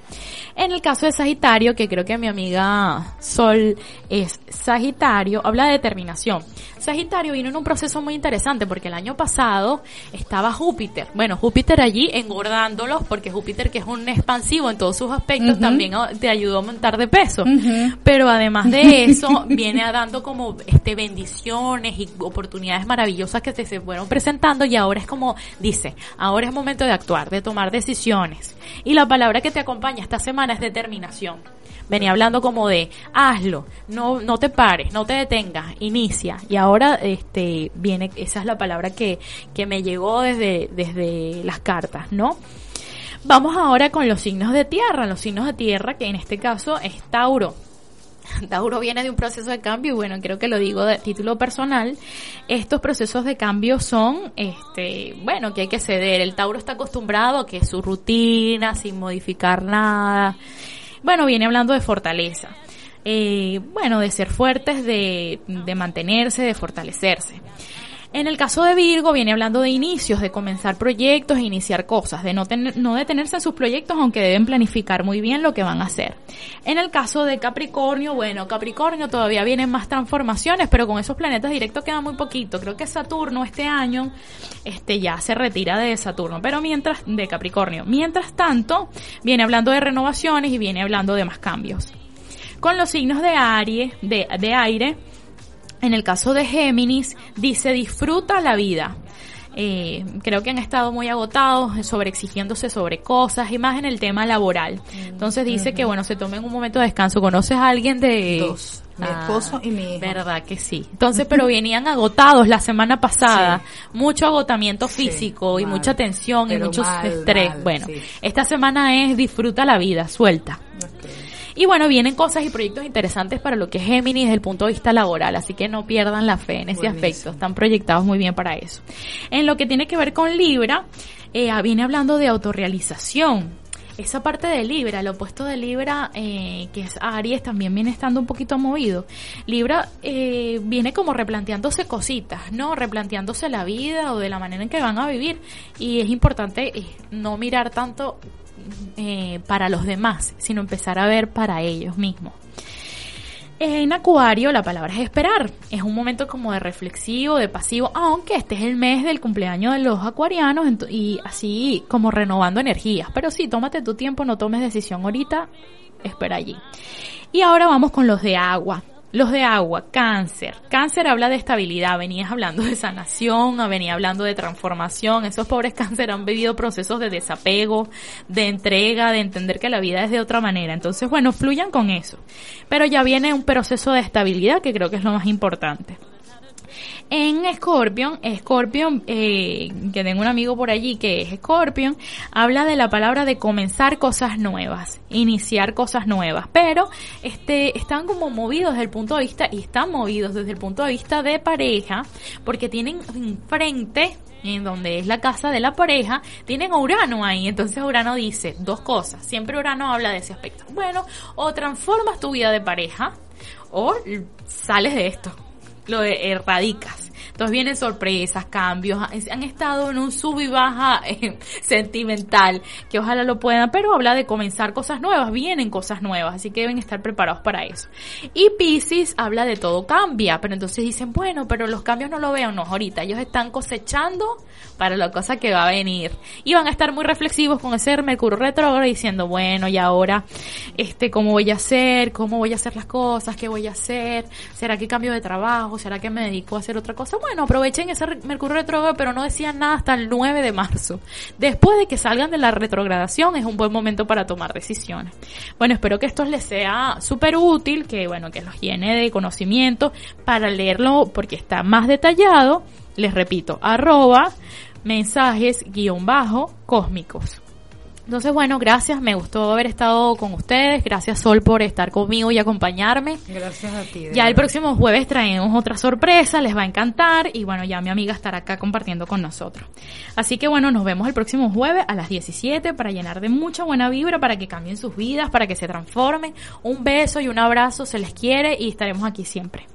Caso 0.80 1.06
de 1.06 1.12
Sagitario, 1.12 1.74
que 1.74 1.88
creo 1.88 2.04
que 2.04 2.18
mi 2.18 2.28
amiga 2.28 3.14
Sol 3.20 3.76
es 4.08 4.40
Sagitario, 4.48 5.40
habla 5.44 5.66
de 5.66 5.72
determinación. 5.72 6.42
Sagitario 6.78 7.32
vino 7.32 7.48
en 7.48 7.56
un 7.56 7.64
proceso 7.64 8.00
muy 8.00 8.14
interesante 8.14 8.66
porque 8.66 8.88
el 8.88 8.94
año 8.94 9.16
pasado 9.16 9.82
estaba 10.12 10.52
Júpiter. 10.52 11.08
Bueno, 11.14 11.36
Júpiter 11.36 11.80
allí 11.80 12.08
engordándolos 12.12 13.02
porque 13.04 13.30
Júpiter 13.30 13.70
que 13.70 13.78
es 13.78 13.84
un 13.84 14.08
expansivo 14.08 14.70
en 14.70 14.78
todos 14.78 14.96
sus 14.96 15.10
aspectos 15.10 15.58
también 15.58 15.94
ah, 15.94 16.10
te 16.18 16.28
ayudó 16.28 16.58
a 16.58 16.62
montar 16.62 16.96
de 16.96 17.08
peso. 17.08 17.44
Pero 18.02 18.28
además 18.28 18.70
de 18.70 19.04
eso 19.04 19.44
viene 19.48 19.82
dando 19.92 20.22
como 20.22 20.56
este 20.66 20.94
bendiciones 20.94 21.98
y 21.98 22.08
oportunidades 22.18 22.86
maravillosas 22.86 23.42
que 23.42 23.52
se 23.52 23.80
fueron 23.80 24.08
presentando 24.08 24.64
y 24.64 24.76
ahora 24.76 25.00
es 25.00 25.06
como 25.06 25.36
dice, 25.58 25.94
ahora 26.16 26.48
es 26.48 26.52
momento 26.52 26.84
de 26.84 26.92
actuar, 26.92 27.30
de 27.30 27.42
tomar 27.42 27.70
decisiones. 27.70 28.54
Y 28.84 28.94
la 28.94 29.06
palabra 29.06 29.40
que 29.40 29.50
te 29.50 29.60
acompaña 29.60 30.02
esta 30.02 30.18
semana 30.18 30.54
determinación 30.60 31.38
venía 31.88 32.10
hablando 32.10 32.40
como 32.40 32.68
de 32.68 32.90
hazlo, 33.12 33.66
no, 33.88 34.20
no 34.20 34.38
te 34.38 34.48
pares, 34.48 34.92
no 34.92 35.04
te 35.06 35.14
detengas, 35.14 35.74
inicia. 35.80 36.38
Y 36.48 36.56
ahora 36.56 36.96
este 36.96 37.70
viene, 37.74 38.10
esa 38.16 38.40
es 38.40 38.46
la 38.46 38.58
palabra 38.58 38.90
que, 38.90 39.18
que 39.54 39.66
me 39.66 39.82
llegó 39.82 40.22
desde, 40.22 40.68
desde 40.72 41.42
las 41.44 41.60
cartas, 41.60 42.12
¿no? 42.12 42.36
Vamos 43.24 43.56
ahora 43.56 43.90
con 43.90 44.08
los 44.08 44.20
signos 44.20 44.52
de 44.52 44.64
tierra, 44.64 45.06
los 45.06 45.20
signos 45.20 45.46
de 45.46 45.52
tierra 45.52 45.94
que 45.94 46.06
en 46.06 46.16
este 46.16 46.38
caso 46.38 46.78
es 46.78 47.02
Tauro. 47.10 47.54
Tauro 48.48 48.80
viene 48.80 49.02
de 49.02 49.10
un 49.10 49.16
proceso 49.16 49.50
de 49.50 49.60
cambio 49.60 49.92
y 49.92 49.96
bueno, 49.96 50.16
creo 50.20 50.38
que 50.38 50.48
lo 50.48 50.58
digo 50.58 50.84
de 50.84 50.98
título 50.98 51.36
personal. 51.36 51.96
Estos 52.48 52.80
procesos 52.80 53.24
de 53.24 53.36
cambio 53.36 53.80
son, 53.80 54.32
este, 54.36 55.14
bueno, 55.22 55.54
que 55.54 55.62
hay 55.62 55.68
que 55.68 55.80
ceder. 55.80 56.20
El 56.20 56.34
Tauro 56.34 56.58
está 56.58 56.72
acostumbrado 56.72 57.38
a 57.38 57.46
que 57.46 57.64
su 57.64 57.82
rutina, 57.82 58.74
sin 58.74 58.98
modificar 58.98 59.62
nada, 59.62 60.36
bueno, 61.02 61.26
viene 61.26 61.46
hablando 61.46 61.72
de 61.72 61.80
fortaleza. 61.80 62.48
Eh, 63.04 63.60
bueno, 63.72 64.00
de 64.00 64.10
ser 64.10 64.28
fuertes, 64.28 64.84
de, 64.84 65.40
de 65.46 65.74
mantenerse, 65.74 66.42
de 66.42 66.54
fortalecerse. 66.54 67.40
En 68.10 68.26
el 68.26 68.38
caso 68.38 68.62
de 68.64 68.74
Virgo 68.74 69.12
viene 69.12 69.32
hablando 69.32 69.60
de 69.60 69.68
inicios, 69.68 70.20
de 70.20 70.30
comenzar 70.30 70.76
proyectos 70.78 71.38
iniciar 71.38 71.84
cosas, 71.84 72.22
de 72.22 72.32
no, 72.32 72.46
tener, 72.46 72.76
no 72.76 72.94
detenerse 72.94 73.36
en 73.36 73.42
sus 73.42 73.54
proyectos 73.54 73.96
aunque 73.98 74.20
deben 74.20 74.46
planificar 74.46 75.04
muy 75.04 75.20
bien 75.20 75.42
lo 75.42 75.52
que 75.52 75.62
van 75.62 75.82
a 75.82 75.86
hacer. 75.86 76.14
En 76.64 76.78
el 76.78 76.90
caso 76.90 77.24
de 77.24 77.38
Capricornio, 77.38 78.14
bueno, 78.14 78.48
Capricornio 78.48 79.08
todavía 79.08 79.44
vienen 79.44 79.70
más 79.70 79.88
transformaciones, 79.88 80.68
pero 80.68 80.86
con 80.86 80.98
esos 80.98 81.16
planetas 81.16 81.50
directos 81.50 81.84
queda 81.84 82.00
muy 82.00 82.14
poquito. 82.14 82.58
Creo 82.60 82.76
que 82.76 82.86
Saturno 82.86 83.44
este 83.44 83.66
año 83.66 84.12
este 84.64 85.00
ya 85.00 85.18
se 85.20 85.34
retira 85.34 85.78
de 85.78 85.96
Saturno, 85.96 86.40
pero 86.40 86.62
mientras 86.62 87.02
de 87.04 87.26
Capricornio. 87.26 87.84
Mientras 87.84 88.32
tanto, 88.32 88.88
viene 89.22 89.42
hablando 89.42 89.70
de 89.70 89.80
renovaciones 89.80 90.50
y 90.50 90.58
viene 90.58 90.82
hablando 90.82 91.14
de 91.14 91.24
más 91.26 91.38
cambios. 91.38 91.92
Con 92.60 92.76
los 92.76 92.88
signos 92.88 93.22
de 93.22 93.28
Aries, 93.28 93.92
de, 94.02 94.26
de 94.38 94.54
aire, 94.54 94.96
en 95.80 95.94
el 95.94 96.04
caso 96.04 96.34
de 96.34 96.44
Géminis, 96.44 97.16
dice 97.36 97.72
disfruta 97.72 98.40
la 98.40 98.56
vida. 98.56 98.96
Eh, 99.60 100.04
creo 100.22 100.42
que 100.44 100.50
han 100.50 100.58
estado 100.58 100.92
muy 100.92 101.08
agotados, 101.08 101.84
sobre 101.84 102.08
exigiéndose 102.10 102.70
sobre 102.70 102.98
cosas 102.98 103.50
y 103.50 103.58
más 103.58 103.76
en 103.76 103.86
el 103.86 103.98
tema 103.98 104.24
laboral. 104.24 104.80
Entonces 105.06 105.44
dice 105.44 105.74
que 105.74 105.84
bueno, 105.84 106.04
se 106.04 106.14
tomen 106.14 106.44
un 106.44 106.52
momento 106.52 106.78
de 106.78 106.84
descanso. 106.84 107.20
¿Conoces 107.20 107.56
a 107.56 107.68
alguien 107.68 107.98
de 107.98 108.38
dos? 108.38 108.84
Mi 108.98 109.06
ah, 109.08 109.20
esposo 109.22 109.60
y 109.62 109.70
mi 109.70 109.82
hijo. 109.94 110.00
Verdad 110.00 110.44
que 110.44 110.56
sí. 110.56 110.86
Entonces, 110.92 111.26
pero 111.28 111.46
venían 111.46 111.88
agotados 111.88 112.46
la 112.46 112.60
semana 112.60 113.00
pasada. 113.00 113.62
Mucho 113.92 114.26
agotamiento 114.26 114.86
físico 114.86 115.58
y 115.58 115.66
mucha 115.66 115.94
tensión 115.94 116.50
y 116.52 116.58
mucho 116.58 116.84
estrés. 117.02 117.52
bueno, 117.62 117.86
esta 118.22 118.44
semana 118.44 119.04
es 119.04 119.16
disfruta 119.16 119.64
la 119.64 119.78
vida, 119.78 120.06
suelta. 120.08 120.60
Y 121.58 121.66
bueno, 121.66 121.88
vienen 121.88 122.14
cosas 122.14 122.44
y 122.44 122.50
proyectos 122.50 122.84
interesantes 122.84 123.40
para 123.40 123.56
lo 123.56 123.68
que 123.68 123.78
es 123.78 123.84
Géminis 123.84 124.26
desde 124.26 124.34
el 124.34 124.40
punto 124.40 124.66
de 124.66 124.74
vista 124.74 124.92
laboral, 124.92 125.34
así 125.34 125.54
que 125.54 125.66
no 125.66 125.88
pierdan 125.88 126.24
la 126.24 126.36
fe 126.36 126.60
en 126.60 126.68
ese 126.68 126.86
aspecto, 126.86 127.30
están 127.30 127.52
proyectados 127.56 128.04
muy 128.04 128.16
bien 128.16 128.32
para 128.32 128.54
eso. 128.54 128.80
En 129.28 129.44
lo 129.44 129.56
que 129.56 129.66
tiene 129.66 129.88
que 129.88 129.96
ver 129.96 130.12
con 130.12 130.36
Libra, 130.36 130.84
eh, 131.34 131.50
viene 131.62 131.82
hablando 131.82 132.16
de 132.16 132.28
autorrealización, 132.28 133.50
esa 133.96 134.22
parte 134.22 134.46
de 134.46 134.62
Libra, 134.62 135.00
el 135.00 135.08
opuesto 135.08 135.44
de 135.44 135.56
Libra, 135.56 136.12
eh, 136.14 136.68
que 136.72 136.82
es 136.82 136.96
Aries, 137.00 137.42
también 137.42 137.74
viene 137.74 137.90
estando 137.90 138.20
un 138.20 138.26
poquito 138.26 138.56
movido. 138.56 139.04
Libra 139.46 139.88
eh, 140.04 140.60
viene 140.62 140.92
como 140.92 141.12
replanteándose 141.12 141.86
cositas, 141.86 142.52
¿no? 142.52 142.76
Replanteándose 142.76 143.48
la 143.48 143.64
vida 143.64 144.12
o 144.12 144.20
de 144.20 144.28
la 144.28 144.38
manera 144.38 144.62
en 144.62 144.68
que 144.68 144.80
van 144.80 145.00
a 145.00 145.08
vivir. 145.08 145.40
Y 145.80 145.98
es 145.98 146.08
importante 146.08 146.72
no 147.10 147.36
mirar 147.36 147.70
tanto 147.70 148.20
eh, 148.96 149.40
para 149.46 149.68
los 149.68 149.84
demás, 149.84 150.34
sino 150.38 150.60
empezar 150.60 150.98
a 150.98 151.06
ver 151.06 151.30
para 151.30 151.62
ellos 151.62 151.96
mismos. 151.98 152.32
En 153.60 153.92
Acuario 153.92 154.52
la 154.52 154.62
palabra 154.62 154.94
es 154.94 155.00
esperar. 155.00 155.50
Es 155.70 155.82
un 155.82 155.92
momento 155.92 156.28
como 156.28 156.52
de 156.52 156.60
reflexivo, 156.60 157.36
de 157.36 157.48
pasivo, 157.48 157.90
aunque 157.92 158.36
este 158.36 158.54
es 158.54 158.62
el 158.62 158.76
mes 158.76 159.02
del 159.02 159.20
cumpleaños 159.20 159.72
de 159.72 159.80
los 159.80 160.04
acuarianos 160.06 160.66
y 160.88 161.18
así 161.24 161.82
como 161.88 162.12
renovando 162.12 162.60
energías. 162.60 163.08
Pero 163.12 163.32
sí, 163.32 163.48
tómate 163.48 163.82
tu 163.82 163.94
tiempo, 163.94 164.24
no 164.24 164.38
tomes 164.38 164.60
decisión 164.60 165.02
ahorita, 165.02 165.48
espera 166.04 166.36
allí. 166.36 166.56
Y 167.32 167.42
ahora 167.42 167.66
vamos 167.66 167.90
con 167.90 168.06
los 168.06 168.22
de 168.22 168.36
agua. 168.36 168.82
Los 169.10 169.32
de 169.32 169.42
agua, 169.42 169.86
cáncer. 169.90 170.56
Cáncer 170.68 171.08
habla 171.08 171.30
de 171.30 171.36
estabilidad, 171.36 171.96
venías 171.96 172.30
hablando 172.30 172.62
de 172.62 172.76
sanación, 172.76 173.56
venía 173.70 173.94
hablando 173.94 174.22
de 174.22 174.34
transformación. 174.34 175.24
Esos 175.24 175.46
pobres 175.46 175.72
cáncer 175.72 176.10
han 176.10 176.26
vivido 176.26 176.54
procesos 176.54 177.00
de 177.00 177.08
desapego, 177.08 177.88
de 178.28 178.48
entrega, 178.48 179.10
de 179.10 179.20
entender 179.20 179.58
que 179.58 179.70
la 179.70 179.80
vida 179.80 180.04
es 180.04 180.10
de 180.10 180.20
otra 180.20 180.42
manera. 180.42 180.74
Entonces, 180.74 181.08
bueno, 181.08 181.32
fluyan 181.32 181.70
con 181.70 181.88
eso. 181.88 182.18
Pero 182.68 182.84
ya 182.84 183.02
viene 183.02 183.32
un 183.32 183.44
proceso 183.44 183.92
de 183.92 184.00
estabilidad 184.00 184.60
que 184.60 184.74
creo 184.74 184.90
que 184.90 184.96
es 184.96 185.04
lo 185.04 185.12
más 185.12 185.24
importante. 185.26 185.96
En 187.10 187.42
Scorpion, 187.54 188.20
Scorpion, 188.38 189.02
eh, 189.06 189.72
que 189.92 190.04
tengo 190.04 190.20
un 190.20 190.26
amigo 190.26 190.56
por 190.56 190.70
allí 190.70 190.96
que 190.96 191.22
es 191.22 191.34
Scorpion, 191.36 191.96
habla 192.30 192.64
de 192.64 192.76
la 192.76 192.88
palabra 192.88 193.24
de 193.24 193.38
comenzar 193.38 193.98
cosas 193.98 194.38
nuevas, 194.38 195.00
iniciar 195.08 195.74
cosas 195.74 196.06
nuevas, 196.06 196.46
pero 196.52 196.88
este, 197.22 197.76
están 197.78 198.06
como 198.06 198.30
movidos 198.30 198.72
desde 198.72 198.84
el 198.84 198.90
punto 198.90 199.16
de 199.16 199.22
vista, 199.22 199.48
y 199.50 199.60
están 199.60 199.90
movidos 199.90 200.34
desde 200.34 200.50
el 200.50 200.58
punto 200.58 200.84
de 200.84 200.92
vista 200.92 201.22
de 201.22 201.38
pareja, 201.38 202.02
porque 202.44 202.68
tienen 202.68 203.00
enfrente 203.14 204.16
en 204.44 204.64
donde 204.64 204.98
es 204.98 205.06
la 205.06 205.20
casa 205.20 205.50
de 205.50 205.60
la 205.60 205.72
pareja, 205.72 206.22
tienen 206.44 206.72
a 206.72 206.78
Urano 206.78 207.24
ahí. 207.24 207.48
Entonces 207.48 207.82
Urano 207.82 208.14
dice 208.14 208.54
dos 208.60 208.80
cosas. 208.80 209.24
Siempre 209.24 209.58
Urano 209.58 209.92
habla 209.92 210.10
de 210.10 210.18
ese 210.18 210.32
aspecto. 210.32 210.64
Bueno, 210.70 211.04
o 211.34 211.52
transformas 211.54 212.20
tu 212.20 212.30
vida 212.30 212.50
de 212.50 212.60
pareja 212.60 213.14
o 213.70 213.94
sales 214.46 214.94
de 214.94 215.06
esto, 215.06 215.34
lo 215.88 216.02
erradicas. 216.02 217.10
Entonces 217.26 217.50
vienen 217.50 217.76
sorpresas, 217.76 218.46
cambios, 218.46 219.00
han 219.30 219.42
estado 219.42 219.90
en 219.90 219.98
un 219.98 220.12
sub 220.12 220.40
y 220.40 220.48
baja 220.48 221.00
eh, 221.06 221.38
sentimental, 221.62 222.62
que 222.90 222.98
ojalá 222.98 223.24
lo 223.24 223.38
puedan, 223.38 223.70
pero 223.70 223.94
habla 223.94 224.14
de 224.14 224.26
comenzar 224.26 224.72
cosas 224.72 225.00
nuevas, 225.00 225.32
vienen 225.32 225.70
cosas 225.70 226.02
nuevas, 226.02 226.36
así 226.36 226.50
que 226.50 226.62
deben 226.62 226.78
estar 226.78 227.02
preparados 227.02 227.42
para 227.42 227.64
eso. 227.64 227.88
Y 228.34 228.50
Pisces 228.58 229.14
habla 229.16 229.44
de 229.44 229.56
todo 229.56 229.86
cambia, 229.86 230.40
pero 230.40 230.54
entonces 230.54 230.84
dicen, 230.84 231.12
bueno, 231.12 231.46
pero 231.48 231.66
los 231.66 231.82
cambios 231.82 232.10
no 232.10 232.18
lo 232.18 232.32
veo, 232.32 232.52
no, 232.52 232.62
ahorita 232.62 233.02
ellos 233.02 233.18
están 233.18 233.50
cosechando 233.50 234.24
para 234.76 234.96
la 234.96 235.10
cosa 235.10 235.36
que 235.36 235.52
va 235.52 235.66
a 235.66 235.70
venir. 235.70 236.12
Y 236.44 236.54
van 236.54 236.66
a 236.66 236.70
estar 236.70 236.92
muy 236.92 237.04
reflexivos 237.04 237.60
con 237.60 237.74
ese 237.74 238.00
Mercurio 238.02 238.38
retrógrado 238.38 238.84
diciendo, 238.84 239.26
bueno, 239.26 239.66
y 239.68 239.78
ahora, 239.78 240.24
este, 240.76 241.10
¿cómo 241.10 241.32
voy 241.32 241.50
a 241.50 241.54
hacer? 241.54 242.12
¿Cómo 242.12 242.38
voy 242.38 242.52
a 242.52 242.56
hacer 242.56 242.76
las 242.76 242.84
cosas? 242.84 243.36
¿Qué 243.36 243.48
voy 243.48 243.66
a 243.66 243.72
hacer? 243.72 244.26
¿Será 244.54 244.76
que 244.76 244.86
cambio 244.86 245.12
de 245.12 245.20
trabajo? 245.20 245.78
¿Será 245.78 245.98
que 245.98 246.10
me 246.10 246.24
dedico 246.24 246.56
a 246.56 246.60
hacer 246.60 246.76
otra 246.76 246.94
cosa? 246.94 247.07
Bueno, 247.16 247.44
aprovechen 247.44 247.88
ese 247.90 248.06
Mercurio 248.24 248.56
retrógrado, 248.56 248.94
pero 248.94 249.12
no 249.12 249.22
decían 249.22 249.58
nada 249.58 249.74
hasta 249.74 249.94
el 249.94 250.08
9 250.08 250.42
de 250.42 250.52
marzo. 250.52 251.00
Después 251.38 251.78
de 251.78 251.86
que 251.86 251.96
salgan 251.96 252.30
de 252.30 252.38
la 252.38 252.50
retrogradación 252.50 253.36
es 253.36 253.44
un 253.44 253.56
buen 253.56 253.72
momento 253.72 254.06
para 254.06 254.26
tomar 254.26 254.52
decisiones. 254.52 255.14
Bueno, 255.58 255.74
espero 255.74 255.98
que 255.98 256.06
esto 256.06 256.24
les 256.24 256.44
sea 256.44 256.96
súper 257.00 257.36
útil, 257.36 257.86
que 257.86 258.06
bueno, 258.06 258.30
que 258.30 258.42
los 258.42 258.60
llene 258.60 258.96
de 258.96 259.10
conocimiento 259.10 259.92
para 260.24 260.50
leerlo 260.50 261.10
porque 261.12 261.36
está 261.36 261.62
más 261.62 261.88
detallado. 261.88 262.62
Les 262.96 263.14
repito, 263.14 263.58
arroba 263.62 264.32
mensajes 264.84 265.64
guion 265.68 266.04
bajo 266.04 266.52
cósmicos. 266.66 267.40
Entonces, 268.08 268.32
bueno, 268.32 268.58
gracias, 268.58 269.02
me 269.02 269.14
gustó 269.14 269.52
haber 269.52 269.66
estado 269.66 270.16
con 270.16 270.32
ustedes. 270.32 270.82
Gracias, 270.82 271.18
Sol, 271.18 271.42
por 271.42 271.60
estar 271.60 271.90
conmigo 271.90 272.30
y 272.30 272.38
acompañarme. 272.38 273.18
Gracias 273.28 273.74
a 273.74 273.82
ti. 273.82 274.06
Ya 274.14 274.26
el 274.28 274.34
próximo 274.34 274.74
jueves 274.76 275.06
traemos 275.06 275.54
otra 275.54 275.76
sorpresa, 275.76 276.40
les 276.40 276.56
va 276.56 276.62
a 276.62 276.64
encantar 276.64 277.28
y 277.30 277.44
bueno, 277.44 277.64
ya 277.64 277.82
mi 277.82 277.90
amiga 277.90 278.14
estará 278.14 278.38
acá 278.38 278.56
compartiendo 278.56 279.06
con 279.06 279.20
nosotros. 279.20 279.68
Así 280.16 280.38
que 280.38 280.48
bueno, 280.48 280.70
nos 280.70 280.84
vemos 280.84 281.06
el 281.06 281.12
próximo 281.12 281.50
jueves 281.50 281.84
a 281.86 281.94
las 281.94 282.08
17 282.08 282.72
para 282.72 282.92
llenar 282.92 283.20
de 283.20 283.28
mucha 283.28 283.64
buena 283.64 283.90
vibra, 283.90 284.18
para 284.18 284.38
que 284.38 284.48
cambien 284.48 284.78
sus 284.78 284.96
vidas, 284.96 285.28
para 285.28 285.46
que 285.46 285.54
se 285.54 285.66
transformen. 285.66 286.32
Un 286.62 286.82
beso 286.82 287.20
y 287.20 287.28
un 287.28 287.38
abrazo, 287.38 287.84
se 287.84 287.98
les 287.98 288.14
quiere 288.14 288.56
y 288.58 288.70
estaremos 288.70 289.04
aquí 289.04 289.26
siempre. 289.26 289.66